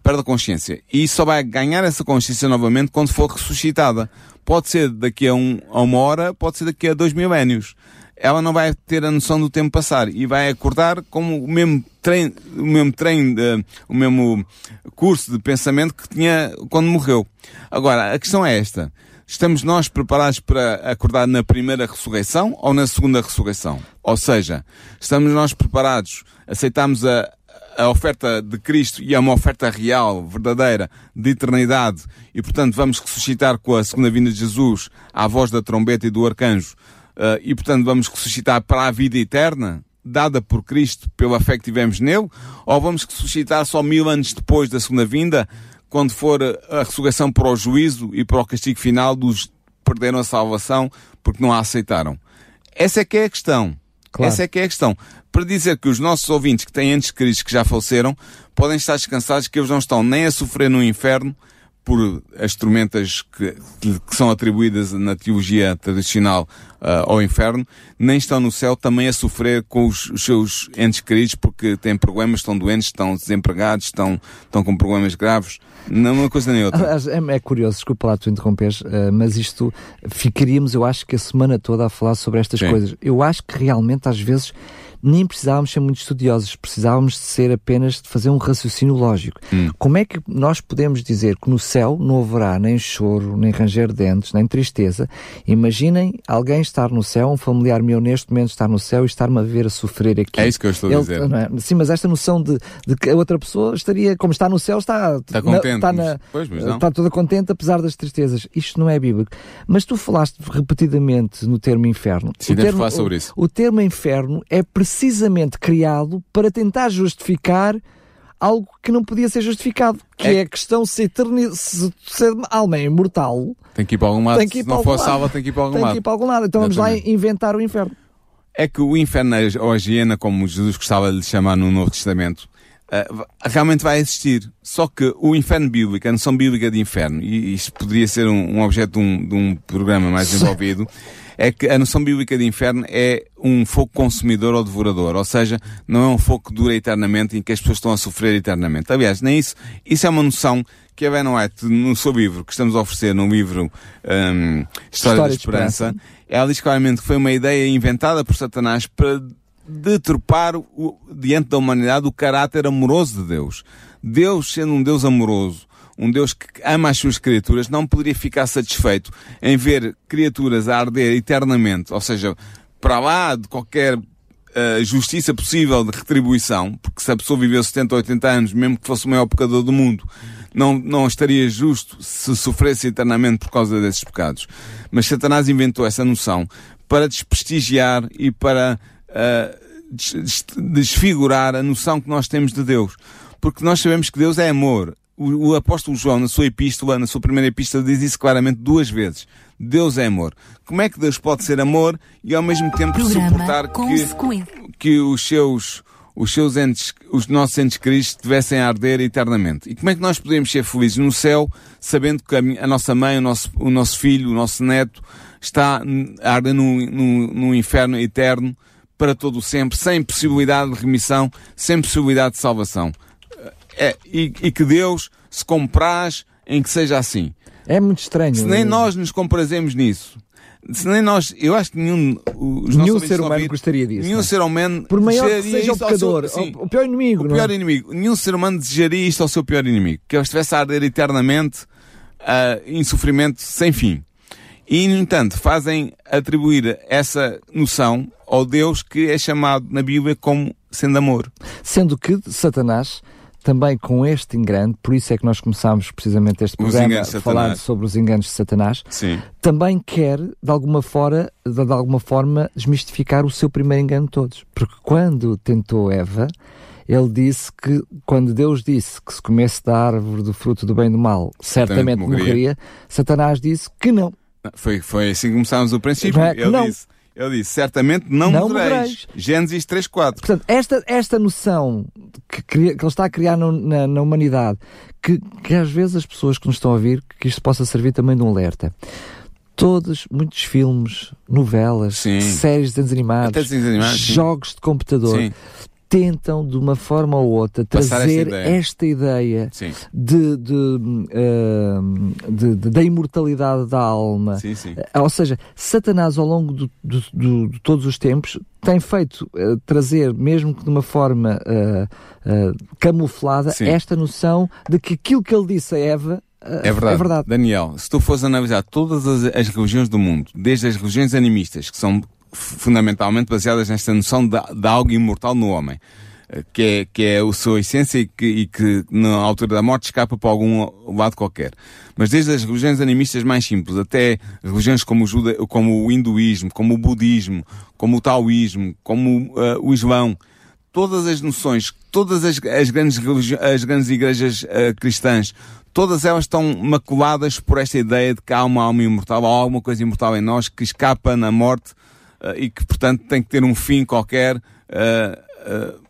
Perde 0.02 0.20
a 0.20 0.24
consciência. 0.24 0.82
E 0.92 1.08
só 1.08 1.24
vai 1.24 1.42
ganhar 1.42 1.84
essa 1.84 2.04
consciência 2.04 2.50
novamente 2.50 2.90
quando 2.90 3.08
for 3.08 3.30
ressuscitada. 3.30 4.10
Pode 4.44 4.68
ser 4.68 4.90
daqui 4.90 5.26
a, 5.26 5.32
um, 5.32 5.58
a 5.70 5.80
uma 5.80 5.96
hora, 5.96 6.34
pode 6.34 6.58
ser 6.58 6.66
daqui 6.66 6.88
a 6.88 6.92
dois 6.92 7.14
milénios 7.14 7.74
ela 8.22 8.40
não 8.40 8.52
vai 8.52 8.72
ter 8.86 9.04
a 9.04 9.10
noção 9.10 9.40
do 9.40 9.50
tempo 9.50 9.72
passar 9.72 10.08
e 10.08 10.26
vai 10.26 10.48
acordar 10.48 11.02
como 11.10 11.44
o 11.44 11.48
mesmo 11.48 11.84
treino, 12.00 12.32
o 12.56 12.64
mesmo 12.64 12.92
treino, 12.92 13.34
de, 13.34 13.64
o 13.88 13.94
mesmo 13.94 14.46
curso 14.94 15.32
de 15.32 15.40
pensamento 15.40 15.92
que 15.92 16.08
tinha 16.08 16.54
quando 16.70 16.86
morreu. 16.86 17.26
Agora, 17.68 18.14
a 18.14 18.18
questão 18.20 18.46
é 18.46 18.56
esta. 18.56 18.92
Estamos 19.26 19.64
nós 19.64 19.88
preparados 19.88 20.38
para 20.38 20.76
acordar 20.88 21.26
na 21.26 21.42
primeira 21.42 21.84
ressurreição 21.84 22.56
ou 22.58 22.72
na 22.72 22.86
segunda 22.86 23.20
ressurreição? 23.20 23.80
Ou 24.00 24.16
seja, 24.16 24.64
estamos 25.00 25.32
nós 25.32 25.52
preparados, 25.52 26.22
aceitamos 26.46 27.04
a, 27.04 27.28
a 27.76 27.88
oferta 27.88 28.40
de 28.40 28.56
Cristo 28.58 29.02
e 29.02 29.16
é 29.16 29.18
uma 29.18 29.32
oferta 29.32 29.68
real, 29.68 30.24
verdadeira, 30.24 30.88
de 31.16 31.30
eternidade, 31.30 32.04
e 32.32 32.40
portanto 32.40 32.74
vamos 32.74 33.00
ressuscitar 33.00 33.58
com 33.58 33.74
a 33.74 33.82
segunda 33.82 34.10
vinda 34.10 34.30
de 34.30 34.38
Jesus, 34.38 34.90
à 35.12 35.26
voz 35.26 35.50
da 35.50 35.60
trombeta 35.60 36.06
e 36.06 36.10
do 36.10 36.24
arcanjo, 36.24 36.76
uh, 37.16 37.40
e 37.42 37.54
portanto 37.54 37.84
vamos 37.84 38.08
ressuscitar 38.08 38.62
para 38.62 38.86
a 38.86 38.90
vida 38.90 39.18
eterna, 39.18 39.84
dada 40.04 40.42
por 40.42 40.62
Cristo 40.62 41.10
pela 41.16 41.40
fé 41.40 41.56
que 41.56 41.64
tivemos 41.64 42.00
nele, 42.00 42.28
ou 42.66 42.80
vamos 42.80 43.04
ressuscitar 43.04 43.64
só 43.64 43.82
mil 43.82 44.08
anos 44.08 44.32
depois 44.32 44.68
da 44.68 44.80
segunda 44.80 45.04
vinda, 45.04 45.48
quando 45.88 46.12
for 46.12 46.42
a 46.70 46.78
ressurreição 46.78 47.30
para 47.30 47.48
o 47.48 47.56
juízo 47.56 48.10
e 48.14 48.24
para 48.24 48.40
o 48.40 48.46
castigo 48.46 48.80
final 48.80 49.14
dos 49.14 49.44
que 49.44 49.52
perderam 49.84 50.18
a 50.18 50.24
salvação 50.24 50.90
porque 51.22 51.42
não 51.42 51.52
a 51.52 51.58
aceitaram? 51.58 52.18
Essa 52.74 53.00
é 53.00 53.04
que 53.04 53.18
é 53.18 53.24
a 53.24 53.30
questão. 53.30 53.76
Claro. 54.10 54.32
Essa 54.32 54.42
é 54.44 54.48
que 54.48 54.58
é 54.58 54.64
a 54.64 54.68
questão. 54.68 54.96
Para 55.30 55.44
dizer 55.44 55.78
que 55.78 55.88
os 55.88 55.98
nossos 55.98 56.28
ouvintes 56.28 56.64
que 56.64 56.72
têm 56.72 56.92
entes 56.92 57.10
queridos 57.10 57.42
que 57.42 57.52
já 57.52 57.64
faleceram 57.64 58.16
podem 58.54 58.76
estar 58.76 58.96
descansados 58.96 59.48
que 59.48 59.58
eles 59.58 59.70
não 59.70 59.78
estão 59.78 60.02
nem 60.02 60.26
a 60.26 60.30
sofrer 60.30 60.68
no 60.68 60.82
inferno, 60.82 61.34
por 61.84 62.22
as 62.38 62.54
tormentas 62.54 63.22
que, 63.22 63.56
que, 63.80 64.16
são 64.16 64.30
atribuídas 64.30 64.92
na 64.92 65.16
teologia 65.16 65.76
tradicional 65.76 66.48
uh, 66.80 67.10
ao 67.10 67.20
inferno, 67.20 67.66
nem 67.98 68.16
estão 68.16 68.38
no 68.38 68.52
céu 68.52 68.76
também 68.76 69.08
a 69.08 69.12
sofrer 69.12 69.64
com 69.68 69.86
os, 69.86 70.08
os, 70.10 70.22
seus 70.22 70.68
entes 70.76 71.00
queridos 71.00 71.34
porque 71.34 71.76
têm 71.76 71.96
problemas, 71.96 72.40
estão 72.40 72.56
doentes, 72.56 72.86
estão 72.86 73.16
desempregados, 73.16 73.86
estão, 73.86 74.20
estão 74.44 74.62
com 74.62 74.76
problemas 74.76 75.14
graves. 75.14 75.58
Não 75.90 76.12
uma 76.12 76.30
coisa 76.30 76.52
nem 76.52 76.64
outra. 76.64 76.96
É, 77.10 77.34
é 77.34 77.40
curioso, 77.40 77.78
desculpa 77.78 78.06
lá 78.06 78.16
tu 78.16 78.30
interrompes, 78.30 78.80
uh, 78.82 79.12
mas 79.12 79.36
isto 79.36 79.74
ficaríamos, 80.08 80.74
eu 80.74 80.84
acho 80.84 81.04
que 81.04 81.16
a 81.16 81.18
semana 81.18 81.58
toda 81.58 81.86
a 81.86 81.88
falar 81.88 82.14
sobre 82.14 82.38
estas 82.38 82.60
Sim. 82.60 82.70
coisas. 82.70 82.94
Eu 83.02 83.22
acho 83.22 83.42
que 83.42 83.64
realmente 83.64 84.08
às 84.08 84.20
vezes 84.20 84.52
nem 85.02 85.26
precisávamos 85.26 85.72
ser 85.72 85.80
muito 85.80 85.98
estudiosos, 85.98 86.54
precisávamos 86.54 87.14
de 87.14 87.18
ser 87.18 87.50
apenas 87.50 88.00
de 88.00 88.08
fazer 88.08 88.30
um 88.30 88.36
raciocínio 88.36 88.94
lógico. 88.94 89.40
Hum. 89.52 89.70
Como 89.78 89.98
é 89.98 90.04
que 90.04 90.20
nós 90.28 90.60
podemos 90.60 91.02
dizer 91.02 91.36
que 91.36 91.50
no 91.50 91.58
céu 91.58 91.98
não 92.00 92.20
haverá 92.20 92.58
nem 92.58 92.78
choro, 92.78 93.36
nem 93.36 93.50
ranger 93.50 93.88
de 93.88 93.94
dentes, 93.94 94.32
nem 94.32 94.46
tristeza? 94.46 95.08
Imaginem 95.46 96.14
alguém 96.28 96.60
estar 96.60 96.90
no 96.90 97.02
céu, 97.02 97.30
um 97.30 97.36
familiar 97.36 97.82
meu 97.82 98.00
neste 98.00 98.30
momento 98.30 98.50
estar 98.50 98.68
no 98.68 98.78
céu 98.78 99.02
e 99.02 99.06
estar-me 99.06 99.38
a 99.38 99.42
ver 99.42 99.66
a 99.66 99.70
sofrer 99.70 100.20
aqui. 100.20 100.40
É 100.40 100.46
isso 100.46 100.60
que 100.60 100.66
eu 100.66 100.70
estou 100.70 100.88
Ele, 100.88 100.98
a 100.98 101.00
dizer. 101.00 101.20
É? 101.22 101.48
Sim, 101.58 101.74
mas 101.74 101.90
esta 101.90 102.06
noção 102.06 102.40
de, 102.40 102.58
de, 102.86 102.94
que 102.94 103.10
a 103.10 103.16
outra 103.16 103.38
pessoa 103.38 103.74
estaria, 103.74 104.16
como 104.16 104.32
está 104.32 104.48
no 104.48 104.58
céu, 104.58 104.78
está, 104.78 105.16
está 105.16 105.42
contente. 105.42 105.74
Está, 105.74 105.92
na, 105.92 106.18
pois, 106.30 106.50
está 106.50 106.90
toda 106.90 107.10
contente 107.10 107.50
apesar 107.50 107.82
das 107.82 107.96
tristezas. 107.96 108.46
Isto 108.54 108.78
não 108.78 108.88
é 108.88 108.98
bíblico. 109.00 109.32
Mas 109.66 109.84
tu 109.84 109.96
falaste 109.96 110.36
repetidamente 110.48 111.44
no 111.46 111.58
termo 111.58 111.86
inferno. 111.86 112.32
Sim, 112.38 112.52
o 112.52 112.56
termo, 112.56 112.78
falar 112.78 112.90
sobre 112.90 113.16
isso. 113.16 113.32
O, 113.34 113.44
o 113.44 113.48
termo 113.48 113.80
inferno 113.80 114.42
é 114.48 114.62
precisamente 114.92 115.58
criado 115.58 116.22
para 116.32 116.50
tentar 116.50 116.90
justificar 116.90 117.74
algo 118.38 118.68
que 118.82 118.92
não 118.92 119.02
podia 119.02 119.28
ser 119.28 119.40
justificado, 119.40 119.98
que 120.16 120.26
é, 120.26 120.34
é 120.34 120.40
a 120.42 120.46
questão 120.46 120.84
se, 120.84 121.04
eterni... 121.04 121.54
se, 121.54 121.92
se 122.06 122.24
a 122.50 122.58
alma 122.58 122.76
é 122.76 122.82
imortal. 122.82 123.56
Tem 123.74 123.86
que 123.86 123.94
ir 123.94 123.98
para 123.98 124.08
algum 124.08 124.24
lado. 124.24 124.42
Se 124.46 124.62
não 124.64 124.82
for 124.82 124.98
salva, 124.98 125.28
tem 125.28 125.42
que 125.42 125.48
ir 125.48 125.52
para 125.52 125.62
algum 125.62 125.74
tem 125.74 125.82
lado. 125.82 125.90
Tem 125.90 125.94
que 125.94 125.98
ir 126.00 126.02
para 126.02 126.12
algum 126.12 126.26
lado. 126.26 126.46
Então 126.46 126.60
vamos 126.60 126.76
lá 126.76 126.94
inventar 126.96 127.56
o 127.56 127.60
inferno. 127.60 127.96
É 128.54 128.68
que 128.68 128.82
o 128.82 128.96
inferno, 128.96 129.34
ou 129.60 129.72
a 129.72 129.76
hiena, 129.76 130.18
como 130.18 130.46
Jesus 130.46 130.76
gostava 130.76 131.10
de 131.10 131.18
lhe 131.18 131.22
chamar 131.22 131.56
no 131.56 131.70
Novo 131.70 131.90
Testamento, 131.90 132.48
uh, 132.88 133.24
realmente 133.46 133.82
vai 133.82 133.98
existir. 133.98 134.52
Só 134.62 134.88
que 134.88 135.14
o 135.18 135.34
inferno 135.34 135.70
bíblico, 135.70 136.06
a 136.06 136.12
noção 136.12 136.36
bíblica 136.36 136.70
de 136.70 136.78
inferno, 136.78 137.22
e 137.22 137.54
isto 137.54 137.72
poderia 137.72 138.06
ser 138.06 138.26
um, 138.26 138.58
um 138.58 138.62
objeto 138.62 138.92
de 138.92 138.98
um, 138.98 139.26
de 139.26 139.34
um 139.34 139.54
programa 139.54 140.10
mais 140.10 140.28
desenvolvido, 140.32 140.86
é 141.36 141.52
que 141.52 141.68
a 141.68 141.78
noção 141.78 142.02
bíblica 142.02 142.36
de 142.36 142.44
inferno 142.44 142.84
é 142.88 143.24
um 143.42 143.64
fogo 143.66 143.90
consumidor 143.94 144.54
ou 144.54 144.64
devorador, 144.64 145.16
ou 145.16 145.24
seja, 145.24 145.58
não 145.86 146.02
é 146.04 146.14
um 146.14 146.18
fogo 146.18 146.48
que 146.48 146.54
dura 146.54 146.74
eternamente 146.74 147.36
em 147.36 147.42
que 147.42 147.52
as 147.52 147.60
pessoas 147.60 147.78
estão 147.78 147.92
a 147.92 147.96
sofrer 147.96 148.34
eternamente. 148.34 148.92
Aliás, 148.92 149.20
nem 149.20 149.38
isso, 149.38 149.54
isso 149.84 150.06
é 150.06 150.10
uma 150.10 150.22
noção 150.22 150.64
que 150.94 151.06
a 151.06 151.10
Ben 151.10 151.26
White, 151.26 151.64
no 151.66 151.96
seu 151.96 152.12
livro, 152.12 152.44
que 152.44 152.52
estamos 152.52 152.76
a 152.76 152.80
oferecer 152.80 153.14
no 153.14 153.26
livro 153.28 153.64
um, 153.64 153.68
História, 153.68 154.68
História 154.90 155.22
da 155.22 155.28
Esperança, 155.28 155.84
Esperança, 155.86 155.94
ela 156.28 156.46
diz 156.46 156.60
claramente 156.60 157.00
que 157.00 157.06
foi 157.06 157.16
uma 157.16 157.32
ideia 157.32 157.68
inventada 157.68 158.24
por 158.24 158.36
Satanás 158.36 158.86
para 158.86 159.20
deturpar 159.66 160.56
o, 160.56 160.98
diante 161.10 161.48
da 161.48 161.56
humanidade 161.56 162.06
o 162.06 162.12
caráter 162.12 162.66
amoroso 162.66 163.22
de 163.22 163.28
Deus. 163.28 163.64
Deus, 164.02 164.52
sendo 164.52 164.72
um 164.72 164.82
Deus 164.82 165.04
amoroso, 165.04 165.66
um 166.02 166.10
Deus 166.10 166.32
que 166.32 166.46
ama 166.64 166.90
as 166.90 166.98
suas 166.98 167.16
criaturas, 167.16 167.68
não 167.68 167.86
poderia 167.86 168.14
ficar 168.14 168.48
satisfeito 168.48 169.12
em 169.40 169.56
ver 169.56 169.96
criaturas 170.08 170.68
a 170.68 170.78
arder 170.78 171.16
eternamente, 171.16 171.92
ou 171.92 172.00
seja, 172.00 172.34
para 172.80 172.98
lá 172.98 173.36
de 173.36 173.46
qualquer 173.46 173.96
uh, 173.96 174.84
justiça 174.84 175.32
possível 175.32 175.84
de 175.84 175.96
retribuição, 175.96 176.74
porque 176.82 177.00
se 177.00 177.12
a 177.12 177.16
pessoa 177.16 177.38
viveu 177.38 177.62
70 177.62 177.94
ou 177.94 177.96
80 177.98 178.28
anos, 178.28 178.52
mesmo 178.52 178.76
que 178.78 178.86
fosse 178.86 179.06
o 179.06 179.08
maior 179.08 179.26
pecador 179.26 179.62
do 179.62 179.70
mundo, 179.70 180.04
não, 180.52 180.76
não 180.76 181.06
estaria 181.06 181.48
justo 181.48 182.02
se 182.02 182.36
sofresse 182.36 182.88
eternamente 182.88 183.38
por 183.38 183.52
causa 183.52 183.80
desses 183.80 184.02
pecados. 184.02 184.48
Mas 184.90 185.06
Satanás 185.06 185.48
inventou 185.48 185.86
essa 185.86 186.04
noção 186.04 186.48
para 186.88 187.08
desprestigiar 187.08 188.08
e 188.18 188.32
para 188.32 188.78
uh, 189.08 189.62
desfigurar 190.60 191.54
a 191.54 191.62
noção 191.62 192.00
que 192.00 192.08
nós 192.08 192.26
temos 192.26 192.52
de 192.52 192.64
Deus. 192.64 192.96
Porque 193.40 193.64
nós 193.64 193.80
sabemos 193.80 194.10
que 194.10 194.18
Deus 194.18 194.36
é 194.38 194.48
amor 194.48 194.96
o, 195.16 195.50
o, 195.50 195.54
apóstolo 195.54 195.96
João, 195.96 196.18
na 196.18 196.28
sua 196.28 196.46
epístola, 196.46 196.98
na 196.98 197.06
sua 197.06 197.20
primeira 197.20 197.46
epístola, 197.46 197.84
diz 197.84 198.02
isso 198.02 198.18
claramente 198.18 198.58
duas 198.58 198.90
vezes. 198.90 199.26
Deus 199.58 199.98
é 199.98 200.06
amor. 200.06 200.34
Como 200.64 200.82
é 200.82 200.88
que 200.88 200.98
Deus 200.98 201.18
pode 201.18 201.44
ser 201.44 201.60
amor 201.60 201.98
e 202.24 202.34
ao 202.34 202.42
mesmo 202.42 202.70
tempo 202.72 202.94
Programa 202.94 203.30
suportar 203.30 203.68
que, 203.68 204.74
que 204.78 204.98
os 204.98 205.22
seus, 205.26 205.82
os 206.16 206.32
seus 206.32 206.56
entes, 206.56 206.94
os 207.12 207.28
nossos 207.28 207.58
entes 207.58 207.76
queridos 207.76 208.16
devessem 208.20 208.58
arder 208.58 209.00
eternamente? 209.00 209.70
E 209.70 209.74
como 209.74 209.90
é 209.90 209.94
que 209.94 210.00
nós 210.00 210.18
podemos 210.18 210.50
ser 210.50 210.64
felizes 210.64 210.98
no 210.98 211.12
céu, 211.12 211.48
sabendo 211.78 212.22
que 212.22 212.34
a, 212.34 212.64
a 212.64 212.66
nossa 212.66 212.94
mãe, 212.94 213.18
o 213.18 213.20
nosso, 213.20 213.50
o 213.58 213.70
nosso 213.70 213.98
filho, 213.98 214.30
o 214.30 214.34
nosso 214.34 214.64
neto, 214.64 215.02
está 215.40 215.82
a 216.22 216.34
arder 216.34 216.54
num, 216.54 216.86
num, 216.86 217.26
num 217.28 217.54
inferno 217.54 217.98
eterno 217.98 218.56
para 218.96 219.14
todo 219.14 219.38
o 219.38 219.42
sempre, 219.42 219.76
sem 219.76 220.02
possibilidade 220.02 220.72
de 220.72 220.80
remissão, 220.80 221.30
sem 221.56 221.80
possibilidade 221.80 222.36
de 222.36 222.40
salvação? 222.40 222.92
É, 223.82 223.96
e, 224.06 224.32
e 224.42 224.52
que 224.52 224.64
Deus 224.64 225.10
se 225.28 225.44
compraz 225.44 226.24
em 226.46 226.62
que 226.62 226.70
seja 226.70 226.98
assim. 226.98 227.34
É 227.66 227.80
muito 227.80 227.98
estranho. 227.98 228.34
Se 228.34 228.44
nem 228.44 228.64
nós 228.64 228.94
nos 228.94 229.10
comprazemos 229.10 229.74
nisso, 229.74 230.18
se 230.72 230.86
nem 230.86 231.02
nós, 231.02 231.34
eu 231.36 231.56
acho 231.56 231.72
que 231.72 231.78
nenhum, 231.78 232.16
nenhum 232.68 233.00
ser 233.00 233.20
humano 233.20 233.48
gostaria 233.48 233.86
disso. 233.86 234.06
Nenhum? 234.06 234.20
É? 234.20 234.22
ser 234.22 234.40
humano 234.40 234.84
por 234.84 235.00
maior 235.00 235.28
que 235.28 235.42
seja 235.42 235.72
o 235.72 235.76
pecador, 235.78 236.28
seu, 236.28 236.44
sim, 236.44 236.52
o 236.56 236.68
pior 236.68 236.84
inimigo, 236.84 237.24
o 237.24 237.28
pior 237.28 237.50
é? 237.50 237.54
inimigo. 237.54 237.92
Nenhum 237.92 238.14
ser 238.14 238.34
humano 238.34 238.58
desejaria 238.58 239.08
isto 239.08 239.22
ao 239.22 239.28
seu 239.28 239.44
pior 239.44 239.66
inimigo, 239.66 240.02
que 240.06 240.14
ele 240.14 240.22
estivesse 240.22 240.54
a 240.54 240.60
arder 240.60 240.82
eternamente 240.84 241.64
uh, 242.20 242.62
em 242.64 242.84
sofrimento 242.84 243.42
sem 243.42 243.72
fim. 243.72 244.04
E, 244.68 244.86
no 244.86 244.96
entanto, 244.96 245.36
fazem 245.36 245.92
atribuir 246.08 246.78
essa 246.88 247.40
noção 247.52 248.10
ao 248.26 248.46
Deus 248.46 248.82
que 248.82 249.10
é 249.10 249.18
chamado 249.18 249.66
na 249.68 249.82
Bíblia 249.82 250.16
como 250.16 250.54
sendo 250.70 250.96
amor. 250.96 251.30
Sendo 251.62 251.98
que 251.98 252.18
Satanás 252.30 253.02
também 253.42 253.76
com 253.76 254.06
este 254.06 254.36
engano, 254.36 254.74
por 254.82 254.94
isso 254.94 255.12
é 255.12 255.18
que 255.18 255.24
nós 255.24 255.40
começámos 255.40 255.90
precisamente 255.90 256.44
este 256.44 256.56
programa 256.56 257.04
falar 257.04 257.56
sobre 257.56 257.84
os 257.84 257.96
enganos 257.96 258.26
de 258.26 258.32
Satanás, 258.32 258.82
Sim. 258.88 259.20
também 259.40 259.78
quer, 259.78 260.18
de 260.18 260.50
alguma, 260.50 260.82
fora, 260.82 261.32
de, 261.44 261.64
de 261.64 261.72
alguma 261.72 262.00
forma, 262.00 262.50
desmistificar 262.54 263.24
o 263.24 263.30
seu 263.30 263.50
primeiro 263.50 263.82
engano 263.84 264.06
de 264.06 264.12
todos. 264.12 264.44
Porque 264.54 264.74
quando 264.82 265.36
tentou 265.36 265.90
Eva, 265.90 266.28
ele 266.88 267.08
disse 267.08 267.50
que, 267.52 267.82
quando 268.06 268.34
Deus 268.34 268.62
disse 268.62 269.00
que 269.00 269.12
se 269.12 269.22
comesse 269.22 269.62
da 269.64 269.76
árvore 269.76 270.22
do 270.22 270.32
fruto 270.32 270.66
do 270.66 270.74
bem 270.74 270.86
e 270.86 270.90
do 270.90 270.98
mal, 270.98 271.30
certamente, 271.40 271.68
certamente 271.68 271.98
morreria. 272.00 272.24
morreria, 272.24 272.58
Satanás 272.88 273.40
disse 273.40 273.68
que 273.80 273.92
não. 273.92 274.12
Foi, 274.54 274.80
foi 274.80 275.10
assim 275.10 275.28
que 275.28 275.34
começámos 275.34 275.72
o 275.72 275.80
princípio. 275.80 276.20
É, 276.20 276.32
ele 276.32 276.50
não. 276.50 276.66
disse 276.66 276.86
ele 277.14 277.38
disse, 277.38 277.50
certamente 277.50 278.06
não, 278.08 278.30
não 278.30 278.48
morreis. 278.48 279.06
Gênesis 279.14 279.64
3.4. 279.64 280.14
Portanto, 280.14 280.44
esta, 280.48 280.82
esta 280.86 281.18
noção 281.18 281.86
que, 282.28 282.42
que 282.42 282.58
ele 282.58 282.86
está 282.86 283.04
a 283.04 283.10
criar 283.10 283.36
no, 283.36 283.52
na, 283.52 283.86
na, 283.86 284.00
humanidade, 284.00 284.58
que, 285.02 285.20
que 285.42 285.54
às 285.54 285.70
vezes 285.70 285.96
as 285.96 286.06
pessoas 286.06 286.38
que 286.38 286.46
nos 286.46 286.56
estão 286.56 286.70
a 286.70 286.74
ouvir, 286.74 287.02
que 287.20 287.28
isto 287.28 287.42
possa 287.42 287.64
servir 287.64 287.92
também 287.92 288.16
de 288.16 288.22
um 288.22 288.28
alerta. 288.28 288.74
Todos, 289.54 290.06
muitos 290.10 290.42
filmes, 290.44 291.12
novelas, 291.28 291.98
Sim. 291.98 292.20
séries 292.20 292.70
de 292.70 292.76
desenhos 292.76 292.92
animados, 292.92 293.52
animados 293.52 293.98
jogos 293.98 294.54
de 294.54 294.60
computador, 294.60 295.18
Sim 295.18 295.32
tentam, 295.92 296.46
de 296.46 296.56
uma 296.56 296.74
forma 296.74 297.18
ou 297.18 297.28
outra, 297.32 297.66
trazer 297.66 298.28
ideia. 298.28 298.56
esta 298.56 298.86
ideia 298.86 299.50
de, 299.92 300.38
de, 300.38 300.54
uh, 300.54 302.30
de, 302.30 302.70
da 302.70 302.82
imortalidade 302.82 303.68
da 303.68 303.78
alma. 303.78 304.38
Sim, 304.38 304.54
sim. 304.54 304.72
Uh, 304.72 305.02
ou 305.02 305.10
seja, 305.10 305.38
Satanás, 305.54 306.16
ao 306.16 306.24
longo 306.24 306.54
do, 306.54 306.70
do, 306.82 307.04
do, 307.12 307.48
de 307.48 307.60
todos 307.60 307.84
os 307.84 307.98
tempos, 307.98 308.38
tem 308.62 308.80
feito 308.80 309.28
uh, 309.34 309.60
trazer, 309.66 310.14
mesmo 310.14 310.54
que 310.54 310.64
de 310.64 310.70
uma 310.70 310.80
forma 310.80 311.38
camuflada, 312.78 313.50
sim. 313.50 313.66
esta 313.66 313.94
noção 313.94 314.48
de 314.70 314.78
que 314.78 314.94
aquilo 314.94 315.22
que 315.22 315.34
ele 315.34 315.46
disse 315.46 315.74
a 315.74 315.78
Eva 315.78 316.22
é 316.40 316.72
verdade. 316.72 316.94
É 316.94 316.96
verdade. 316.96 317.28
Daniel, 317.28 317.74
se 317.76 317.88
tu 317.88 318.00
fores 318.00 318.24
analisar 318.24 318.62
todas 318.62 319.06
as, 319.06 319.24
as 319.36 319.48
religiões 319.48 319.88
do 319.88 319.98
mundo, 319.98 320.30
desde 320.34 320.66
as 320.66 320.76
religiões 320.76 321.14
animistas, 321.14 321.70
que 321.70 321.76
são 321.76 322.02
fundamentalmente 322.32 323.28
baseadas 323.28 323.68
nesta 323.68 323.92
noção 323.92 324.26
de, 324.26 324.38
de 324.54 324.66
algo 324.66 324.90
imortal 324.90 325.34
no 325.34 325.48
homem, 325.48 325.78
eh, 326.28 326.42
que 326.52 326.62
é, 326.62 326.86
que 326.90 327.02
é 327.02 327.20
a 327.20 327.32
sua 327.32 327.60
essência 327.60 327.98
e 327.98 328.06
que, 328.06 328.26
e 328.26 328.46
que 328.46 328.84
na 328.90 329.10
altura 329.10 329.56
da 329.56 329.62
morte 329.62 329.84
escapa 329.84 330.16
para 330.16 330.30
algum 330.30 330.66
lado 330.94 331.14
qualquer. 331.14 331.52
Mas 331.96 332.10
desde 332.10 332.32
as 332.32 332.44
religiões 332.44 332.80
animistas 332.80 333.22
mais 333.22 333.44
simples 333.44 333.76
até 333.76 334.18
religiões 334.42 334.82
como 334.82 335.04
o, 335.04 335.06
juda, 335.06 335.34
como 335.46 335.84
o 335.84 335.92
hinduísmo, 335.92 336.50
como 336.52 336.74
o 336.74 336.78
budismo, 336.78 337.44
como 337.76 337.98
o 337.98 338.00
taoísmo, 338.00 338.74
como 338.82 339.32
uh, 339.34 339.60
o 339.60 339.74
islão, 339.74 340.16
todas 340.72 341.06
as 341.06 341.20
noções, 341.20 341.72
todas 341.90 342.24
as, 342.24 342.40
as 342.44 342.70
grandes, 342.70 342.98
as 343.40 343.64
grandes 343.64 343.90
igrejas 343.90 344.42
uh, 344.44 344.74
cristãs, 344.80 345.34
todas 345.74 346.06
elas 346.06 346.24
estão 346.24 346.54
maculadas 346.56 347.38
por 347.38 347.58
esta 347.58 347.78
ideia 347.78 348.14
de 348.14 348.22
que 348.22 348.32
há 348.32 348.42
uma 348.42 348.62
alma 348.62 348.82
imortal, 348.82 349.26
há 349.26 349.28
alguma 349.28 349.60
coisa 349.60 349.82
imortal 349.82 350.16
em 350.16 350.22
nós 350.22 350.48
que 350.48 350.64
escapa 350.64 351.14
na 351.14 351.30
morte 351.30 351.74
e 352.36 352.50
que, 352.50 352.64
portanto, 352.64 353.04
tem 353.08 353.22
que 353.22 353.28
ter 353.28 353.44
um 353.44 353.54
fim 353.54 353.84
qualquer, 353.84 354.36
uh, 354.36 355.80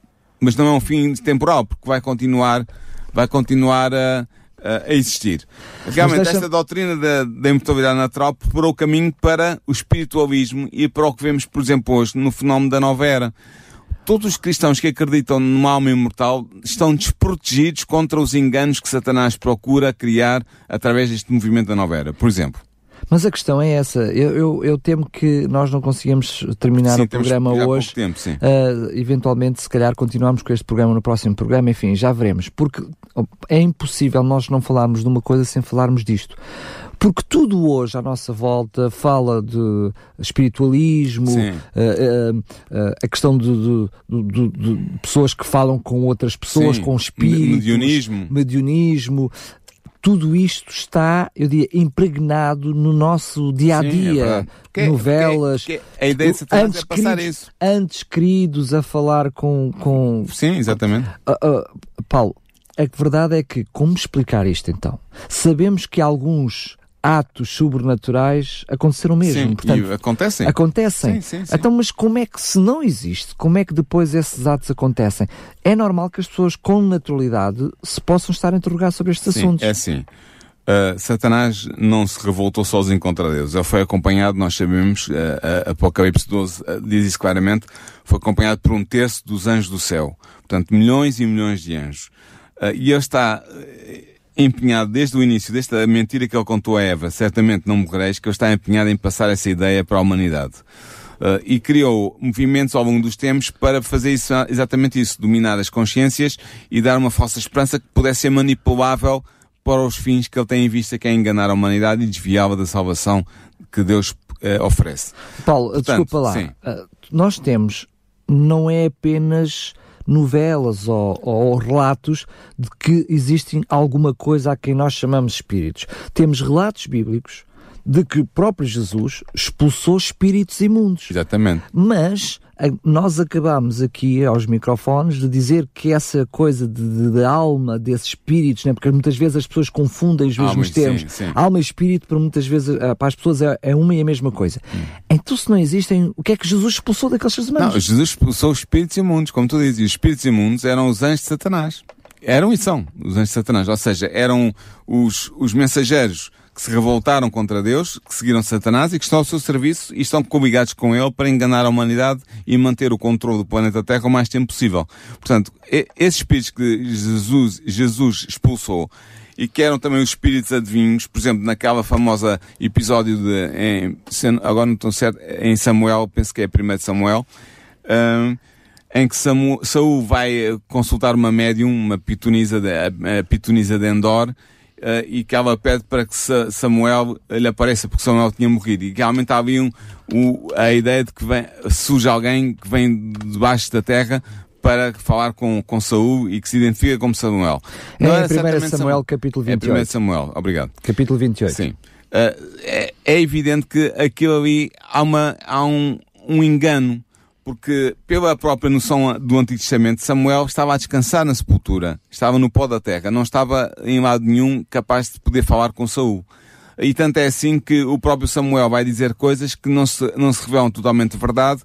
mas 0.41 0.57
não 0.57 0.67
é 0.67 0.73
um 0.73 0.81
fim 0.81 1.15
temporal, 1.15 1.65
porque 1.65 1.87
vai 1.87 2.01
continuar, 2.01 2.67
vai 3.13 3.29
continuar 3.29 3.93
a, 3.95 4.27
a 4.87 4.95
existir. 4.95 5.47
Realmente, 5.87 6.23
deixa... 6.23 6.39
esta 6.39 6.49
doutrina 6.49 6.97
da, 6.97 7.25
da 7.25 7.51
imortalidade 7.51 7.99
natural 7.99 8.35
preparou 8.35 8.71
o 8.71 8.75
caminho 8.75 9.13
para 9.21 9.61
o 9.67 9.73
espiritualismo 9.73 10.69
e 10.73 10.89
para 10.89 11.07
o 11.07 11.15
que 11.15 11.23
vemos, 11.23 11.45
por 11.47 11.61
exemplo, 11.63 11.95
hoje 11.95 12.17
no 12.17 12.31
fenómeno 12.31 12.71
da 12.71 12.81
nova 12.81 13.07
era 13.07 13.35
todos 14.05 14.27
os 14.27 14.37
cristãos 14.37 14.81
que 14.81 14.89
acreditam 14.89 15.39
numa 15.39 15.71
alma 15.71 15.91
imortal 15.91 16.47
estão 16.65 16.95
desprotegidos 16.95 17.85
contra 17.85 18.21
os 18.21 18.35
enganos 18.35 18.81
que 18.81 18.89
Satanás 18.89 19.37
procura 19.37 19.93
criar 19.93 20.45
através 20.69 21.11
deste 21.11 21.33
movimento 21.33 21.69
da 21.69 21.77
nova 21.77 21.97
era. 21.97 22.13
Por 22.13 22.29
exemplo. 22.29 22.61
Mas 23.11 23.27
a 23.27 23.31
questão 23.31 23.61
é 23.61 23.71
essa. 23.71 24.01
Eu, 24.01 24.37
eu, 24.37 24.65
eu 24.65 24.79
temo 24.79 25.09
que 25.11 25.47
nós 25.49 25.71
não 25.71 25.81
conseguimos 25.81 26.47
terminar 26.59 26.97
sim, 26.97 27.03
o 27.03 27.09
programa 27.09 27.53
hoje. 27.53 27.93
Tempo, 27.95 28.19
sim. 28.19 28.33
Uh, 28.33 28.91
eventualmente, 28.95 29.63
se 29.63 29.69
calhar, 29.69 29.95
continuamos 29.95 30.43
com 30.43 30.53
este 30.53 30.65
programa 30.65 30.95
no 30.95 31.03
próximo 31.03 31.35
programa. 31.35 31.71
Enfim, 31.71 31.95
já 31.95 32.13
veremos. 32.13 32.49
Porque 32.49 32.83
é 33.49 33.61
impossível 33.61 34.23
nós 34.23 34.49
não 34.49 34.61
falarmos 34.61 35.03
de 35.03 35.09
uma 35.09 35.21
coisa 35.21 35.45
sem 35.45 35.63
falarmos 35.63 36.05
disto. 36.05 36.37
Porque 37.03 37.23
tudo 37.29 37.69
hoje 37.69 37.99
à 37.99 38.03
nossa 38.03 38.33
volta 38.33 38.89
fala 38.89 39.43
de 39.43 39.91
espiritualismo, 40.21 41.33
uh, 41.33 41.35
uh, 41.35 42.39
uh, 42.39 42.95
a 43.03 43.09
questão 43.09 43.37
de, 43.37 43.53
de, 43.53 44.23
de, 44.23 44.49
de, 44.51 44.99
pessoas 45.03 45.35
que 45.35 45.45
falam 45.45 45.81
com 45.81 46.03
outras 46.03 46.37
pessoas, 46.37 46.77
Sim. 46.77 46.83
com 46.83 46.95
espíritos, 46.95 47.57
mediunismo. 47.57 48.27
mediunismo. 48.31 49.33
Tudo 50.03 50.35
isto 50.35 50.73
está, 50.73 51.31
eu 51.35 51.49
diria, 51.49 51.69
impregnado 51.73 52.75
no 52.75 52.93
nosso 52.93 53.53
dia 53.53 53.79
a 53.79 53.83
dia. 53.83 54.47
É 54.75 54.87
novelas. 54.89 55.65
Que, 55.65 55.79
que, 55.79 55.85
a 56.01 56.09
ideia 56.09 56.33
de 56.33 56.45
antes 56.51 56.83
é 56.83 56.85
passar 56.85 57.17
queridos, 57.17 57.37
isso. 57.37 57.51
Antes 57.61 58.03
queridos 58.03 58.75
a 58.75 58.83
falar 58.83 59.31
com. 59.31 59.71
com 59.79 60.27
Sim, 60.29 60.57
exatamente. 60.57 61.09
Paulo, 62.09 62.35
a 62.77 62.85
verdade 62.97 63.37
é 63.39 63.43
que, 63.45 63.65
como 63.73 63.95
explicar 63.95 64.45
isto 64.47 64.71
então? 64.71 64.99
Sabemos 65.29 65.87
que 65.87 66.01
alguns 66.01 66.77
atos 67.03 67.51
sobrenaturais 67.51 68.65
aconteceram 68.69 69.17
mesmo. 69.17 69.43
Sim, 69.43 69.55
Portanto, 69.57 69.93
acontecem. 69.93 70.47
Acontecem. 70.47 71.15
Sim, 71.15 71.21
sim, 71.21 71.45
sim. 71.45 71.55
Então, 71.55 71.71
mas 71.73 71.91
como 71.91 72.19
é 72.19 72.27
que, 72.27 72.41
se 72.41 72.59
não 72.59 72.83
existe, 72.83 73.35
como 73.35 73.59
é 73.59 73.65
que 73.65 73.75
depois 73.75 74.15
esses 74.15 74.47
atos 74.47 74.71
acontecem? 74.71 75.27
É 75.65 75.75
normal 75.75 76.09
que 76.09 76.21
as 76.21 76.29
pessoas 76.29 76.55
com 76.55 76.81
naturalidade 76.81 77.71
se 77.83 78.01
possam 78.01 78.33
estar 78.33 78.55
a 78.55 78.57
interrogar 78.57 78.93
sobre 78.93 79.13
estes 79.13 79.37
assuntos. 79.37 79.65
É 79.65 79.71
assim. 79.71 80.05
Uh, 80.63 80.97
Satanás 80.97 81.67
não 81.77 82.07
se 82.07 82.25
revoltou 82.25 82.65
sozinho 82.65 83.01
contra 83.01 83.33
Deus. 83.33 83.53
Ele 83.53 83.65
foi 83.65 83.83
acompanhado, 83.83 84.39
nós 84.39 84.55
sabemos, 84.55 85.09
uh, 85.09 85.13
uh, 85.13 85.71
Apocalipse 85.71 86.29
12 86.29 86.63
diz 86.85 87.05
isso 87.05 87.19
claramente, 87.19 87.67
foi 88.05 88.19
acompanhado 88.19 88.61
por 88.61 88.71
um 88.71 88.85
terço 88.85 89.27
dos 89.27 89.49
anjos 89.49 89.69
do 89.69 89.81
céu. 89.81 90.17
Portanto, 90.39 90.73
milhões 90.73 91.19
e 91.19 91.27
milhões 91.27 91.63
de 91.63 91.75
anjos. 91.75 92.11
e 92.75 92.93
ele 92.93 93.01
está 93.01 93.43
empenhado 94.37 94.91
desde 94.91 95.17
o 95.17 95.23
início, 95.23 95.53
desta 95.53 95.87
mentira 95.87 96.27
que 96.27 96.37
ele 96.37 96.45
contou 96.45 96.77
a 96.77 96.83
Eva, 96.83 97.11
certamente 97.11 97.67
não 97.67 97.77
morrereis, 97.77 98.19
que 98.19 98.29
ele 98.29 98.35
está 98.35 98.53
empenhado 98.53 98.91
em 98.91 98.97
passar 98.97 99.31
essa 99.31 99.51
ideia 99.51 99.85
para 99.85 99.99
a 99.99 100.01
humanidade. 100.01 100.55
Uh, 101.21 101.39
e 101.45 101.61
criou 101.61 102.17
movimentos 102.21 102.75
ao 102.75 102.83
longo 102.83 103.01
dos 103.01 103.15
tempos 103.15 103.49
para 103.51 103.81
fazer 103.81 104.13
isso, 104.13 104.33
exatamente 104.49 105.01
isso, 105.01 105.21
dominar 105.21 105.59
as 105.59 105.71
consciências 105.71 106.37
e 106.69 106.83
dar 106.83 106.99
uma 106.99 107.13
falsa 107.13 107.39
esperança 107.39 107.79
que 107.79 107.87
pudesse 107.95 108.23
ser 108.23 108.31
manipulável 108.31 109.23
para 109.63 109.81
os 109.83 109.97
fins 109.97 110.27
que 110.27 110.37
ele 110.37 110.47
tem 110.47 110.65
em 110.65 110.69
vista, 110.69 110.99
que 110.99 111.07
é 111.07 111.13
enganar 111.13 111.49
a 111.49 111.55
humanidade 111.55 112.03
e 112.03 112.07
desviá-la 112.07 112.57
da 112.57 112.67
salvação 112.67 113.25
que 113.71 113.85
Deus 113.85 114.11
uh, 114.11 114.65
oferece. 114.65 115.13
Paulo, 115.47 115.73
Portanto, 115.73 116.05
desculpa 116.05 116.19
lá. 116.19 116.35
Uh, 116.39 116.89
nós 117.13 117.39
temos, 117.39 117.87
não 118.29 118.69
é 118.69 118.87
apenas 118.87 119.75
novelas 120.07 120.89
ou, 120.89 121.19
ou, 121.23 121.57
relatos 121.57 122.27
de 122.59 122.69
que 122.79 123.07
existem 123.09 123.63
alguma 123.69 124.15
coisa 124.15 124.53
a 124.53 124.57
quem 124.57 124.75
nós 124.75 124.93
chamamos 124.93 125.35
espíritos. 125.35 125.87
Temos 126.13 126.41
relatos 126.41 126.87
bíblicos 126.87 127.45
de 127.85 128.05
que 128.05 128.21
o 128.21 128.27
próprio 128.27 128.67
Jesus 128.67 129.25
expulsou 129.35 129.97
espíritos 129.97 130.61
imundos. 130.61 131.11
Exatamente. 131.11 131.65
Mas 131.73 132.41
nós 132.85 133.19
acabamos 133.19 133.83
aqui 133.83 134.25
aos 134.25 134.47
microfones 134.47 135.17
de 135.17 135.29
dizer 135.29 135.69
que 135.75 135.93
essa 135.93 136.27
coisa 136.31 136.69
de, 136.69 137.11
de, 137.11 137.25
alma 137.25 137.79
desses 137.79 138.09
espíritos, 138.09 138.65
né? 138.65 138.73
porque 138.73 138.91
muitas 138.91 139.17
vezes 139.17 139.37
as 139.37 139.47
pessoas 139.47 139.69
confundem 139.69 140.29
os 140.29 140.39
mesmos 140.39 140.69
alma, 140.69 140.75
termos. 140.75 141.01
Sim, 141.03 141.09
sim. 141.09 141.33
Alma 141.35 141.59
e 141.59 141.61
espírito, 141.63 142.07
para 142.07 142.19
muitas 142.19 142.47
vezes, 142.47 142.77
eh, 142.77 142.95
para 142.95 143.09
as 143.09 143.15
pessoas 143.15 143.43
é, 143.43 143.59
é 143.63 143.75
uma 143.75 143.95
e 143.95 144.01
a 144.01 144.05
mesma 144.05 144.31
coisa. 144.31 144.61
Hum. 144.75 144.79
Então, 145.11 145.37
se 145.37 145.51
não 145.51 145.59
existem, 145.59 146.13
o 146.17 146.23
que 146.23 146.33
é 146.33 146.37
que 146.37 146.47
Jesus 146.47 146.75
expulsou 146.75 147.11
daqueles 147.11 147.35
seres 147.35 147.51
humanos? 147.51 147.75
Não, 147.75 147.81
Jesus 147.81 148.11
expulsou 148.11 148.53
os 148.53 148.59
espíritos 148.59 148.97
imundos, 148.97 149.33
como 149.33 149.49
tu 149.49 149.59
dizes. 149.59 149.81
E 149.81 149.85
os 149.85 149.91
espíritos 149.91 150.25
imundos 150.25 150.65
eram 150.65 150.89
os 150.89 151.03
anjos 151.03 151.21
de 151.21 151.27
Satanás. 151.27 151.83
Eram 152.23 152.53
e 152.53 152.57
são 152.57 152.87
os 153.03 153.17
anjos 153.17 153.31
de 153.31 153.35
Satanás. 153.35 153.69
Ou 153.69 153.77
seja, 153.77 154.09
eram 154.13 154.55
os, 154.87 155.33
os 155.37 155.53
mensageiros 155.53 156.31
que 156.63 156.67
se 156.67 156.71
revoltaram 156.71 157.29
contra 157.29 157.61
Deus, 157.61 157.99
que 157.99 158.15
seguiram 158.15 158.41
Satanás 158.41 158.93
e 158.93 158.99
que 158.99 159.05
estão 159.05 159.19
ao 159.19 159.25
seu 159.25 159.41
serviço 159.41 159.93
e 159.93 160.01
estão 160.01 160.23
coligados 160.23 160.73
com 160.73 160.95
ele 160.95 161.11
para 161.11 161.29
enganar 161.29 161.67
a 161.67 161.69
humanidade 161.69 162.23
e 162.47 162.57
manter 162.57 162.93
o 162.93 162.99
controle 162.99 163.39
do 163.39 163.45
planeta 163.45 163.83
Terra 163.83 164.07
o 164.07 164.11
mais 164.11 164.29
tempo 164.29 164.47
possível. 164.47 164.87
Portanto, 165.19 165.53
esses 165.97 166.21
espíritos 166.21 166.51
que 166.51 166.85
Jesus, 166.85 167.61
Jesus 167.67 168.27
expulsou 168.29 168.89
e 169.37 169.49
que 169.49 169.61
eram 169.61 169.77
também 169.77 170.01
os 170.01 170.11
espíritos 170.11 170.53
adivinhos, 170.53 171.09
por 171.09 171.19
exemplo, 171.19 171.45
naquela 171.45 171.83
famosa 171.83 172.41
episódio 172.61 173.17
de, 173.17 173.51
em, 173.57 173.99
agora 174.43 174.67
não 174.67 174.75
estou 174.75 174.93
certo, 174.93 175.19
em 175.41 175.57
Samuel, 175.57 176.09
penso 176.15 176.33
que 176.33 176.43
é 176.43 176.47
primeiro 176.47 176.81
Samuel, 176.81 177.27
um, 177.91 178.37
em 178.95 179.09
que 179.09 179.17
Samu, 179.17 179.59
Saul 179.65 180.03
vai 180.03 180.57
consultar 180.69 181.17
uma 181.17 181.33
médium, 181.33 181.71
uma 181.71 181.99
pitonisa 181.99 182.61
de, 182.61 182.69
a 182.71 183.25
pitonisa 183.29 183.81
de 183.81 183.89
Endor, 183.89 184.33
uh, 184.83 185.07
e 185.07 185.25
que 185.25 185.35
ela 185.35 185.57
pede 185.57 185.85
para 185.85 186.05
que 186.05 186.15
Samuel 186.51 187.17
lhe 187.31 187.47
apareça, 187.47 187.89
porque 187.89 188.03
Samuel 188.03 188.33
tinha 188.33 188.49
morrido. 188.49 188.85
E 188.85 188.93
realmente 188.93 189.33
havia 189.33 189.63
um, 189.63 189.71
um, 190.13 190.49
a 190.57 190.73
ideia 190.73 191.05
de 191.05 191.13
que 191.13 191.25
vem, 191.25 191.47
surge 191.71 192.09
alguém 192.09 192.55
que 192.55 192.69
vem 192.69 193.13
debaixo 193.13 193.73
da 193.73 193.81
terra 193.81 194.23
para 194.61 194.93
falar 194.93 195.33
com, 195.33 195.63
com 195.63 195.81
Saul 195.81 196.29
e 196.31 196.41
que 196.41 196.49
se 196.49 196.57
identifica 196.57 196.99
como 196.99 197.15
Samuel. 197.15 197.61
É 197.99 198.07
Não 198.07 198.21
em 198.21 198.25
1 198.25 198.29
Samuel, 198.29 198.61
Samuel, 198.69 199.05
capítulo 199.05 199.45
28. 199.45 199.77
É 199.77 199.83
1 199.83 199.85
Samuel, 199.85 200.33
obrigado. 200.35 200.71
Capítulo 200.83 201.19
28. 201.19 201.53
Sim. 201.55 201.71
Uh, 201.71 202.59
é, 202.63 202.95
é, 203.05 203.21
evidente 203.21 203.67
que 203.67 203.87
aquilo 203.97 204.39
ali 204.39 204.71
há, 204.81 205.03
uma, 205.03 205.37
há 205.45 205.65
um, 205.65 205.99
um 206.29 206.45
engano 206.45 207.03
porque 207.45 207.97
pela 208.07 208.37
própria 208.37 208.71
noção 208.71 209.19
do 209.19 209.39
Antigo 209.39 209.59
Testamento, 209.59 210.03
Samuel 210.03 210.47
estava 210.47 210.75
a 210.75 210.77
descansar 210.77 211.25
na 211.25 211.35
sepultura, 211.35 212.01
estava 212.11 212.39
no 212.39 212.51
pó 212.51 212.67
da 212.67 212.81
terra, 212.81 213.11
não 213.11 213.23
estava 213.23 213.73
em 213.85 214.01
lado 214.01 214.25
nenhum 214.25 214.65
capaz 214.69 215.11
de 215.11 215.21
poder 215.21 215.43
falar 215.45 215.73
com 215.73 215.87
Saul. 215.87 216.25
E 216.79 216.95
tanto 216.95 217.19
é 217.19 217.27
assim 217.27 217.61
que 217.61 217.83
o 217.83 217.99
próprio 217.99 218.29
Samuel 218.29 218.71
vai 218.71 218.85
dizer 218.85 219.15
coisas 219.15 219.55
que 219.55 219.69
não 219.69 219.87
se, 219.87 220.13
não 220.17 220.33
se 220.33 220.45
revelam 220.45 220.71
totalmente 220.71 221.17
verdade. 221.17 221.63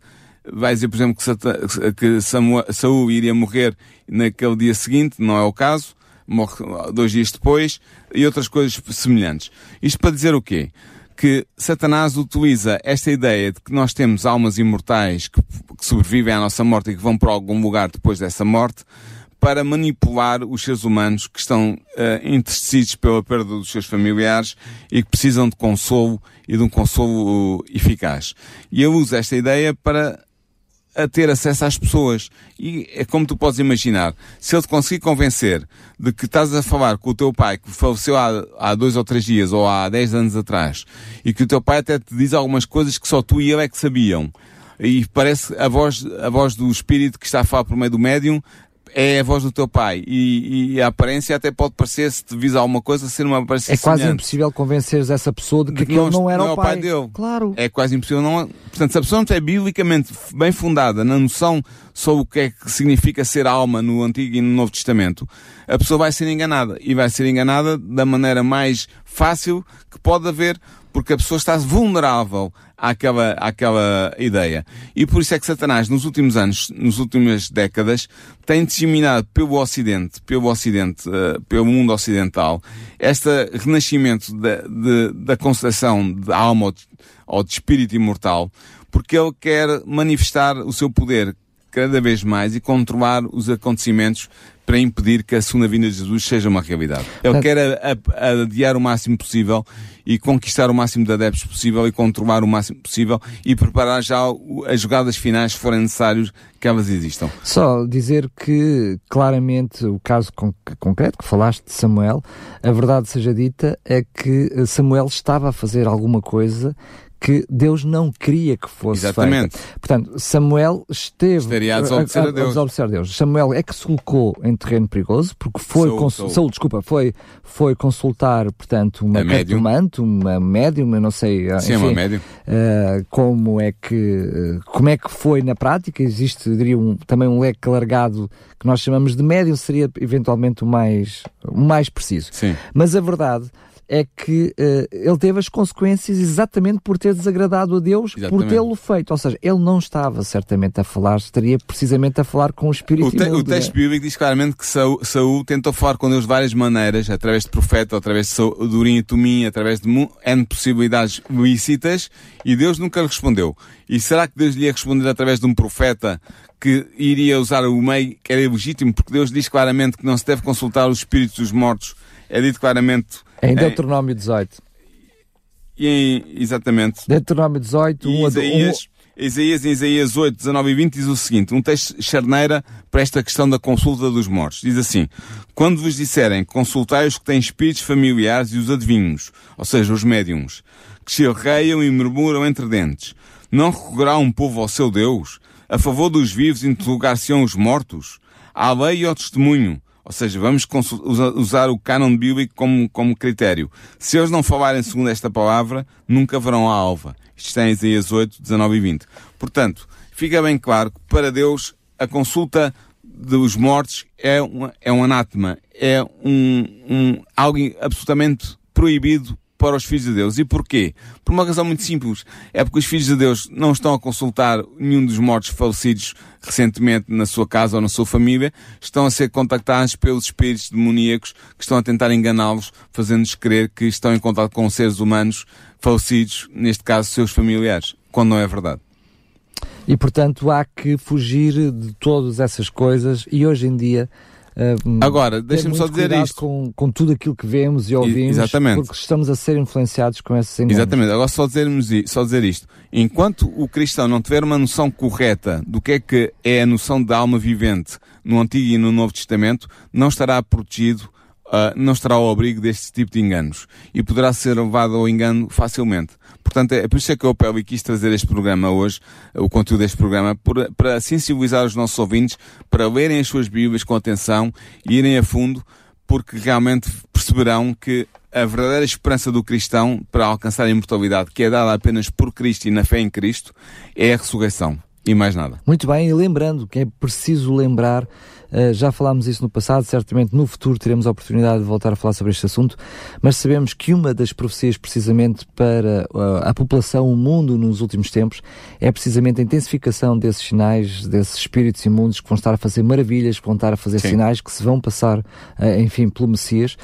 Vai 0.52 0.74
dizer, 0.74 0.88
por 0.88 0.98
exemplo, 0.98 1.16
que, 1.16 1.94
que 1.94 2.22
Samuel, 2.22 2.66
Saul 2.72 3.12
iria 3.12 3.34
morrer 3.34 3.76
naquele 4.08 4.56
dia 4.56 4.74
seguinte, 4.74 5.16
não 5.20 5.38
é 5.38 5.42
o 5.42 5.54
caso, 5.54 5.96
morre 6.26 6.64
dois 6.94 7.12
dias 7.12 7.32
depois, 7.32 7.80
e 8.14 8.26
outras 8.26 8.48
coisas 8.48 8.82
semelhantes. 8.92 9.52
Isto 9.82 10.00
para 10.00 10.12
dizer 10.12 10.34
o 10.34 10.42
quê? 10.42 10.72
Que 11.18 11.48
Satanás 11.58 12.16
utiliza 12.16 12.80
esta 12.84 13.12
ideia 13.12 13.52
de 13.52 13.60
que 13.60 13.74
nós 13.74 13.92
temos 13.92 14.26
almas 14.26 14.60
imortais 14.60 15.28
que, 15.28 15.42
que, 15.42 15.86
sobrevivem 15.86 16.34
à 16.34 16.40
nossa 16.40 16.64
morte 16.64 16.92
e 16.92 16.96
que 16.96 17.02
vão 17.02 17.18
para 17.18 17.32
algum 17.32 17.60
lugar 17.60 17.90
depois 17.90 18.20
dessa 18.20 18.46
morte 18.46 18.84
para 19.40 19.64
manipular 19.64 20.44
os 20.44 20.64
seres 20.64 20.84
humanos 20.84 21.28
que 21.28 21.40
estão 21.40 21.74
uh, 21.74 22.28
entristecidos 22.28 22.96
pela 22.96 23.24
perda 23.24 23.46
dos 23.46 23.72
seus 23.72 23.86
familiares 23.86 24.56
e 24.92 25.02
que 25.02 25.10
precisam 25.10 25.50
de 25.50 25.56
consolo 25.56 26.22
e 26.48 26.56
de 26.56 26.64
um 26.64 26.70
consolo 26.70 27.58
uh, 27.58 27.66
eficaz. 27.74 28.34
E 28.72 28.84
ele 28.84 28.94
usa 28.94 29.18
esta 29.18 29.36
ideia 29.36 29.74
para 29.74 30.24
a 30.98 31.08
ter 31.08 31.30
acesso 31.30 31.64
às 31.64 31.78
pessoas. 31.78 32.30
E 32.60 32.90
é 32.94 33.06
como 33.06 33.26
tu 33.26 33.38
podes 33.38 33.60
imaginar, 33.60 34.16
se 34.40 34.56
ele 34.56 34.64
te 34.64 34.68
conseguir 34.68 35.00
convencer 35.00 35.66
de 36.00 36.12
que 36.12 36.26
estás 36.26 36.54
a 36.54 36.64
falar 36.64 36.98
com 36.98 37.12
o 37.12 37.16
teu 37.16 37.32
pai 37.32 37.58
que 37.58 37.70
faleceu 37.70 38.18
há, 38.18 38.44
há 38.60 38.76
dois 38.76 38.96
ou 38.96 39.04
três 39.04 39.24
dias 39.24 39.54
ou 39.54 39.68
há 39.68 39.88
dez 39.90 40.14
anos 40.14 40.36
atrás 40.36 40.86
e 41.24 41.34
que 41.34 41.44
o 41.44 41.48
teu 41.48 41.62
pai 41.62 41.80
até 41.80 42.00
te 42.00 42.16
diz 42.16 42.34
algumas 42.34 42.66
coisas 42.66 42.98
que 42.98 43.08
só 43.08 43.22
tu 43.22 43.40
e 43.40 43.52
ele 43.52 43.64
é 43.64 43.70
que 43.70 43.78
sabiam 43.78 44.32
e 44.80 45.06
parece 45.08 45.56
a 45.58 45.68
voz, 45.68 46.06
a 46.22 46.30
voz 46.30 46.56
do 46.56 46.70
espírito 46.70 47.20
que 47.20 47.26
está 47.26 47.42
a 47.42 47.44
falar 47.44 47.64
por 47.64 47.76
meio 47.76 47.90
do 47.90 48.00
médium 48.00 48.42
é 48.94 49.20
a 49.20 49.24
voz 49.24 49.44
do 49.44 49.52
teu 49.52 49.68
pai 49.68 50.04
e, 50.08 50.74
e 50.76 50.82
a 50.82 50.88
aparência 50.88 51.36
até 51.36 51.52
pode 51.52 51.74
parecer, 51.76 52.12
se 52.12 52.24
te 52.24 52.36
visa 52.36 52.60
alguma 52.60 52.82
coisa, 52.82 53.08
ser 53.10 53.26
uma 53.26 53.40
aparência 53.40 53.74
É 53.74 53.78
quase 53.78 54.02
semelhante. 54.02 54.22
impossível 54.22 54.52
convenceres 54.52 55.10
essa 55.10 55.32
pessoa 55.34 55.66
de 55.66 55.72
que 55.72 55.80
De 55.80 55.86
que 55.86 55.92
aquele 55.94 56.10
não- 56.12 56.22
não 56.24 56.30
era 56.30 56.38
não 56.44 56.50
é 56.50 56.52
o 56.54 56.56
pai 56.56 56.66
pai. 56.66 56.78
dele. 56.78 57.10
Claro. 57.14 57.54
É 57.58 57.70
quase 57.70 57.96
impossível 57.96 58.22
não. 58.22 58.48
Portanto, 58.70 58.92
se 58.92 58.98
a 58.98 59.02
pessoa 59.02 59.18
não 59.20 59.24
estiver 59.24 59.42
biblicamente 59.42 60.14
bem 60.36 60.52
fundada 60.52 61.04
na 61.04 61.18
noção 61.18 61.62
sobre 61.94 62.22
o 62.22 62.26
que 62.26 62.40
é 62.40 62.50
que 62.50 62.70
significa 62.72 63.24
ser 63.26 63.48
alma 63.48 63.82
no 63.82 64.04
Antigo 64.04 64.36
e 64.36 64.42
no 64.42 64.50
Novo 64.56 64.72
Testamento, 64.72 65.28
a 65.68 65.78
pessoa 65.78 65.98
vai 65.98 66.12
ser 66.12 66.28
enganada. 66.30 66.78
E 66.82 66.94
vai 66.94 67.10
ser 67.10 67.26
enganada 67.28 67.78
da 67.78 68.06
maneira 68.06 68.44
mais 68.44 68.88
fácil 69.04 69.66
que 69.90 70.00
pode 70.00 70.28
haver, 70.28 70.60
porque 70.98 71.14
a 71.14 71.18
pessoa 71.18 71.38
está 71.38 71.56
vulnerável 71.58 72.52
àquela, 72.76 73.34
àquela 73.34 74.16
ideia. 74.18 74.66
E 74.96 75.06
por 75.06 75.22
isso 75.22 75.36
é 75.36 75.40
que 75.40 75.46
Satanás, 75.46 75.88
nos 75.90 76.06
últimos 76.06 76.36
anos, 76.36 76.72
nas 76.76 76.98
últimas 76.98 77.52
décadas, 77.52 78.08
tem 78.48 78.66
disseminado 78.66 79.28
pelo 79.32 79.60
Ocidente, 79.62 80.20
pelo 80.26 80.48
Ocidente, 80.50 81.08
eh, 81.08 81.38
pelo 81.48 81.66
mundo 81.68 81.94
ocidental, 81.94 82.64
este 82.98 83.30
renascimento 83.54 84.34
da, 84.36 84.56
de- 84.64 85.14
da 85.14 85.38
concepção 85.38 86.12
de 86.12 86.34
alma 86.34 86.74
ou 87.28 87.44
de, 87.44 87.52
espírito 87.54 87.96
imortal, 87.96 88.52
porque 88.90 89.16
ele 89.16 89.32
quer 89.40 89.68
manifestar 89.86 90.58
o 90.58 90.74
seu 90.74 90.90
poder 90.90 91.36
cada 91.70 92.02
vez 92.02 92.24
mais 92.24 92.56
e 92.56 92.60
controlar 92.60 93.24
os 93.32 93.52
acontecimentos 93.52 94.28
para 94.66 94.80
impedir 94.80 95.24
que 95.24 95.36
a 95.36 95.42
segunda 95.42 95.68
vinda 95.68 95.88
de 95.90 95.94
Jesus 95.96 96.24
seja 96.26 96.50
uma 96.50 96.62
realidade. 96.62 97.06
Ele 97.24 97.40
quer 97.40 97.58
a- 97.58 97.98
a- 98.16 98.42
adiar 98.42 98.76
o 98.76 98.82
máximo 98.82 99.16
possível 99.18 99.64
e 100.10 100.18
conquistar 100.18 100.70
o 100.70 100.74
máximo 100.74 101.04
de 101.06 101.12
adeptos 101.12 101.44
possível 101.44 101.86
e 101.86 101.92
controlar 101.92 102.42
o 102.42 102.48
máximo 102.48 102.80
possível 102.80 103.20
e 103.46 103.54
preparar 103.58 104.02
já 104.02 104.22
as 104.66 104.80
jogadas 104.80 105.18
finais, 105.18 105.52
se 105.52 105.60
forem 105.60 105.82
necessários, 105.82 106.32
que 106.62 106.68
elas 106.68 106.88
existam. 106.88 107.30
Só 107.44 107.86
dizer 107.86 108.30
que, 108.36 108.98
claramente, 109.10 109.86
o 109.86 110.00
caso 110.02 110.32
con- 110.34 110.54
concreto 110.80 111.18
que 111.18 111.26
falaste 111.26 111.66
de 111.66 111.74
Samuel, 111.74 112.24
a 112.64 112.72
verdade 112.72 113.10
seja 113.10 113.34
dita, 113.34 113.78
é 113.84 114.02
que 114.02 114.50
eh, 114.56 114.66
Samuel 114.66 115.08
estava 115.08 115.50
a 115.50 115.52
fazer 115.52 115.86
alguma 115.88 116.22
coisa 116.22 116.74
que 117.20 117.46
Deus 117.50 117.84
não 117.84 118.12
queria 118.12 118.56
que 118.58 118.70
fosse 118.70 119.02
Exatamente. 119.06 119.58
feita. 119.58 119.80
Portanto, 119.80 120.20
Samuel 120.20 120.86
esteve 120.90 121.38
Estaria 121.38 121.78
a 121.78 121.82
desobedecer 121.82 122.22
a 122.22 122.32
Deus. 122.32 122.48
desobedecer 122.50 122.86
a 122.86 122.88
Deus. 122.88 123.16
Samuel 123.18 123.54
é 123.54 123.64
que 123.64 123.76
se 123.76 123.84
colocou 123.86 124.36
em 124.44 124.56
terreno 124.56 124.88
perigoso, 124.88 125.36
porque 125.38 125.60
foi, 125.60 125.90
Saul, 125.90 126.10
Saul. 126.12 126.30
Saul, 126.30 126.50
desculpa, 126.50 126.82
foi, 126.82 127.14
foi 127.44 127.76
consultar, 127.76 128.52
portanto, 128.52 129.06
uma 129.06 129.22
A 129.22 129.24
médium. 129.24 129.62
cartomante, 129.64 130.02
uma 130.02 130.40
médium, 130.40 130.94
eu 130.96 131.02
não 131.02 131.12
sei, 131.12 131.48
Sim, 131.60 131.74
é 131.74 131.78
uma 131.78 131.86
enfim, 131.88 131.96
média. 131.96 132.22
Uh, 132.48 133.06
como 133.10 133.60
é 133.60 133.72
que 133.72 133.96
uh, 133.96 134.60
como 134.66 134.90
é 134.90 134.98
que 134.98 135.10
foi 135.12 135.42
na 135.42 135.56
prática 135.56 136.02
existe 136.04 136.50
diria 136.56 136.78
um, 136.78 136.96
também 136.96 137.28
um 137.28 137.40
leque 137.40 137.68
alargado 137.68 138.30
que 138.60 138.66
nós 138.66 138.80
chamamos 138.80 139.16
de 139.16 139.24
médium 139.24 139.56
seria 139.56 139.90
eventualmente 140.00 140.64
o 140.64 140.68
mais 140.68 141.24
o 141.46 141.60
mais 141.60 141.90
preciso 141.90 142.30
Sim. 142.32 142.56
mas 142.74 142.96
a 142.96 143.02
verdade 143.02 143.50
é 143.90 144.04
que 144.06 144.54
uh, 144.60 144.88
ele 144.92 145.18
teve 145.18 145.40
as 145.40 145.48
consequências 145.48 146.18
exatamente 146.18 146.80
por 146.84 146.98
ter 146.98 147.14
desagradado 147.14 147.78
a 147.78 147.80
Deus 147.80 148.12
por 148.14 148.20
Exatamente. 148.20 148.50
tê-lo 148.50 148.76
feito 148.76 149.12
ou 149.12 149.18
seja 149.18 149.38
ele 149.42 149.60
não 149.60 149.80
estava 149.80 150.24
certamente 150.24 150.80
a 150.82 150.84
falar 150.84 151.16
estaria 151.18 151.58
precisamente 151.58 152.20
a 152.20 152.24
falar 152.26 152.52
com 152.52 152.68
o 152.68 152.72
espírito 152.72 153.08
O, 153.08 153.12
te- 153.12 153.24
o 153.24 153.28
imundo, 153.28 153.44
texto 153.46 153.72
bíblico 153.74 154.04
diz 154.04 154.18
claramente 154.18 154.58
que 154.58 154.66
Saul, 154.66 155.00
Saul 155.06 155.46
tentou 155.46 155.72
falar 155.72 155.96
com 155.98 156.10
Deus 156.10 156.24
de 156.24 156.28
várias 156.28 156.54
maneiras, 156.54 157.10
através 157.10 157.44
de 157.44 157.50
profeta, 157.50 157.96
através 157.96 158.28
de 158.28 158.34
Saul- 158.34 158.68
de 158.68 158.76
Urim 158.76 158.98
e 158.98 159.04
Tumim, 159.04 159.46
através 159.46 159.80
de 159.80 159.88
N 159.90 160.46
possibilidades 160.46 161.22
lícitas, 161.30 162.10
e 162.44 162.56
Deus 162.56 162.78
nunca 162.78 163.00
lhe 163.02 163.08
respondeu. 163.08 163.56
E 163.88 164.00
será 164.02 164.28
que 164.28 164.34
Deus 164.36 164.56
lhe 164.56 164.66
ia 164.66 164.72
responder 164.72 165.08
através 165.08 165.40
de 165.40 165.46
um 165.46 165.56
profeta 165.56 166.20
que 166.60 166.86
iria 166.98 167.40
usar 167.40 167.64
o 167.64 167.82
meio 167.82 168.18
que 168.22 168.34
era 168.34 168.42
ilegítimo? 168.42 168.94
Porque 168.94 169.14
Deus 169.14 169.32
diz 169.32 169.48
claramente 169.48 169.96
que 169.98 170.06
não 170.06 170.18
se 170.18 170.26
deve 170.26 170.42
consultar 170.42 170.90
os 170.90 170.98
espíritos 171.00 171.38
dos 171.38 171.52
mortos. 171.54 171.96
É 172.30 172.42
dito 172.42 172.60
claramente. 172.60 173.26
Em 173.42 173.52
em- 173.52 173.56
Deuteronômio 173.56 174.14
18 174.16 174.62
e 175.78 175.88
em, 175.88 176.42
exatamente. 176.42 177.02
Deuteronômio 177.08 177.60
18 177.60 178.10
E 178.10 178.16
um, 178.16 178.26
a 178.26 178.30
do- 178.30 178.40
um, 178.40 178.44
Isaías, 178.44 178.88
Isaías, 179.16 179.66
em 179.66 179.70
Isaías 179.70 180.18
8, 180.18 180.36
19 180.38 180.70
e 180.72 180.76
20 180.76 180.94
diz 180.94 181.06
o 181.06 181.16
seguinte, 181.16 181.54
um 181.54 181.62
texto 181.62 181.96
charneira 182.02 182.64
para 182.92 183.02
esta 183.02 183.24
questão 183.24 183.50
da 183.50 183.58
consulta 183.60 184.10
dos 184.12 184.28
mortos. 184.28 184.62
Diz 184.62 184.78
assim, 184.78 185.08
quando 185.56 185.82
vos 185.82 185.96
disserem, 185.96 186.44
consultai 186.44 187.08
os 187.08 187.18
que 187.18 187.26
têm 187.26 187.40
espíritos 187.40 187.82
familiares 187.82 188.52
e 188.54 188.58
os 188.58 188.70
adivinhos, 188.70 189.32
ou 189.58 189.66
seja, 189.66 189.94
os 189.94 190.04
médiums, 190.04 190.64
que 191.06 191.12
se 191.12 191.26
arreiam 191.26 191.84
e 191.84 191.90
murmuram 191.92 192.46
entre 192.46 192.68
dentes, 192.68 193.16
não 193.52 193.70
recorrerá 193.72 194.18
um 194.18 194.32
povo 194.32 194.62
ao 194.62 194.68
seu 194.68 194.90
Deus? 194.92 195.40
A 195.70 195.78
favor 195.78 196.10
dos 196.10 196.32
vivos 196.32 196.64
interrogar-se-ão 196.64 197.44
os 197.44 197.54
mortos? 197.56 198.20
À 198.54 198.72
lei 198.74 199.02
e 199.02 199.06
ao 199.06 199.14
testemunho. 199.16 199.82
Ou 200.08 200.14
seja, 200.14 200.40
vamos 200.40 200.66
usar 201.36 201.70
o 201.70 201.78
cânon 201.78 202.16
bíblico 202.16 202.56
como, 202.56 202.90
como 202.90 203.14
critério. 203.14 203.70
Se 204.00 204.18
eles 204.18 204.32
não 204.32 204.42
falarem 204.42 204.82
segundo 204.82 205.10
esta 205.10 205.30
palavra, 205.30 205.86
nunca 206.08 206.40
verão 206.40 206.70
a 206.70 206.74
alva. 206.74 207.14
Isto 207.36 207.48
está 207.48 207.68
em 207.68 207.72
Isaías 207.72 208.10
8, 208.10 208.42
19 208.42 208.78
e 208.78 208.80
20. 208.80 209.06
Portanto, 209.38 209.86
fica 210.14 210.42
bem 210.42 210.58
claro 210.58 210.92
que 210.92 211.00
para 211.10 211.30
Deus 211.30 211.76
a 212.00 212.08
consulta 212.08 212.74
dos 213.04 213.58
mortos 213.58 214.06
é, 214.18 214.42
uma, 214.42 214.74
é 214.80 214.94
um 214.94 215.04
anátema, 215.04 215.58
é 215.74 216.02
um, 216.24 216.64
um, 216.90 217.24
algo 217.36 217.60
absolutamente 217.82 218.58
proibido 218.74 219.38
para 219.58 219.76
os 219.76 219.84
filhos 219.84 220.06
de 220.06 220.14
Deus. 220.14 220.38
E 220.38 220.46
porquê? 220.46 220.94
Por 221.26 221.34
uma 221.34 221.46
razão 221.46 221.66
muito 221.66 221.84
simples. 221.84 222.26
É 222.54 222.64
porque 222.64 222.80
os 222.80 222.86
filhos 222.86 223.06
de 223.06 223.16
Deus 223.16 223.50
não 223.52 223.72
estão 223.72 223.94
a 223.94 224.00
consultar 224.00 224.64
nenhum 224.78 225.06
dos 225.06 225.18
mortos 225.18 225.50
falecidos 225.50 226.14
recentemente 226.42 227.06
na 227.10 227.26
sua 227.26 227.48
casa 227.48 227.78
ou 227.78 227.82
na 227.82 227.90
sua 227.90 228.06
família, 228.06 228.54
estão 228.80 229.06
a 229.06 229.12
ser 229.12 229.30
contactados 229.30 229.96
pelos 229.96 230.26
espíritos 230.26 230.70
demoníacos 230.70 231.34
que 231.58 231.64
estão 231.64 231.78
a 231.78 231.84
tentar 231.84 232.12
enganá-los, 232.12 232.72
fazendo-nos 232.92 233.36
crer 233.36 233.70
que 233.70 233.86
estão 233.86 234.14
em 234.16 234.20
contato 234.20 234.54
com 234.54 234.70
seres 234.70 235.00
humanos 235.00 235.46
falecidos, 235.80 236.48
neste 236.54 236.84
caso 236.84 237.10
seus 237.10 237.32
familiares, 237.32 237.96
quando 238.12 238.30
não 238.30 238.40
é 238.40 238.48
verdade. 238.48 238.82
E 239.88 239.96
portanto 239.96 240.50
há 240.52 240.66
que 240.66 240.98
fugir 240.98 241.72
de 241.72 241.94
todas 241.94 242.40
essas 242.40 242.70
coisas 242.70 243.26
e 243.32 243.46
hoje 243.46 243.68
em 243.68 243.76
dia 243.76 244.10
uh, 244.58 245.00
Agora, 245.02 245.42
deixa-me 245.42 245.76
só 245.76 245.88
dizer 245.88 246.12
isto. 246.12 246.36
Com, 246.36 246.72
com 246.76 246.92
tudo 246.92 247.14
aquilo 247.14 247.36
que 247.36 247.46
vemos 247.46 247.90
e 247.90 247.96
ouvimos, 247.96 248.38
exatamente. 248.38 248.78
porque 248.78 248.94
estamos 248.94 249.30
a 249.30 249.36
ser 249.36 249.58
influenciados 249.58 250.22
com 250.22 250.36
esses 250.36 250.58
enganos. 250.60 250.78
Exatamente, 250.78 251.12
agora 251.12 251.28
só, 251.28 251.48
dizermos, 251.48 251.90
só 252.06 252.24
dizer 252.24 252.44
isto. 252.44 252.68
Enquanto 252.92 253.52
o 253.56 253.68
cristão 253.68 254.08
não 254.08 254.22
tiver 254.22 254.44
uma 254.44 254.58
noção 254.58 254.90
correta 254.90 255.62
do 255.68 255.82
que 255.82 255.94
é 255.94 256.00
que 256.00 256.34
é 256.44 256.62
a 256.62 256.66
noção 256.66 257.04
da 257.04 257.18
alma 257.18 257.38
vivente 257.38 257.98
no 258.24 258.40
Antigo 258.40 258.74
e 258.74 258.78
no 258.78 258.92
Novo 258.92 259.14
Testamento, 259.14 259.68
não 259.94 260.08
estará 260.08 260.42
protegido, 260.44 261.10
ah, 261.52 261.74
não 261.76 261.94
estará 261.94 262.16
ao 262.16 262.30
abrigo 262.30 262.60
deste 262.62 262.92
tipo 262.92 263.12
de 263.12 263.20
enganos. 263.20 263.68
E 263.94 264.02
poderá 264.04 264.34
ser 264.34 264.56
levado 264.58 264.96
ao 264.96 265.08
engano 265.08 265.48
facilmente. 265.50 266.14
Portanto, 266.44 266.72
é 266.74 266.88
por 266.88 266.98
isso 266.98 267.12
é 267.12 267.18
que 267.18 267.26
eu 267.26 267.32
apelo 267.32 267.60
e 267.60 267.64
quis 267.64 267.82
trazer 267.84 268.12
este 268.12 268.26
programa 268.26 268.70
hoje, 268.70 269.00
o 269.36 269.50
conteúdo 269.50 269.82
deste 269.82 269.98
programa, 269.98 270.36
por- 270.36 270.72
para 270.76 271.00
sensibilizar 271.02 271.66
os 271.66 271.76
nossos 271.76 271.98
ouvintes, 272.00 272.38
para 272.70 272.88
lerem 272.88 273.20
as 273.20 273.28
suas 273.28 273.48
Bíblias 273.48 273.84
com 273.84 273.96
atenção 273.96 274.52
e 274.90 274.96
irem 274.96 275.18
a 275.18 275.24
fundo 275.24 275.64
porque 276.06 276.38
realmente 276.38 276.90
perceberão 277.12 277.74
que 277.74 278.08
a 278.32 278.46
verdadeira 278.46 278.86
esperança 278.86 279.32
do 279.32 279.44
cristão 279.44 280.02
para 280.12 280.26
alcançar 280.26 280.64
a 280.66 280.70
imortalidade, 280.70 281.32
que 281.34 281.44
é 281.44 281.50
dada 281.50 281.74
apenas 281.74 282.10
por 282.10 282.32
Cristo 282.32 282.66
e 282.68 282.72
na 282.72 282.86
fé 282.86 283.00
em 283.00 283.10
Cristo, 283.10 283.54
é 283.96 284.14
a 284.14 284.18
ressurreição. 284.18 284.78
E 285.06 285.16
mais 285.16 285.36
nada. 285.36 285.60
Muito 285.66 285.88
bem, 285.88 286.10
e 286.10 286.14
lembrando 286.14 286.68
que 286.68 286.80
é 286.80 286.86
preciso 287.00 287.54
lembrar, 287.56 288.04
uh, 288.04 288.08
já 288.74 288.92
falámos 288.92 289.28
isso 289.28 289.44
no 289.44 289.50
passado, 289.50 289.84
certamente 289.84 290.36
no 290.36 290.46
futuro 290.48 290.80
teremos 290.80 291.06
a 291.08 291.12
oportunidade 291.12 291.60
de 291.60 291.66
voltar 291.66 291.94
a 291.94 291.96
falar 291.96 292.14
sobre 292.14 292.32
este 292.32 292.46
assunto, 292.46 292.78
mas 293.22 293.36
sabemos 293.38 293.74
que 293.74 293.94
uma 293.94 294.14
das 294.14 294.34
profecias 294.34 294.78
precisamente 294.78 295.46
para 295.56 296.08
uh, 296.14 296.38
a 296.44 296.54
população, 296.54 297.12
o 297.12 297.16
mundo 297.16 297.58
nos 297.58 297.82
últimos 297.82 298.10
tempos, 298.10 298.42
é 298.80 298.92
precisamente 298.92 299.42
a 299.42 299.44
intensificação 299.44 300.18
desses 300.18 300.46
sinais, 300.48 301.08
desses 301.08 301.38
espíritos 301.38 301.86
imundos 301.86 302.22
que 302.22 302.30
vão 302.30 302.36
estar 302.36 302.54
a 302.54 302.58
fazer 302.58 302.84
maravilhas, 302.84 303.40
que 303.40 303.46
vão 303.46 303.56
estar 303.56 303.74
a 303.74 303.78
fazer 303.78 304.00
Sim. 304.00 304.10
sinais, 304.10 304.42
que 304.42 304.52
se 304.52 304.64
vão 304.64 304.80
passar, 304.80 305.20
uh, 305.20 305.80
enfim, 305.80 306.10
pelo 306.10 306.30
Messias. 306.30 306.78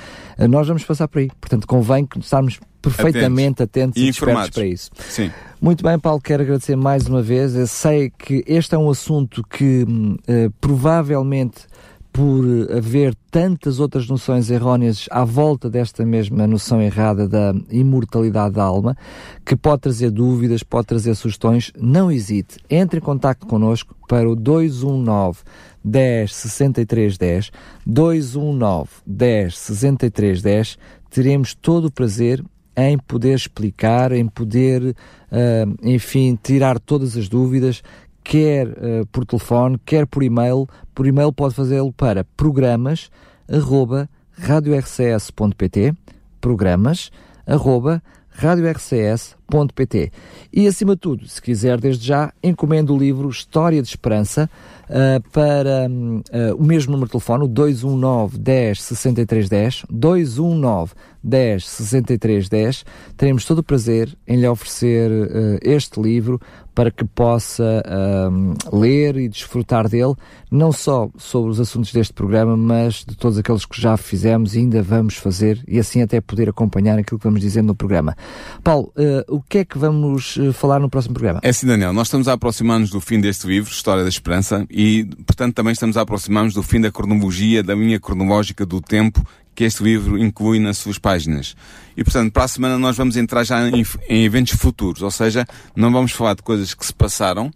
Nós 0.49 0.67
vamos 0.67 0.83
passar 0.83 1.07
por 1.07 1.19
aí. 1.19 1.29
Portanto, 1.39 1.67
convém 1.67 2.05
que 2.05 2.19
estarmos 2.19 2.59
perfeitamente 2.83 3.63
atentos, 3.63 4.01
E 4.01 4.05
e 4.05 4.09
informados. 4.09 4.49
para 4.51 4.65
isso. 4.65 4.91
Sim. 5.09 5.31
Muito 5.61 5.83
bem, 5.83 5.97
Paulo, 5.97 6.21
quero 6.21 6.43
agradecer 6.43 6.75
mais 6.75 7.07
uma 7.07 7.21
vez. 7.21 7.55
Eu 7.55 7.65
sei 7.67 8.11
que 8.11 8.43
este 8.45 8.75
é 8.75 8.77
um 8.77 8.89
assunto 8.89 9.41
que 9.49 9.85
eh, 10.27 10.49
provavelmente 10.59 11.65
por 12.13 12.45
haver 12.71 13.15
tantas 13.31 13.79
outras 13.79 14.07
noções 14.07 14.51
erróneas 14.51 15.07
à 15.09 15.25
volta 15.25 15.67
desta 15.67 16.05
mesma 16.05 16.45
noção 16.45 16.79
errada 16.79 17.27
da 17.27 17.55
imortalidade 17.71 18.53
da 18.53 18.63
alma, 18.63 18.95
que 19.43 19.55
pode 19.55 19.81
trazer 19.81 20.11
dúvidas, 20.11 20.61
pode 20.61 20.85
trazer 20.85 21.15
sugestões, 21.15 21.71
não 21.75 22.11
hesite. 22.11 22.59
Entre 22.69 22.99
em 22.99 23.01
contato 23.01 23.47
connosco 23.47 23.95
para 24.07 24.29
o 24.29 24.35
219 24.35 25.39
10 25.83 26.35
63 26.35 27.17
10, 27.17 27.51
219 27.83 28.89
10 29.07 29.57
63 29.57 30.41
10. 30.43 30.77
Teremos 31.09 31.55
todo 31.55 31.85
o 31.85 31.91
prazer 31.91 32.43
em 32.75 32.97
poder 32.97 33.35
explicar, 33.35 34.11
em 34.11 34.27
poder, 34.27 34.83
uh, 34.83 35.77
enfim, 35.83 36.37
tirar 36.41 36.79
todas 36.79 37.15
as 37.15 37.29
dúvidas, 37.29 37.83
quer 38.23 38.67
uh, 38.67 39.05
por 39.11 39.25
telefone, 39.25 39.79
quer 39.85 40.07
por 40.07 40.23
e-mail. 40.23 40.67
Por 40.95 41.05
e-mail 41.05 41.31
pode 41.31 41.53
fazê-lo 41.53 41.91
para 41.91 42.23
programas 42.23 43.09
arroba 43.47 44.09
radiorcs.pt 44.37 45.93
programas 46.39 47.11
arroba 47.45 48.01
radiorcs.pt 48.35 50.11
e 50.51 50.67
acima 50.67 50.95
de 50.95 51.01
tudo, 51.01 51.27
se 51.27 51.39
quiser 51.41 51.79
desde 51.79 52.07
já, 52.07 52.33
encomenda 52.43 52.91
o 52.91 52.97
livro 52.97 53.29
História 53.29 53.81
de 53.81 53.87
Esperança 53.87 54.49
uh, 54.89 55.29
para 55.29 55.87
uh, 55.87 56.55
o 56.57 56.63
mesmo 56.63 56.93
número 56.93 57.07
de 57.07 57.11
telefone, 57.11 57.43
o 57.43 57.47
219 57.47 58.39
10 58.39 58.81
63 58.81 59.49
10 59.49 59.85
219 59.89 60.93
10 61.23 61.65
63 61.65 62.49
10 62.49 62.85
teremos 63.17 63.45
todo 63.45 63.59
o 63.59 63.63
prazer 63.63 64.15
em 64.27 64.37
lhe 64.37 64.47
oferecer 64.47 65.11
uh, 65.11 65.59
este 65.61 66.01
livro 66.01 66.39
para 66.73 66.89
que 66.89 67.05
possa 67.05 67.83
um, 68.31 68.53
ler 68.71 69.15
e 69.17 69.29
desfrutar 69.29 69.87
dele, 69.87 70.15
não 70.49 70.71
só 70.71 71.09
sobre 71.17 71.51
os 71.51 71.59
assuntos 71.59 71.93
deste 71.93 72.13
programa, 72.13 72.57
mas 72.57 73.05
de 73.05 73.15
todos 73.15 73.37
aqueles 73.37 73.65
que 73.65 73.79
já 73.79 73.95
fizemos 73.95 74.55
e 74.55 74.59
ainda 74.59 74.81
vamos 74.81 75.15
fazer, 75.15 75.63
e 75.67 75.79
assim 75.79 76.01
até 76.01 76.19
poder 76.19 76.49
acompanhar 76.49 76.97
aquilo 76.97 77.19
que 77.19 77.25
vamos 77.25 77.41
dizendo 77.41 77.67
no 77.67 77.75
programa. 77.75 78.15
Paulo, 78.63 78.91
uh, 78.97 79.35
o 79.35 79.41
que 79.41 79.59
é 79.59 79.65
que 79.65 79.77
vamos 79.77 80.35
uh, 80.37 80.51
falar 80.51 80.79
no 80.79 80.89
próximo 80.89 81.13
programa? 81.13 81.39
É 81.43 81.53
sim, 81.53 81.67
Daniel, 81.67 81.93
nós 81.93 82.07
estamos 82.07 82.27
a 82.27 82.33
aproximar-nos 82.33 82.89
do 82.89 82.99
fim 82.99 83.19
deste 83.19 83.45
livro, 83.47 83.71
História 83.71 84.03
da 84.03 84.09
Esperança, 84.09 84.65
e, 84.69 85.05
portanto, 85.25 85.53
também 85.53 85.73
estamos 85.73 85.95
a 85.95 86.01
aproximar-nos 86.01 86.53
do 86.53 86.63
fim 86.63 86.81
da 86.81 86.91
cronologia, 86.91 87.61
da 87.61 87.75
linha 87.75 87.99
cronológica 87.99 88.65
do 88.65 88.81
tempo 88.81 89.23
que 89.55 89.63
este 89.63 89.83
livro 89.83 90.17
inclui 90.17 90.59
nas 90.59 90.77
suas 90.77 90.97
páginas. 90.97 91.55
E, 91.95 92.03
portanto, 92.03 92.31
para 92.31 92.43
a 92.43 92.47
semana 92.47 92.77
nós 92.77 92.97
vamos 92.97 93.15
entrar 93.17 93.43
já 93.43 93.67
em, 93.67 93.85
em 94.09 94.23
eventos 94.23 94.53
futuros, 94.53 95.01
ou 95.01 95.11
seja, 95.11 95.45
não 95.75 95.91
vamos 95.91 96.11
falar 96.11 96.35
de 96.35 96.41
coisas 96.41 96.73
que 96.73 96.85
se 96.85 96.93
passaram, 96.93 97.51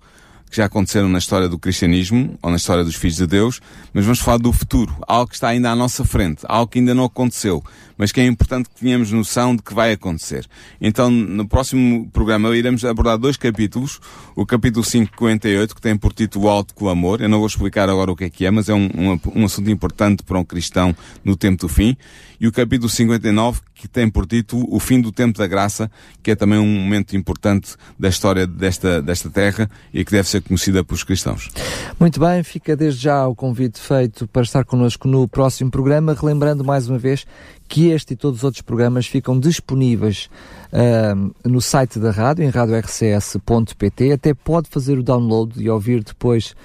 que 0.50 0.58
já 0.58 0.66
aconteceram 0.66 1.10
na 1.10 1.18
história 1.18 1.48
do 1.48 1.60
cristianismo 1.60 2.38
ou 2.42 2.50
na 2.50 2.58
história 2.58 2.84
dos 2.84 2.96
filhos 2.96 3.18
de 3.18 3.28
Deus, 3.28 3.60
mas 3.94 4.06
vamos 4.06 4.20
falar 4.20 4.38
do 4.38 4.52
futuro, 4.54 4.96
algo 5.08 5.28
que 5.28 5.36
está 5.36 5.50
ainda 5.50 5.72
à 5.72 5.76
nossa 5.76 6.06
frente, 6.06 6.44
algo 6.48 6.72
que 6.72 6.80
ainda 6.80 6.94
não 6.94 7.06
aconteceu, 7.06 7.64
mas 7.98 8.12
que 8.12 8.22
é 8.22 8.26
importante 8.26 8.70
que 8.70 8.80
tenhamos 8.80 9.12
noção 9.12 9.56
de 9.56 9.62
que 9.62 9.74
vai 9.74 9.92
acontecer. 9.92 10.46
Então, 10.80 11.10
no 11.10 11.48
próximo 11.48 12.10
programa 12.12 12.56
iremos 12.56 12.86
abordar 12.86 13.18
dois 13.18 13.36
capítulos, 13.36 14.00
o 14.36 14.46
capítulo 14.46 14.86
58, 14.86 15.76
que 15.76 15.82
tem 15.82 15.98
por 15.98 16.14
título 16.14 16.48
Alto 16.48 16.74
Clamor, 16.74 17.22
eu 17.22 17.30
não 17.30 17.40
vou 17.40 17.48
explicar 17.48 17.90
agora 17.90 18.12
o 18.12 18.16
que 18.16 18.26
é 18.26 18.30
que 18.30 18.46
é, 18.46 18.52
mas 18.52 18.70
é 18.70 18.74
um, 18.74 18.90
um, 18.96 19.20
um 19.42 19.46
assunto 19.46 19.70
importante 19.70 20.24
para 20.24 20.40
um 20.40 20.46
cristão 20.46 20.96
no 21.24 21.36
tempo 21.36 21.62
do 21.62 21.70
fim, 21.70 21.98
e 22.40 22.48
o 22.48 22.52
capítulo 22.52 22.90
59, 22.90 23.62
que 23.74 23.88
tem 23.88 24.10
por 24.10 24.26
título 24.26 24.66
O 24.70 24.80
Fim 24.80 25.02
do 25.02 25.12
Tempo 25.12 25.38
da 25.38 25.48
Graça, 25.48 25.90
que 26.22 26.32
é 26.32 26.36
também 26.36 26.60
um 26.60 26.68
momento 26.68 27.16
importante 27.16 27.76
da 28.00 28.10
história 28.10 28.46
desta, 28.46 29.02
desta 29.02 29.30
terra 29.30 29.70
e 29.94 30.04
que 30.04 30.12
deve 30.12 30.28
ser 30.28 30.42
conhecida 30.42 30.84
pelos 30.84 31.04
cristãos. 31.04 31.50
Muito 32.00 32.20
bem, 32.20 32.44
fica 32.44 32.76
desde 32.76 33.02
já 33.02 33.28
o 33.28 33.36
convite 33.36 33.80
feito 33.80 34.28
para 34.28 34.42
estar 34.42 34.66
connosco 34.66 35.08
no 35.08 35.28
próximo 35.28 35.72
programa, 35.72 36.14
relembrando 36.14 36.64
mais 36.64 36.88
uma 36.88 36.98
vez 36.98 37.26
que 37.68 37.90
este 37.90 38.14
e 38.14 38.16
todos 38.16 38.40
os 38.40 38.44
outros 38.44 38.62
programas 38.62 39.08
ficam 39.08 39.40
disponíveis 39.40 40.30
uh, 40.72 41.34
no 41.48 41.60
site 41.60 42.00
da 42.00 42.12
rádio, 42.12 42.44
em 42.44 42.50
radiorcs.pt, 42.50 44.12
até 44.12 44.34
pode 44.34 44.70
fazer 44.70 44.98
o 44.98 45.04
download 45.04 45.62
e 45.62 45.70
ouvir 45.70 46.04
depois 46.04 46.56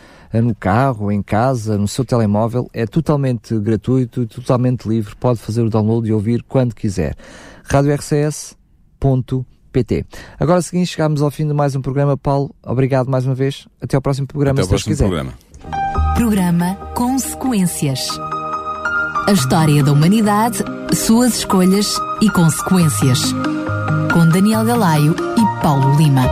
no 0.40 0.54
carro, 0.54 1.12
em 1.12 1.22
casa, 1.22 1.76
no 1.76 1.86
seu 1.86 2.04
telemóvel, 2.04 2.68
é 2.72 2.86
totalmente 2.86 3.58
gratuito, 3.58 4.26
totalmente 4.26 4.88
livre, 4.88 5.14
pode 5.16 5.38
fazer 5.40 5.62
o 5.62 5.70
download 5.70 6.08
e 6.08 6.12
ouvir 6.12 6.42
quando 6.42 6.74
quiser. 6.74 7.14
radiorcs.pt 7.64 8.56
Agora, 10.38 10.58
a 10.58 10.62
seguinte, 10.62 10.88
chegamos 10.88 11.22
ao 11.22 11.30
fim 11.30 11.46
de 11.46 11.54
mais 11.54 11.74
um 11.74 11.80
programa. 11.80 12.16
Paulo, 12.16 12.54
obrigado 12.62 13.08
mais 13.10 13.24
uma 13.26 13.34
vez. 13.34 13.66
Até 13.80 13.96
ao 13.96 14.02
próximo 14.02 14.26
programa, 14.26 14.60
Até 14.60 14.64
se 14.64 14.70
Deus 14.70 14.82
quiser. 14.82 15.04
Programa. 15.04 15.34
Programa 16.14 16.74
Consequências. 16.94 18.08
A 19.26 19.32
história 19.32 19.82
da 19.82 19.92
humanidade, 19.92 20.58
suas 20.94 21.36
escolhas 21.36 21.94
e 22.20 22.28
consequências. 22.30 23.32
Com 24.12 24.28
Daniel 24.28 24.64
Galaio 24.64 25.14
e 25.14 25.62
Paulo 25.62 25.96
Lima. 25.96 26.22